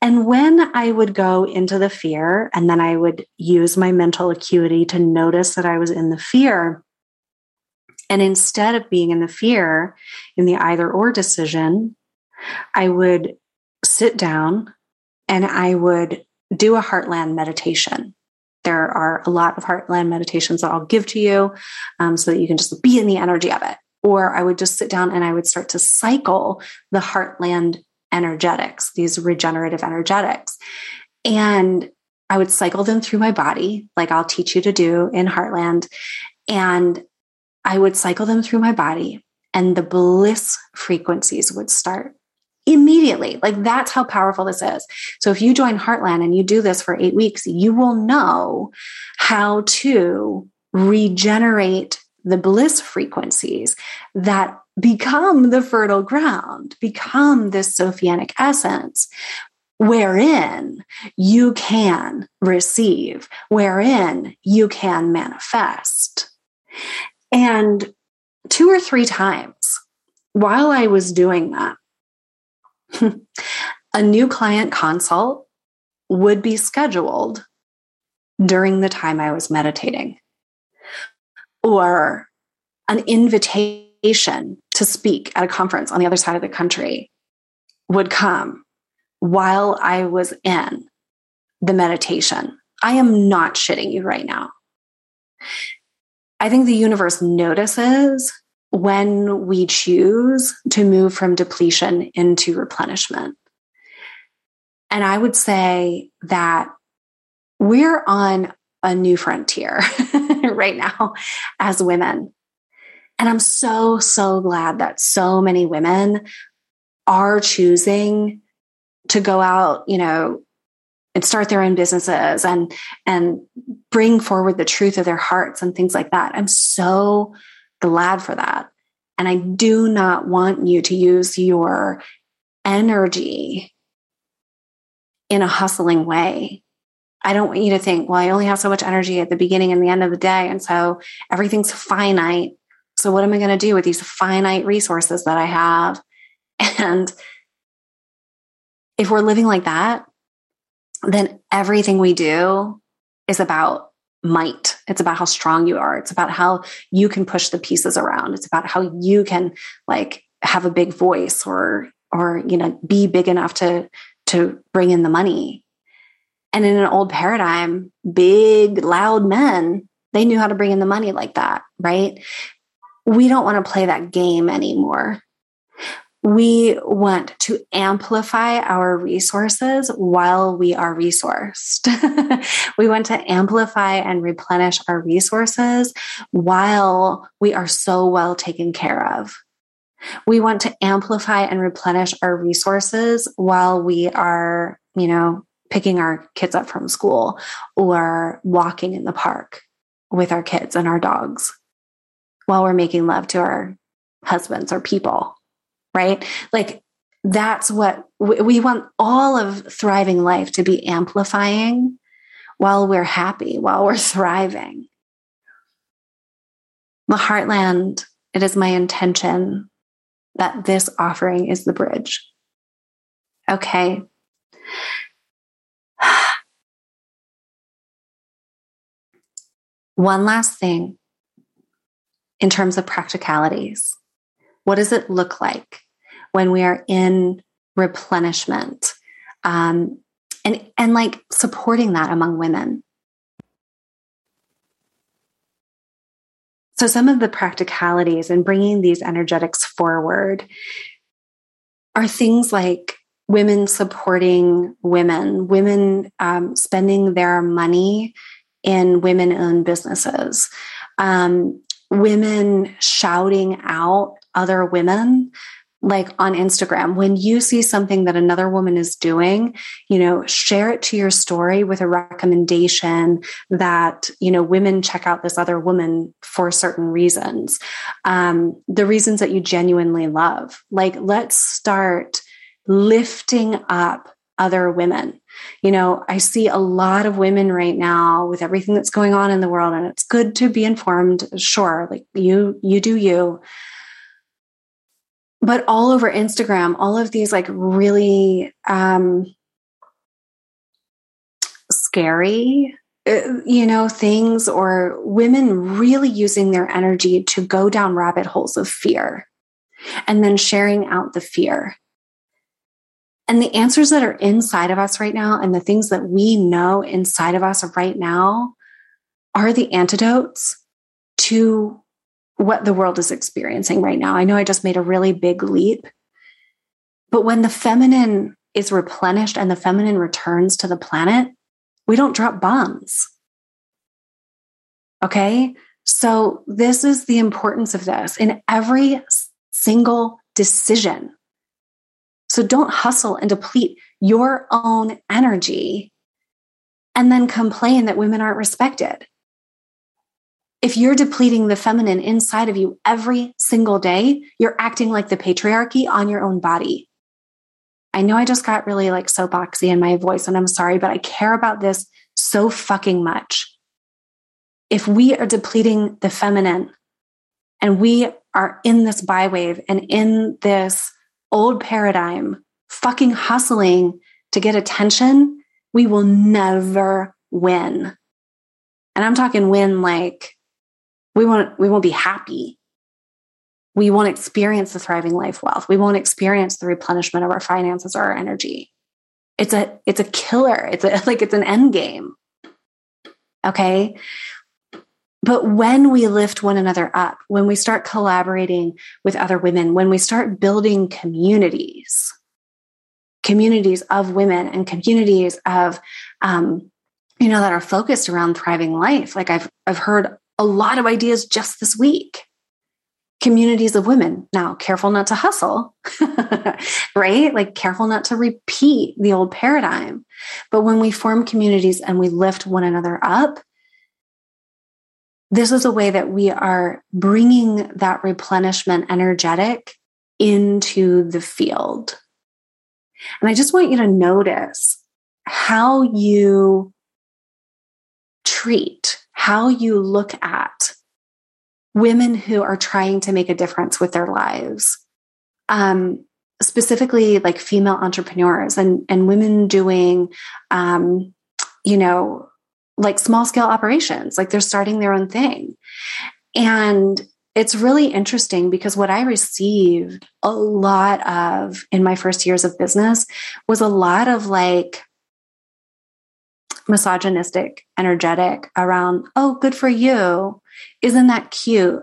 And 0.00 0.26
when 0.26 0.74
I 0.76 0.92
would 0.92 1.12
go 1.12 1.42
into 1.44 1.76
the 1.78 1.90
fear 1.90 2.50
and 2.54 2.70
then 2.70 2.80
I 2.80 2.96
would 2.96 3.26
use 3.36 3.76
my 3.76 3.90
mental 3.90 4.30
acuity 4.30 4.84
to 4.86 5.00
notice 5.00 5.56
that 5.56 5.66
I 5.66 5.78
was 5.78 5.90
in 5.90 6.10
the 6.10 6.18
fear, 6.18 6.84
and 8.08 8.22
instead 8.22 8.74
of 8.74 8.90
being 8.90 9.10
in 9.10 9.20
the 9.20 9.28
fear, 9.28 9.96
in 10.36 10.44
the 10.44 10.56
either 10.56 10.90
or 10.90 11.12
decision, 11.12 11.96
I 12.74 12.88
would 12.88 13.34
sit 13.84 14.16
down 14.16 14.72
and 15.28 15.44
I 15.44 15.74
would 15.74 16.24
do 16.54 16.76
a 16.76 16.82
heartland 16.82 17.34
meditation. 17.34 18.14
There 18.64 18.88
are 18.88 19.22
a 19.26 19.30
lot 19.30 19.56
of 19.56 19.64
heartland 19.64 20.08
meditations 20.08 20.60
that 20.60 20.70
I'll 20.70 20.84
give 20.84 21.06
to 21.06 21.20
you 21.20 21.54
um, 21.98 22.16
so 22.16 22.30
that 22.30 22.40
you 22.40 22.46
can 22.46 22.56
just 22.56 22.82
be 22.82 22.98
in 22.98 23.06
the 23.06 23.16
energy 23.16 23.50
of 23.50 23.62
it. 23.62 23.76
Or 24.02 24.34
I 24.34 24.42
would 24.42 24.58
just 24.58 24.76
sit 24.76 24.90
down 24.90 25.10
and 25.12 25.24
I 25.24 25.32
would 25.32 25.46
start 25.46 25.68
to 25.70 25.78
cycle 25.78 26.62
the 26.90 27.00
heartland 27.00 27.82
energetics, 28.12 28.92
these 28.94 29.18
regenerative 29.18 29.82
energetics. 29.82 30.58
And 31.24 31.90
I 32.28 32.38
would 32.38 32.50
cycle 32.50 32.84
them 32.84 33.00
through 33.00 33.18
my 33.18 33.32
body, 33.32 33.88
like 33.96 34.10
I'll 34.10 34.24
teach 34.24 34.54
you 34.54 34.62
to 34.62 34.72
do 34.72 35.10
in 35.12 35.26
Heartland. 35.26 35.88
And 36.48 37.04
I 37.64 37.78
would 37.78 37.96
cycle 37.96 38.26
them 38.26 38.42
through 38.42 38.60
my 38.60 38.72
body 38.72 39.24
and 39.52 39.76
the 39.76 39.82
bliss 39.82 40.58
frequencies 40.74 41.52
would 41.52 41.70
start 41.70 42.14
immediately. 42.72 43.38
Like 43.42 43.62
that's 43.62 43.90
how 43.90 44.04
powerful 44.04 44.44
this 44.44 44.62
is. 44.62 44.86
So 45.20 45.30
if 45.30 45.42
you 45.42 45.54
join 45.54 45.78
Heartland 45.78 46.24
and 46.24 46.36
you 46.36 46.42
do 46.42 46.62
this 46.62 46.82
for 46.82 46.96
eight 46.98 47.14
weeks, 47.14 47.46
you 47.46 47.74
will 47.74 47.94
know 47.94 48.72
how 49.18 49.62
to 49.66 50.48
regenerate 50.72 52.02
the 52.24 52.36
bliss 52.36 52.80
frequencies 52.80 53.76
that 54.14 54.58
become 54.78 55.50
the 55.50 55.62
fertile 55.62 56.02
ground, 56.02 56.76
become 56.80 57.50
this 57.50 57.76
Sophianic 57.76 58.32
essence, 58.38 59.08
wherein 59.78 60.84
you 61.16 61.54
can 61.54 62.28
receive, 62.40 63.28
wherein 63.48 64.36
you 64.42 64.68
can 64.68 65.12
manifest. 65.12 66.30
And 67.32 67.92
two 68.48 68.68
or 68.68 68.78
three 68.80 69.06
times 69.06 69.80
while 70.32 70.70
I 70.70 70.86
was 70.86 71.12
doing 71.12 71.52
that, 71.52 71.76
a 73.94 74.02
new 74.02 74.28
client 74.28 74.72
consult 74.72 75.46
would 76.08 76.42
be 76.42 76.56
scheduled 76.56 77.44
during 78.44 78.80
the 78.80 78.88
time 78.88 79.20
I 79.20 79.32
was 79.32 79.50
meditating, 79.50 80.18
or 81.62 82.26
an 82.88 83.00
invitation 83.06 84.58
to 84.74 84.84
speak 84.84 85.32
at 85.36 85.44
a 85.44 85.48
conference 85.48 85.92
on 85.92 86.00
the 86.00 86.06
other 86.06 86.16
side 86.16 86.36
of 86.36 86.42
the 86.42 86.48
country 86.48 87.10
would 87.88 88.10
come 88.10 88.64
while 89.20 89.78
I 89.80 90.04
was 90.04 90.32
in 90.42 90.88
the 91.60 91.74
meditation. 91.74 92.58
I 92.82 92.92
am 92.92 93.28
not 93.28 93.54
shitting 93.54 93.92
you 93.92 94.02
right 94.02 94.24
now. 94.24 94.50
I 96.40 96.48
think 96.48 96.64
the 96.64 96.74
universe 96.74 97.20
notices 97.20 98.32
when 98.70 99.46
we 99.46 99.66
choose 99.66 100.54
to 100.70 100.84
move 100.84 101.12
from 101.12 101.34
depletion 101.34 102.10
into 102.14 102.56
replenishment. 102.56 103.36
And 104.90 105.04
I 105.04 105.16
would 105.16 105.36
say 105.36 106.10
that 106.22 106.68
we're 107.58 108.02
on 108.06 108.52
a 108.82 108.94
new 108.94 109.16
frontier 109.16 109.80
right 110.42 110.76
now 110.76 111.14
as 111.58 111.82
women. 111.82 112.32
And 113.18 113.28
I'm 113.28 113.40
so, 113.40 113.98
so 113.98 114.40
glad 114.40 114.78
that 114.78 114.98
so 114.98 115.42
many 115.42 115.66
women 115.66 116.26
are 117.06 117.40
choosing 117.40 118.40
to 119.08 119.20
go 119.20 119.40
out, 119.40 119.84
you 119.88 119.98
know, 119.98 120.42
and 121.14 121.24
start 121.24 121.48
their 121.48 121.62
own 121.62 121.74
businesses 121.74 122.44
and 122.44 122.72
and 123.04 123.40
bring 123.90 124.20
forward 124.20 124.56
the 124.56 124.64
truth 124.64 124.96
of 124.96 125.04
their 125.04 125.16
hearts 125.16 125.60
and 125.60 125.74
things 125.74 125.94
like 125.94 126.12
that. 126.12 126.34
I'm 126.34 126.46
so 126.46 127.34
glad 127.80 128.22
for 128.22 128.34
that. 128.34 128.70
And 129.18 129.28
I 129.28 129.36
do 129.36 129.88
not 129.88 130.26
want 130.26 130.66
you 130.66 130.80
to 130.82 130.94
use 130.94 131.36
your 131.36 132.02
energy 132.64 133.74
in 135.28 135.42
a 135.42 135.46
hustling 135.46 136.06
way. 136.06 136.62
I 137.22 137.34
don't 137.34 137.48
want 137.48 137.62
you 137.62 137.70
to 137.72 137.78
think, 137.78 138.08
well, 138.08 138.18
I 138.18 138.30
only 138.30 138.46
have 138.46 138.58
so 138.58 138.70
much 138.70 138.82
energy 138.82 139.20
at 139.20 139.28
the 139.28 139.36
beginning 139.36 139.72
and 139.72 139.82
the 139.82 139.90
end 139.90 140.02
of 140.02 140.10
the 140.10 140.16
day. 140.16 140.48
And 140.48 140.62
so 140.62 141.00
everything's 141.30 141.70
finite. 141.70 142.52
So 142.96 143.12
what 143.12 143.24
am 143.24 143.32
I 143.32 143.38
going 143.38 143.50
to 143.50 143.58
do 143.58 143.74
with 143.74 143.84
these 143.84 144.02
finite 144.02 144.64
resources 144.64 145.24
that 145.24 145.38
I 145.38 145.46
have? 145.46 146.00
And 146.78 147.12
if 148.96 149.10
we're 149.10 149.20
living 149.20 149.46
like 149.46 149.64
that, 149.64 150.04
then 151.02 151.40
everything 151.50 151.98
we 151.98 152.12
do 152.12 152.80
is 153.28 153.40
about 153.40 153.89
might. 154.22 154.76
It's 154.86 155.00
about 155.00 155.16
how 155.16 155.24
strong 155.24 155.66
you 155.66 155.78
are. 155.78 155.96
It's 155.96 156.10
about 156.10 156.30
how 156.30 156.62
you 156.90 157.08
can 157.08 157.24
push 157.24 157.48
the 157.48 157.58
pieces 157.58 157.96
around. 157.96 158.34
It's 158.34 158.46
about 158.46 158.66
how 158.66 158.92
you 159.00 159.24
can 159.24 159.52
like 159.88 160.22
have 160.42 160.64
a 160.64 160.70
big 160.70 160.92
voice 160.92 161.46
or 161.46 161.90
or 162.12 162.42
you 162.46 162.56
know 162.56 162.78
be 162.86 163.06
big 163.06 163.28
enough 163.28 163.54
to 163.54 163.88
to 164.26 164.60
bring 164.72 164.90
in 164.90 165.02
the 165.02 165.08
money. 165.08 165.64
And 166.52 166.64
in 166.64 166.76
an 166.76 166.86
old 166.86 167.10
paradigm, 167.10 167.92
big 168.12 168.84
loud 168.84 169.24
men, 169.24 169.88
they 170.12 170.24
knew 170.24 170.38
how 170.38 170.48
to 170.48 170.54
bring 170.54 170.72
in 170.72 170.80
the 170.80 170.86
money 170.86 171.12
like 171.12 171.34
that, 171.34 171.62
right? 171.78 172.24
We 173.06 173.28
don't 173.28 173.44
want 173.44 173.64
to 173.64 173.70
play 173.70 173.86
that 173.86 174.10
game 174.10 174.48
anymore 174.48 175.22
we 176.22 176.78
want 176.82 177.34
to 177.40 177.60
amplify 177.72 178.58
our 178.58 178.96
resources 178.96 179.90
while 179.96 180.56
we 180.56 180.74
are 180.74 180.94
resourced. 180.94 181.88
we 182.78 182.88
want 182.88 183.06
to 183.06 183.30
amplify 183.30 183.94
and 183.94 184.22
replenish 184.22 184.80
our 184.86 185.00
resources 185.00 185.94
while 186.30 187.28
we 187.40 187.54
are 187.54 187.66
so 187.66 188.06
well 188.06 188.34
taken 188.34 188.72
care 188.72 189.14
of. 189.18 189.34
We 190.26 190.40
want 190.40 190.60
to 190.62 190.76
amplify 190.82 191.42
and 191.42 191.60
replenish 191.60 192.14
our 192.22 192.36
resources 192.36 193.32
while 193.36 193.82
we 193.82 194.08
are, 194.08 194.78
you 194.96 195.06
know, 195.06 195.44
picking 195.70 195.98
our 195.98 196.28
kids 196.34 196.54
up 196.54 196.68
from 196.68 196.88
school 196.88 197.38
or 197.76 198.40
walking 198.42 198.92
in 198.92 199.04
the 199.04 199.12
park 199.12 199.62
with 200.10 200.32
our 200.32 200.42
kids 200.42 200.76
and 200.76 200.88
our 200.88 200.98
dogs 200.98 201.56
while 202.46 202.64
we're 202.64 202.72
making 202.72 203.06
love 203.06 203.26
to 203.28 203.38
our 203.38 203.76
husbands 204.24 204.72
or 204.72 204.80
people 204.80 205.34
right? 205.94 206.24
Like 206.52 206.82
that's 207.22 207.70
what 207.70 208.04
we 208.18 208.60
want 208.60 208.86
all 208.98 209.36
of 209.36 209.72
thriving 209.72 210.22
life 210.22 210.52
to 210.52 210.62
be 210.62 210.86
amplifying 210.86 211.98
while 212.58 212.86
we're 212.88 213.04
happy, 213.04 213.58
while 213.58 213.84
we're 213.84 213.96
thriving. 213.96 214.86
The 217.08 217.16
Heartland, 217.16 218.04
it 218.34 218.42
is 218.42 218.56
my 218.56 218.68
intention 218.68 219.68
that 220.36 220.64
this 220.64 220.88
offering 220.98 221.48
is 221.48 221.64
the 221.64 221.72
bridge. 221.72 222.26
Okay. 223.50 224.02
One 229.96 230.24
last 230.24 230.58
thing 230.58 230.98
in 232.38 232.48
terms 232.48 232.78
of 232.78 232.86
practicalities. 232.86 233.96
What 234.64 234.76
does 234.76 234.92
it 234.92 235.10
look 235.10 235.40
like 235.40 235.80
when 236.32 236.50
we 236.50 236.62
are 236.62 236.84
in 236.88 237.42
replenishment? 237.76 238.94
Um, 239.44 240.00
and, 240.44 240.70
and 240.78 240.94
like 240.94 241.20
supporting 241.30 241.92
that 241.94 242.10
among 242.10 242.38
women. 242.38 242.82
So, 246.78 246.86
some 246.86 247.08
of 247.08 247.20
the 247.20 247.28
practicalities 247.28 248.30
in 248.30 248.42
bringing 248.42 248.80
these 248.80 249.02
energetics 249.02 249.64
forward 249.66 250.46
are 251.94 252.08
things 252.08 252.54
like 252.54 252.96
women 253.28 253.66
supporting 253.66 254.74
women, 254.82 255.46
women 255.46 256.10
um, 256.18 256.56
spending 256.56 257.12
their 257.12 257.42
money 257.42 258.14
in 258.62 259.02
women 259.02 259.30
owned 259.30 259.66
businesses, 259.66 260.48
um, 260.96 261.62
women 261.90 262.74
shouting 262.80 263.60
out 263.62 264.16
other 264.34 264.64
women 264.64 265.32
like 265.82 266.10
on 266.18 266.34
Instagram, 266.34 266.94
when 266.94 267.16
you 267.16 267.40
see 267.40 267.62
something 267.62 268.04
that 268.04 268.16
another 268.16 268.48
woman 268.48 268.76
is 268.76 268.96
doing, 268.96 269.56
you 269.88 269.98
know, 269.98 270.26
share 270.26 270.70
it 270.70 270.82
to 270.82 270.96
your 270.96 271.10
story 271.10 271.64
with 271.64 271.80
a 271.80 271.88
recommendation 271.88 273.22
that, 273.48 274.10
you 274.20 274.30
know, 274.30 274.42
women 274.42 274.82
check 274.82 275.06
out 275.06 275.22
this 275.22 275.38
other 275.38 275.58
woman 275.58 276.12
for 276.20 276.50
certain 276.50 276.84
reasons. 276.84 277.58
Um, 278.04 278.60
the 278.68 278.84
reasons 278.84 279.20
that 279.20 279.30
you 279.30 279.40
genuinely 279.40 280.06
love. 280.06 280.62
Like, 280.70 280.96
let's 281.00 281.36
start 281.36 282.20
lifting 282.66 283.58
up 283.70 284.14
other 284.36 284.70
women. 284.70 285.18
You 285.62 285.70
know, 285.70 286.04
I 286.08 286.18
see 286.18 286.46
a 286.46 286.56
lot 286.56 287.06
of 287.06 287.16
women 287.16 287.52
right 287.52 287.76
now 287.76 288.26
with 288.26 288.42
everything 288.42 288.74
that's 288.74 288.90
going 288.90 289.14
on 289.14 289.30
in 289.30 289.40
the 289.40 289.48
world, 289.48 289.72
and 289.72 289.86
it's 289.86 290.04
good 290.04 290.34
to 290.36 290.50
be 290.50 290.64
informed. 290.64 291.26
Sure, 291.36 291.88
like 291.90 292.04
you, 292.14 292.58
you 292.62 292.80
do 292.80 292.96
you 292.96 293.40
but 295.40 295.64
all 295.66 295.90
over 295.90 296.10
Instagram, 296.10 296.76
all 296.78 296.98
of 296.98 297.10
these 297.10 297.32
like 297.32 297.46
really 297.48 298.52
um, 298.68 299.34
scary, 301.70 302.76
uh, 303.06 303.40
you 303.46 303.66
know, 303.66 303.88
things 303.88 304.48
or 304.48 305.00
women 305.02 305.78
really 305.78 306.08
using 306.08 306.50
their 306.50 306.68
energy 306.68 307.24
to 307.24 307.46
go 307.46 307.70
down 307.70 307.94
rabbit 307.94 308.26
holes 308.26 308.56
of 308.56 308.68
fear 308.68 309.26
and 310.06 310.22
then 310.22 310.36
sharing 310.36 310.86
out 310.86 311.14
the 311.14 311.20
fear. 311.20 311.76
And 313.26 313.40
the 313.40 313.54
answers 313.54 313.90
that 313.90 314.02
are 314.02 314.12
inside 314.12 314.70
of 314.70 314.78
us 314.78 315.00
right 315.00 315.14
now 315.14 315.40
and 315.40 315.54
the 315.54 315.60
things 315.60 315.88
that 315.88 316.08
we 316.08 316.36
know 316.36 316.82
inside 316.82 317.34
of 317.34 317.42
us 317.42 317.64
right 317.76 317.96
now 317.96 318.54
are 319.34 319.52
the 319.52 319.72
antidotes 319.72 320.60
to 321.18 321.80
what 322.40 322.64
the 322.64 322.72
world 322.72 322.98
is 322.98 323.10
experiencing 323.10 323.82
right 323.82 323.98
now. 323.98 324.16
I 324.16 324.24
know 324.24 324.36
I 324.36 324.44
just 324.44 324.64
made 324.64 324.76
a 324.76 324.82
really 324.82 325.12
big 325.12 325.42
leap, 325.42 325.86
but 327.10 327.24
when 327.24 327.42
the 327.42 327.48
feminine 327.48 328.34
is 328.54 328.72
replenished 328.72 329.36
and 329.36 329.50
the 329.50 329.56
feminine 329.56 329.98
returns 329.98 330.56
to 330.58 330.66
the 330.66 330.76
planet, 330.76 331.28
we 331.86 331.96
don't 331.96 332.16
drop 332.16 332.40
bombs. 332.40 333.08
Okay. 335.02 335.54
So, 335.84 336.44
this 336.46 336.84
is 336.84 337.06
the 337.06 337.18
importance 337.18 337.74
of 337.74 337.84
this 337.84 338.16
in 338.16 338.42
every 338.48 339.02
single 339.50 340.18
decision. 340.34 341.10
So, 342.28 342.42
don't 342.42 342.70
hustle 342.70 343.16
and 343.16 343.28
deplete 343.28 343.78
your 344.00 344.46
own 344.50 344.98
energy 345.10 345.92
and 346.94 347.10
then 347.10 347.26
complain 347.26 347.86
that 347.86 347.96
women 347.96 348.20
aren't 348.20 348.36
respected 348.36 349.06
if 350.62 350.76
you're 350.76 350.94
depleting 350.94 351.48
the 351.48 351.56
feminine 351.56 352.00
inside 352.00 352.48
of 352.48 352.56
you 352.56 352.78
every 352.84 353.34
single 353.38 353.78
day, 353.78 354.22
you're 354.38 354.56
acting 354.58 354.90
like 354.90 355.08
the 355.08 355.16
patriarchy 355.16 355.88
on 355.88 356.08
your 356.08 356.22
own 356.22 356.40
body. 356.40 356.88
I 357.94 358.02
know 358.02 358.16
I 358.16 358.24
just 358.24 358.44
got 358.44 358.66
really 358.66 358.90
like 358.90 359.06
soapboxy 359.06 359.68
in 359.68 359.80
my 359.80 359.96
voice, 359.96 360.28
and 360.28 360.36
I'm 360.36 360.46
sorry, 360.46 360.78
but 360.78 360.90
I 360.90 360.98
care 360.98 361.32
about 361.34 361.60
this 361.60 361.86
so 362.14 362.50
fucking 362.50 363.02
much. 363.02 363.46
if 364.70 364.86
we 364.86 365.14
are 365.16 365.26
depleting 365.26 365.98
the 366.00 366.08
feminine 366.08 366.70
and 367.60 367.80
we 367.80 368.08
are 368.34 368.60
in 368.64 368.84
this 368.84 369.02
bi 369.02 369.26
wave 369.26 369.60
and 369.68 369.84
in 369.88 370.38
this 370.40 370.90
old 371.32 371.60
paradigm, 371.60 372.42
fucking 372.68 373.10
hustling 373.10 373.98
to 374.32 374.40
get 374.40 374.54
attention, 374.54 375.42
we 375.72 375.86
will 375.86 376.04
never 376.04 377.14
win. 377.32 377.96
And 378.94 379.04
I'm 379.04 379.14
talking 379.14 379.50
win 379.50 379.82
like 379.82 380.36
we 381.14 381.24
won't 381.24 381.58
we 381.58 381.68
won't 381.68 381.82
be 381.82 381.90
happy. 381.90 382.58
We 383.74 383.90
won't 383.90 384.08
experience 384.08 384.72
the 384.72 384.78
thriving 384.78 385.14
life 385.14 385.42
wealth. 385.42 385.68
We 385.68 385.76
won't 385.76 385.96
experience 385.96 386.56
the 386.56 386.66
replenishment 386.66 387.24
of 387.24 387.30
our 387.30 387.40
finances 387.40 387.94
or 387.94 388.02
our 388.02 388.16
energy. 388.16 388.72
It's 389.38 389.54
a 389.54 389.78
it's 389.86 390.00
a 390.00 390.04
killer. 390.04 390.68
It's 390.70 390.84
a, 390.84 391.02
like 391.06 391.22
it's 391.22 391.34
an 391.34 391.44
end 391.44 391.72
game. 391.72 392.14
Okay? 393.44 393.96
But 395.22 395.46
when 395.48 395.90
we 395.90 396.08
lift 396.08 396.42
one 396.42 396.56
another 396.56 396.90
up, 396.94 397.18
when 397.28 397.46
we 397.46 397.54
start 397.54 397.84
collaborating 397.84 398.78
with 399.04 399.16
other 399.16 399.36
women, 399.36 399.74
when 399.74 399.90
we 399.90 399.98
start 399.98 400.40
building 400.40 400.88
communities, 400.88 402.12
communities 403.22 403.82
of 403.82 404.12
women 404.12 404.48
and 404.48 404.66
communities 404.66 405.38
of, 405.44 405.78
um, 406.22 406.70
you 407.18 407.28
know, 407.28 407.40
that 407.40 407.52
are 407.52 407.60
focused 407.60 408.08
around 408.08 408.34
thriving 408.34 408.72
life. 408.72 409.14
Like 409.14 409.28
I've, 409.28 409.50
I've 409.66 409.76
heard 409.76 410.16
a 410.40 410.44
lot 410.44 410.78
of 410.78 410.86
ideas 410.86 411.26
just 411.26 411.60
this 411.60 411.76
week. 411.76 412.24
Communities 413.22 413.76
of 413.76 413.86
women. 413.86 414.26
Now, 414.32 414.54
careful 414.54 414.90
not 414.90 415.06
to 415.08 415.14
hustle, 415.14 415.74
right? 416.96 417.34
Like 417.34 417.54
careful 417.54 417.86
not 417.86 418.04
to 418.04 418.16
repeat 418.16 418.94
the 418.98 419.12
old 419.12 419.30
paradigm. 419.30 420.06
But 420.50 420.62
when 420.62 420.80
we 420.80 420.90
form 420.90 421.26
communities 421.26 421.82
and 421.82 421.98
we 421.98 422.08
lift 422.08 422.46
one 422.46 422.64
another 422.64 422.98
up, 423.02 423.40
this 425.30 425.52
is 425.52 425.66
a 425.66 425.70
way 425.70 425.90
that 425.90 426.08
we 426.08 426.30
are 426.30 426.82
bringing 426.94 427.68
that 427.76 428.02
replenishment 428.02 428.90
energetic 428.90 429.74
into 430.18 431.04
the 431.10 431.20
field. 431.20 432.00
And 433.20 433.28
I 433.28 433.34
just 433.34 433.52
want 433.52 433.70
you 433.70 433.76
to 433.76 433.86
notice 433.86 434.82
how 435.26 435.82
you 435.82 436.72
treat, 438.24 438.99
how 439.20 439.48
you 439.48 439.78
look 439.78 440.14
at 440.24 440.72
women 441.74 442.14
who 442.14 442.42
are 442.42 442.56
trying 442.56 443.00
to 443.00 443.12
make 443.12 443.28
a 443.28 443.34
difference 443.34 443.78
with 443.78 443.92
their 443.92 444.06
lives. 444.06 444.78
Um, 445.50 446.06
specifically 446.40 447.18
like 447.18 447.36
female 447.36 447.74
entrepreneurs 447.74 448.56
and, 448.56 448.86
and 448.88 449.06
women 449.06 449.46
doing, 449.46 450.08
um, 450.50 451.12
you 451.66 451.76
know, 451.76 452.30
like 452.78 452.98
small 452.98 453.26
scale 453.26 453.44
operations, 453.44 454.16
like 454.16 454.30
they're 454.30 454.40
starting 454.40 454.80
their 454.80 454.94
own 454.94 455.06
thing. 455.06 455.54
And 456.34 456.98
it's 457.34 457.54
really 457.54 457.88
interesting 457.88 458.48
because 458.48 458.74
what 458.74 458.88
I 458.88 459.02
received 459.02 460.08
a 460.22 460.32
lot 460.32 461.06
of 461.06 461.62
in 461.70 461.82
my 461.82 461.94
first 461.94 462.24
years 462.24 462.46
of 462.46 462.56
business 462.56 463.04
was 463.46 463.60
a 463.60 463.68
lot 463.68 464.08
of 464.08 464.28
like 464.28 464.82
misogynistic, 466.70 467.64
energetic 467.78 468.50
around, 468.56 469.06
oh, 469.16 469.34
good 469.34 469.54
for 469.54 469.68
you. 469.68 470.40
Isn't 470.82 471.08
that 471.08 471.30
cute? 471.30 471.82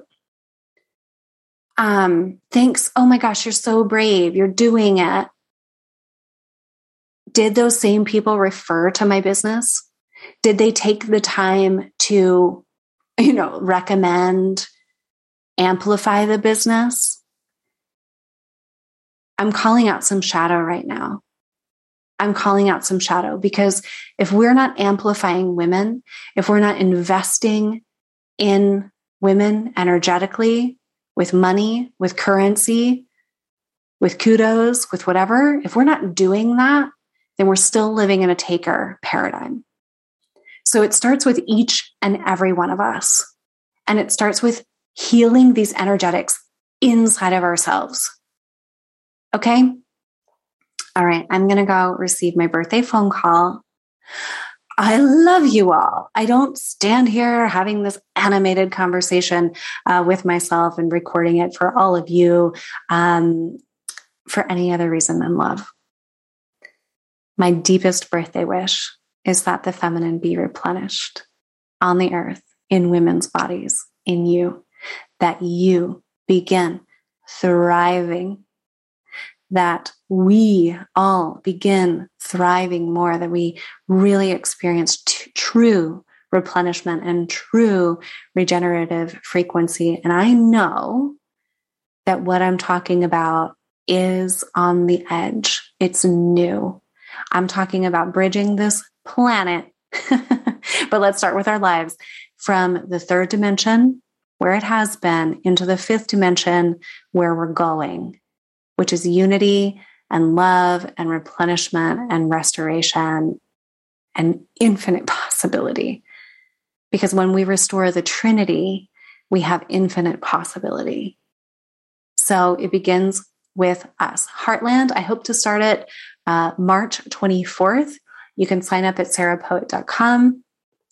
Um, 1.77 2.39
thanks. 2.51 2.91
Oh 2.95 3.05
my 3.05 3.17
gosh, 3.17 3.45
you're 3.45 3.51
so 3.51 3.83
brave. 3.83 4.35
You're 4.35 4.47
doing 4.47 4.97
it. 4.97 5.27
Did 7.31 7.53
those 7.53 7.79
same 7.79 8.05
people 8.05 8.39
refer 8.39 8.89
to 8.91 9.05
my 9.05 9.21
business? 9.21 9.87
Did 10.41 10.57
they 10.57 10.71
take 10.71 11.05
the 11.05 11.21
time 11.21 11.91
to, 11.99 12.65
you 13.19 13.33
know, 13.33 13.59
recommend 13.61 14.67
amplify 15.57 16.25
the 16.25 16.37
business, 16.37 17.23
I'm 19.37 19.51
calling 19.51 19.87
out 19.87 20.03
some 20.03 20.21
shadow 20.21 20.59
right 20.59 20.85
now. 20.85 21.21
I'm 22.19 22.33
calling 22.33 22.69
out 22.69 22.85
some 22.85 22.99
shadow 22.99 23.37
because 23.37 23.83
if 24.17 24.31
we're 24.31 24.53
not 24.53 24.79
amplifying 24.79 25.55
women, 25.55 26.03
if 26.35 26.49
we're 26.49 26.59
not 26.59 26.77
investing 26.77 27.81
in 28.37 28.91
women 29.21 29.73
energetically, 29.77 30.77
with 31.17 31.33
money, 31.33 31.91
with 31.97 32.15
currency, 32.15 33.05
with 33.99 34.19
kudos, 34.19 34.91
with 34.91 35.07
whatever, 35.07 35.59
if 35.65 35.75
we're 35.75 35.83
not 35.83 36.13
doing 36.13 36.57
that, 36.57 36.89
then 37.37 37.47
we're 37.47 37.55
still 37.55 37.91
living 37.91 38.21
in 38.21 38.29
a 38.29 38.35
taker 38.35 38.99
paradigm. 39.01 39.65
So 40.63 40.83
it 40.83 40.93
starts 40.93 41.25
with 41.25 41.41
each 41.47 41.91
and 42.03 42.19
every 42.27 42.53
one 42.53 42.69
of 42.69 42.79
us. 42.79 43.25
And 43.87 43.97
it 43.97 44.11
starts 44.11 44.43
with 44.43 44.63
healing 44.93 45.53
these 45.53 45.73
energetics 45.73 46.39
inside 46.81 47.33
of 47.33 47.43
ourselves. 47.43 48.11
Okay. 49.33 49.73
All 50.97 51.05
right. 51.05 51.27
I'm 51.29 51.47
going 51.47 51.59
to 51.59 51.65
go 51.65 51.91
receive 51.91 52.35
my 52.35 52.47
birthday 52.47 52.81
phone 52.81 53.11
call. 53.11 53.61
I 54.79 54.97
love 54.97 55.45
you 55.45 55.71
all. 55.71 56.09
I 56.15 56.25
don't 56.25 56.57
stand 56.57 57.07
here 57.07 57.47
having 57.47 57.83
this 57.83 57.99
animated 58.15 58.71
conversation 58.71 59.53
uh, 59.85 60.03
with 60.07 60.25
myself 60.25 60.79
and 60.79 60.91
recording 60.91 61.37
it 61.37 61.55
for 61.55 61.77
all 61.77 61.95
of 61.95 62.09
you 62.09 62.55
um, 62.89 63.59
for 64.27 64.51
any 64.51 64.73
other 64.73 64.89
reason 64.89 65.19
than 65.19 65.37
love. 65.37 65.71
My 67.37 67.51
deepest 67.51 68.09
birthday 68.09 68.43
wish 68.43 68.91
is 69.23 69.43
that 69.43 69.61
the 69.61 69.73
feminine 69.73 70.17
be 70.17 70.35
replenished 70.35 71.27
on 71.79 71.99
the 71.99 72.15
earth, 72.15 72.41
in 72.71 72.89
women's 72.89 73.27
bodies, 73.27 73.85
in 74.07 74.25
you 74.25 74.65
that 75.19 75.43
you 75.43 76.03
begin 76.27 76.81
thriving, 77.29 78.45
that 79.51 79.91
we 80.09 80.77
all 80.95 81.41
begin 81.43 82.09
thriving 82.21 82.93
more, 82.93 83.17
that 83.17 83.31
we 83.31 83.59
really 83.87 84.31
experience 84.31 85.01
t- 85.03 85.31
true 85.35 86.03
replenishment 86.31 87.03
and 87.05 87.29
true 87.29 87.99
regenerative 88.35 89.19
frequency. 89.23 90.01
And 90.03 90.11
I 90.11 90.33
know 90.33 91.15
that 92.05 92.21
what 92.21 92.41
I'm 92.41 92.57
talking 92.57 93.03
about 93.03 93.55
is 93.87 94.43
on 94.55 94.85
the 94.85 95.05
edge, 95.09 95.61
it's 95.79 96.03
new. 96.03 96.81
I'm 97.31 97.47
talking 97.47 97.85
about 97.85 98.13
bridging 98.13 98.55
this 98.55 98.83
planet. 99.05 99.65
but 100.09 101.01
let's 101.01 101.17
start 101.17 101.35
with 101.35 101.47
our 101.47 101.59
lives 101.59 101.97
from 102.35 102.85
the 102.89 102.99
third 102.99 103.29
dimension 103.29 104.01
where 104.37 104.53
it 104.53 104.63
has 104.63 104.95
been 104.95 105.41
into 105.43 105.65
the 105.65 105.77
fifth 105.77 106.07
dimension 106.07 106.79
where 107.11 107.33
we're 107.33 107.51
going, 107.51 108.19
which 108.77 108.93
is 108.93 109.05
unity 109.05 109.81
and 110.09 110.35
love 110.35 110.91
and 110.97 111.09
replenishment 111.09 112.11
and 112.11 112.29
restoration 112.29 113.39
and 114.15 114.45
infinite 114.59 115.05
possibility. 115.05 116.03
Because 116.91 117.13
when 117.13 117.33
we 117.33 117.43
restore 117.43 117.91
the 117.91 118.01
Trinity, 118.01 118.89
we 119.29 119.41
have 119.41 119.65
infinite 119.67 120.21
possibility. 120.21 121.17
So 122.15 122.53
it 122.53 122.71
begins 122.71 123.25
with 123.55 123.85
us. 123.99 124.27
Heartland, 124.27 124.91
I 124.95 125.01
hope 125.01 125.25
to 125.25 125.33
start 125.33 125.61
it 125.61 125.89
uh, 126.25 126.51
March 126.57 127.03
24th. 127.05 127.95
You 128.37 128.47
can 128.47 128.61
sign 128.61 128.85
up 128.85 128.99
at 128.99 129.07
sarahpoet.com 129.07 130.43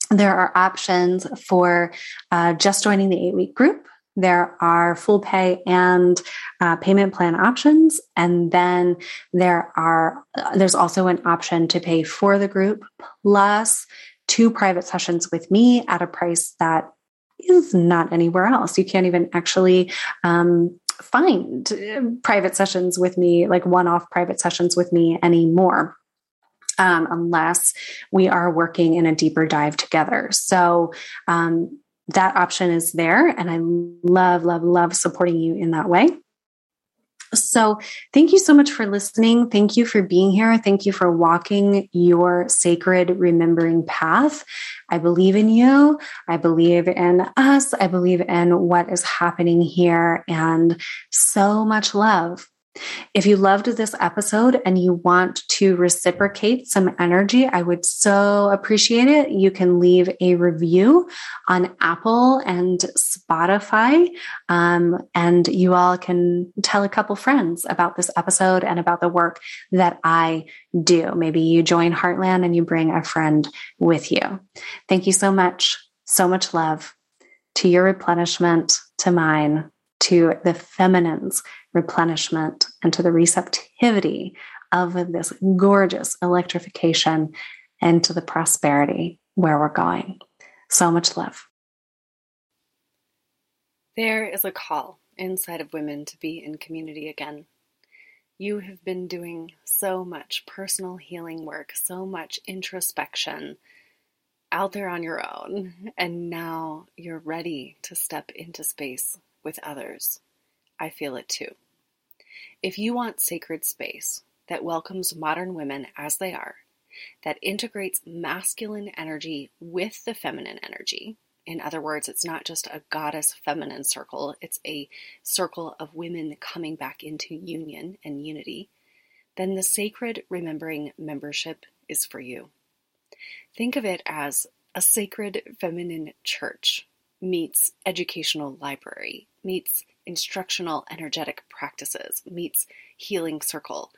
there 0.10 0.36
are 0.36 0.52
options 0.56 1.28
for 1.48 1.94
uh, 2.32 2.54
just 2.54 2.84
joining 2.84 3.10
the 3.10 3.28
eight 3.28 3.34
week 3.34 3.56
group. 3.56 3.88
There 4.16 4.55
are 4.61 4.95
full 4.95 5.20
pay 5.20 5.61
and 5.66 6.22
uh, 6.61 6.78
payment 6.78 7.13
plan 7.13 7.36
options, 7.36 7.99
and 8.16 8.51
then 8.51 8.97
there 9.34 9.72
are 9.76 10.24
uh, 10.38 10.57
there's 10.57 10.76
also 10.76 11.07
an 11.07 11.22
option 11.26 11.68
to 11.70 11.80
pay 11.80 12.03
for 12.03 12.38
the 12.38 12.47
group 12.47 12.84
plus 13.24 13.86
two 14.28 14.49
private 14.49 14.86
sessions 14.86 15.32
with 15.32 15.51
me 15.51 15.86
at 15.88 16.01
a 16.01 16.07
price 16.07 16.55
that 16.59 16.89
is 17.39 17.74
not 17.74 18.11
anywhere 18.13 18.45
else. 18.45 18.78
You 18.78 18.86
can't 18.86 19.05
even 19.05 19.30
actually 19.34 19.91
um, 20.24 20.80
find 21.01 21.72
uh, 21.72 22.01
private 22.24 22.55
sessions 22.55 22.97
with 22.97 23.18
me, 23.18 23.47
like 23.47 23.66
one 23.66 23.88
off 23.88 24.09
private 24.09 24.39
sessions 24.39 24.76
with 24.76 24.91
me 24.91 25.20
anymore 25.22 25.95
um, 26.78 27.07
unless 27.09 27.74
we 28.11 28.28
are 28.28 28.51
working 28.51 28.95
in 28.95 29.05
a 29.05 29.16
deeper 29.16 29.45
dive 29.45 29.78
together. 29.78 30.30
So 30.32 30.93
um, 31.28 31.80
that 32.10 32.36
option 32.36 32.72
is 32.72 32.93
there. 32.93 33.28
And 33.28 33.49
I 33.49 33.60
love, 34.03 34.43
love, 34.43 34.64
love 34.64 34.95
supporting 34.95 35.39
you 35.39 35.56
in 35.56 35.72
that 35.72 35.89
way. 35.89 36.10
So, 37.34 37.80
thank 38.14 38.32
you 38.32 38.39
so 38.39 38.53
much 38.53 38.72
for 38.72 38.86
listening. 38.86 39.49
Thank 39.49 39.76
you 39.76 39.86
for 39.86 40.01
being 40.01 40.32
here. 40.32 40.58
Thank 40.58 40.86
you 40.86 40.93
for 40.93 41.12
walking 41.12 41.89
your 41.91 42.47
sacred 42.47 43.10
remembering 43.10 43.86
path. 43.86 44.45
I 44.89 44.99
believe 44.99 45.36
in 45.36 45.49
you. 45.49 45.99
I 46.30 46.38
believe 46.38 46.88
in 46.88 47.28
us. 47.36 47.74
I 47.74 47.88
believe 47.88 48.22
in 48.22 48.60
what 48.60 48.91
is 48.91 49.03
happening 49.03 49.62
here 49.62 50.24
and 50.28 50.80
so 51.10 51.66
much 51.66 51.93
love. 51.93 52.47
If 53.13 53.26
you 53.26 53.38
loved 53.38 53.65
this 53.65 53.95
episode 53.99 54.61
and 54.65 54.78
you 54.78 54.93
want 54.93 55.47
to 55.49 55.76
reciprocate 55.76 56.67
some 56.67 56.95
energy, 56.99 57.45
I 57.45 57.61
would 57.61 57.86
so 57.86 58.49
appreciate 58.49 59.07
it. 59.07 59.32
You 59.32 59.51
can 59.51 59.80
leave 59.80 60.09
a 60.19 60.36
review 60.36 61.09
on 61.47 61.76
Apple 61.80 62.39
and 62.45 62.80
Spotify. 62.97 64.09
Um, 64.49 64.97
and 65.13 65.47
you 65.47 65.73
all 65.73 65.97
can 65.97 66.51
tell 66.61 66.84
a 66.84 66.89
couple 66.89 67.15
friends 67.15 67.65
about 67.69 67.95
this 67.95 68.11
episode 68.17 68.63
and 68.63 68.80
about 68.80 69.01
the 69.01 69.09
work 69.09 69.39
that 69.71 69.99
I 70.03 70.45
do. 70.84 71.13
Maybe 71.15 71.41
you 71.41 71.63
join 71.63 71.93
Heartland 71.93 72.43
and 72.43 72.55
you 72.55 72.63
bring 72.63 72.91
a 72.91 73.03
friend 73.03 73.47
with 73.80 74.11
you. 74.11 74.39
Thank 74.89 75.07
you 75.07 75.13
so 75.13 75.32
much. 75.32 75.78
So 76.05 76.28
much 76.28 76.53
love 76.53 76.93
to 77.55 77.69
your 77.69 77.84
replenishment, 77.84 78.80
to 78.99 79.11
mine, 79.11 79.71
to 80.02 80.36
the 80.43 80.54
feminine's 80.54 81.41
replenishment 81.74 82.68
and 82.84 82.93
to 82.93 83.04
the 83.04 83.12
receptivity 83.12 84.36
of 84.72 84.93
this 85.12 85.34
gorgeous 85.58 86.18
electrification 86.22 87.34
and 87.82 88.04
to 88.04 88.14
the 88.14 88.22
prosperity 88.22 89.20
where 89.36 89.60
we're 89.60 89.70
going. 89.70 90.20
So 90.70 90.91
much 90.91 91.16
love. 91.16 91.48
There 93.96 94.26
is 94.26 94.43
a 94.43 94.52
call 94.52 95.00
inside 95.18 95.62
of 95.62 95.72
women 95.72 96.06
to 96.06 96.20
be 96.20 96.43
in 96.43 96.58
community 96.58 97.08
again. 97.08 97.46
You 98.38 98.60
have 98.60 98.84
been 98.84 99.08
doing 99.08 99.52
so 99.64 100.04
much 100.04 100.46
personal 100.46 100.98
healing 100.98 101.46
work, 101.46 101.72
so 101.74 102.06
much 102.06 102.39
introspection 102.46 103.58
out 104.52 104.74
there 104.74 104.89
on 104.89 105.04
your 105.04 105.22
own, 105.26 105.91
and 105.98 106.30
now 106.30 106.88
you're 106.98 107.20
ready 107.20 107.78
to 107.84 107.96
step 107.96 108.32
into 108.36 108.64
space 108.64 109.18
with 109.46 109.60
others. 109.64 110.20
I 110.78 110.89
feel 110.89 111.16
it 111.16 111.30
too. 111.30 111.56
If 112.62 112.78
you 112.78 112.93
want 112.93 113.22
sacred 113.22 113.64
space 113.64 114.24
that 114.50 114.64
welcomes 114.64 115.16
modern 115.16 115.54
women 115.54 115.88
as 115.96 116.18
they 116.18 116.34
are, 116.34 116.56
that 117.24 117.39
integrates 117.41 118.02
masculine 118.06 118.89
energy 118.98 119.52
with 119.62 120.04
the 120.04 120.14
feminine 120.14 120.60
energy, 120.64 121.16
in 121.46 121.62
other 121.62 121.80
words, 121.80 122.10
it's 122.10 122.26
not 122.26 122.43
just 122.43 122.68
a 122.68 122.82
goddess 122.89 123.34
feminine 123.46 123.84
circle, 123.84 124.36
it's 124.41 124.60
a 124.66 124.89
circle 125.22 125.76
of 125.80 125.93
women 125.93 126.36
coming 126.39 126.76
back 126.76 127.04
into 127.04 127.36
union 127.36 127.98
and 128.04 128.26
unity, 128.26 128.70
then 129.38 129.54
the 129.56 129.64
Sacred 129.64 130.24
Remembering 130.30 130.91
membership 130.98 131.66
is 131.88 132.06
for 132.06 132.20
you. 132.20 132.50
Think 133.56 133.76
of 133.76 133.86
it 133.86 134.02
as 134.06 134.48
a 134.74 134.82
sacred 134.82 135.41
feminine 135.60 136.14
church 136.24 136.88
meets 137.22 137.72
educational 137.86 138.58
library, 138.60 139.28
meets 139.46 139.86
instructional 140.06 140.86
energetic 140.89 141.43
practices, 141.50 142.22
meets 142.30 142.68
healing 142.98 143.41
circle. 143.41 143.91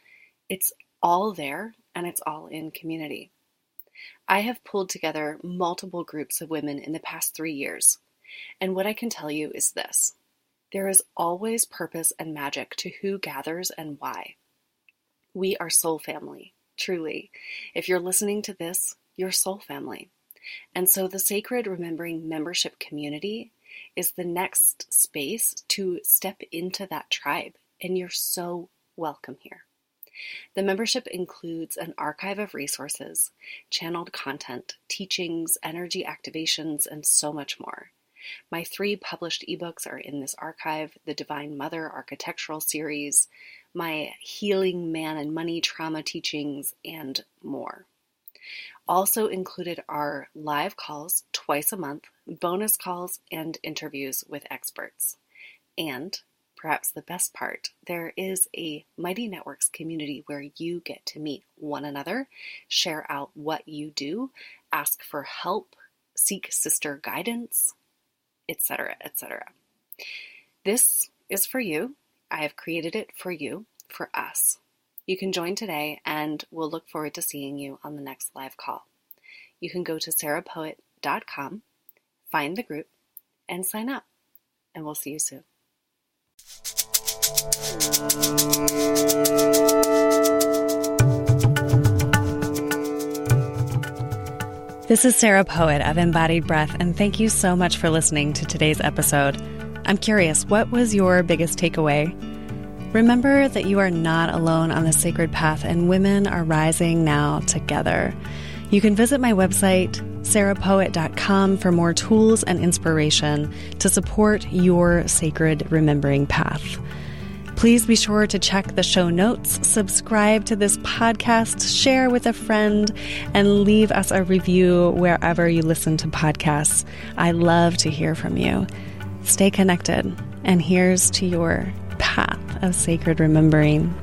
It's 0.49 0.73
all 1.01 1.33
there 1.33 1.73
and 1.95 2.05
it's 2.05 2.21
all 2.25 2.47
in 2.47 2.71
community. 2.71 3.31
I 4.27 4.41
have 4.41 4.63
pulled 4.63 4.89
together 4.89 5.39
multiple 5.41 6.03
groups 6.03 6.41
of 6.41 6.49
women 6.49 6.77
in 6.77 6.91
the 6.91 6.99
past 6.99 7.33
three 7.33 7.53
years, 7.53 7.97
and 8.61 8.75
what 8.75 8.85
I 8.85 8.93
can 8.93 9.09
tell 9.09 9.31
you 9.31 9.51
is 9.55 9.71
this 9.71 10.13
there 10.73 10.89
is 10.89 11.01
always 11.15 11.65
purpose 11.65 12.11
and 12.19 12.33
magic 12.33 12.75
to 12.77 12.91
who 13.01 13.17
gathers 13.17 13.71
and 13.71 13.97
why. 13.99 14.35
We 15.33 15.55
are 15.57 15.69
soul 15.69 15.97
family, 15.97 16.53
truly. 16.75 17.31
If 17.73 17.87
you're 17.87 18.01
listening 18.01 18.41
to 18.43 18.53
this, 18.53 18.95
you're 19.15 19.31
soul 19.31 19.59
family. 19.59 20.09
And 20.75 20.89
so 20.89 21.07
the 21.07 21.19
Sacred 21.19 21.67
Remembering 21.67 22.27
membership 22.27 22.79
community 22.79 23.51
is 23.97 24.11
the 24.11 24.23
next 24.23 24.93
space 24.93 25.55
to 25.69 25.99
step 26.03 26.41
into 26.51 26.85
that 26.85 27.09
tribe, 27.09 27.53
and 27.81 27.97
you're 27.97 28.09
so 28.09 28.69
welcome 28.95 29.37
here. 29.39 29.63
The 30.53 30.61
membership 30.61 31.07
includes 31.07 31.77
an 31.77 31.95
archive 31.97 32.37
of 32.37 32.53
resources, 32.53 33.31
channeled 33.71 34.13
content, 34.13 34.75
teachings, 34.87 35.57
energy 35.63 36.05
activations, 36.07 36.85
and 36.85 37.05
so 37.05 37.33
much 37.33 37.59
more. 37.59 37.91
My 38.51 38.63
three 38.63 38.95
published 38.95 39.45
ebooks 39.47 39.87
are 39.87 39.97
in 39.97 40.19
this 40.19 40.35
archive 40.35 40.97
the 41.05 41.15
Divine 41.15 41.57
Mother 41.57 41.91
Architectural 41.91 42.61
Series, 42.61 43.27
my 43.73 44.13
Healing 44.19 44.91
Man 44.91 45.17
and 45.17 45.33
Money 45.33 45.59
Trauma 45.59 46.03
teachings, 46.03 46.75
and 46.85 47.23
more. 47.43 47.85
Also 48.87 49.27
included 49.27 49.83
are 49.89 50.29
live 50.33 50.77
calls 50.77 51.23
twice 51.33 51.73
a 51.73 51.77
month, 51.77 52.05
bonus 52.25 52.77
calls, 52.77 53.19
and 53.31 53.57
interviews 53.61 54.23
with 54.29 54.47
experts. 54.49 55.17
And, 55.77 56.19
perhaps 56.55 56.89
the 56.91 57.01
best 57.01 57.33
part, 57.33 57.71
there 57.85 58.13
is 58.15 58.47
a 58.55 58.85
Mighty 58.97 59.27
Networks 59.27 59.67
community 59.69 60.23
where 60.25 60.45
you 60.55 60.79
get 60.79 61.05
to 61.07 61.19
meet 61.19 61.43
one 61.57 61.83
another, 61.85 62.29
share 62.67 63.05
out 63.11 63.31
what 63.33 63.67
you 63.67 63.91
do, 63.91 64.31
ask 64.71 65.03
for 65.03 65.23
help, 65.23 65.75
seek 66.15 66.51
sister 66.51 66.99
guidance, 67.03 67.73
etc., 68.47 68.95
etc. 69.03 69.47
This 70.63 71.09
is 71.29 71.45
for 71.45 71.59
you. 71.59 71.95
I 72.31 72.37
have 72.37 72.55
created 72.55 72.95
it 72.95 73.11
for 73.15 73.31
you, 73.31 73.65
for 73.89 74.09
us. 74.13 74.59
You 75.07 75.17
can 75.17 75.31
join 75.31 75.55
today, 75.55 76.01
and 76.05 76.43
we'll 76.51 76.69
look 76.69 76.89
forward 76.89 77.13
to 77.13 77.21
seeing 77.21 77.57
you 77.57 77.79
on 77.81 77.95
the 77.95 78.01
next 78.01 78.35
live 78.35 78.57
call. 78.57 78.87
You 79.61 79.69
can 79.69 79.83
go 79.83 79.97
to 79.97 80.11
sarahpoet.com, 80.11 81.61
find 82.29 82.57
the 82.57 82.63
group, 82.63 82.87
and 83.47 83.65
sign 83.65 83.87
up. 83.87 84.03
And 84.75 84.83
we'll 84.83 84.95
see 84.95 85.11
you 85.11 85.19
soon. 85.19 85.45
This 94.89 95.05
is 95.05 95.15
Sarah 95.15 95.45
Poet 95.45 95.81
of 95.89 95.97
Embodied 95.97 96.45
Breath, 96.45 96.75
and 96.81 96.97
thank 96.97 97.21
you 97.21 97.29
so 97.29 97.55
much 97.55 97.77
for 97.77 97.89
listening 97.89 98.33
to 98.33 98.45
today's 98.45 98.81
episode. 98.81 99.41
I'm 99.85 99.97
curious, 99.97 100.45
what 100.45 100.69
was 100.69 100.93
your 100.93 101.23
biggest 101.23 101.57
takeaway? 101.57 102.26
Remember 102.93 103.47
that 103.49 103.65
you 103.65 103.79
are 103.79 103.91
not 103.91 104.33
alone 104.33 104.71
on 104.71 104.85
the 104.85 104.93
sacred 104.93 105.31
path, 105.31 105.65
and 105.65 105.89
women 105.89 106.25
are 106.25 106.43
rising 106.43 107.03
now 107.03 107.41
together. 107.41 108.13
You 108.69 108.81
can 108.81 108.95
visit 108.95 109.19
my 109.19 109.33
website, 109.33 109.95
sarahpoet.com, 110.23 111.57
for 111.57 111.71
more 111.71 111.93
tools 111.93 112.43
and 112.43 112.59
inspiration 112.59 113.53
to 113.79 113.89
support 113.89 114.49
your 114.51 115.07
sacred 115.07 115.69
remembering 115.71 116.27
path. 116.27 116.77
Please 117.57 117.85
be 117.85 117.95
sure 117.95 118.27
to 118.27 118.37
check 118.37 118.75
the 118.75 118.83
show 118.83 119.09
notes, 119.09 119.59
subscribe 119.67 120.45
to 120.45 120.55
this 120.55 120.77
podcast, 120.77 121.81
share 121.81 122.09
with 122.09 122.25
a 122.25 122.33
friend, 122.33 122.91
and 123.33 123.63
leave 123.63 123.91
us 123.91 124.11
a 124.11 124.23
review 124.23 124.91
wherever 124.91 125.49
you 125.49 125.61
listen 125.61 125.97
to 125.97 126.07
podcasts. 126.07 126.85
I 127.17 127.31
love 127.31 127.75
to 127.77 127.89
hear 127.89 128.15
from 128.15 128.37
you. 128.37 128.67
Stay 129.23 129.49
connected, 129.49 130.15
and 130.43 130.61
here's 130.61 131.09
to 131.11 131.25
your 131.25 131.73
path 131.97 132.36
of 132.61 132.75
sacred 132.75 133.19
remembering. 133.19 133.93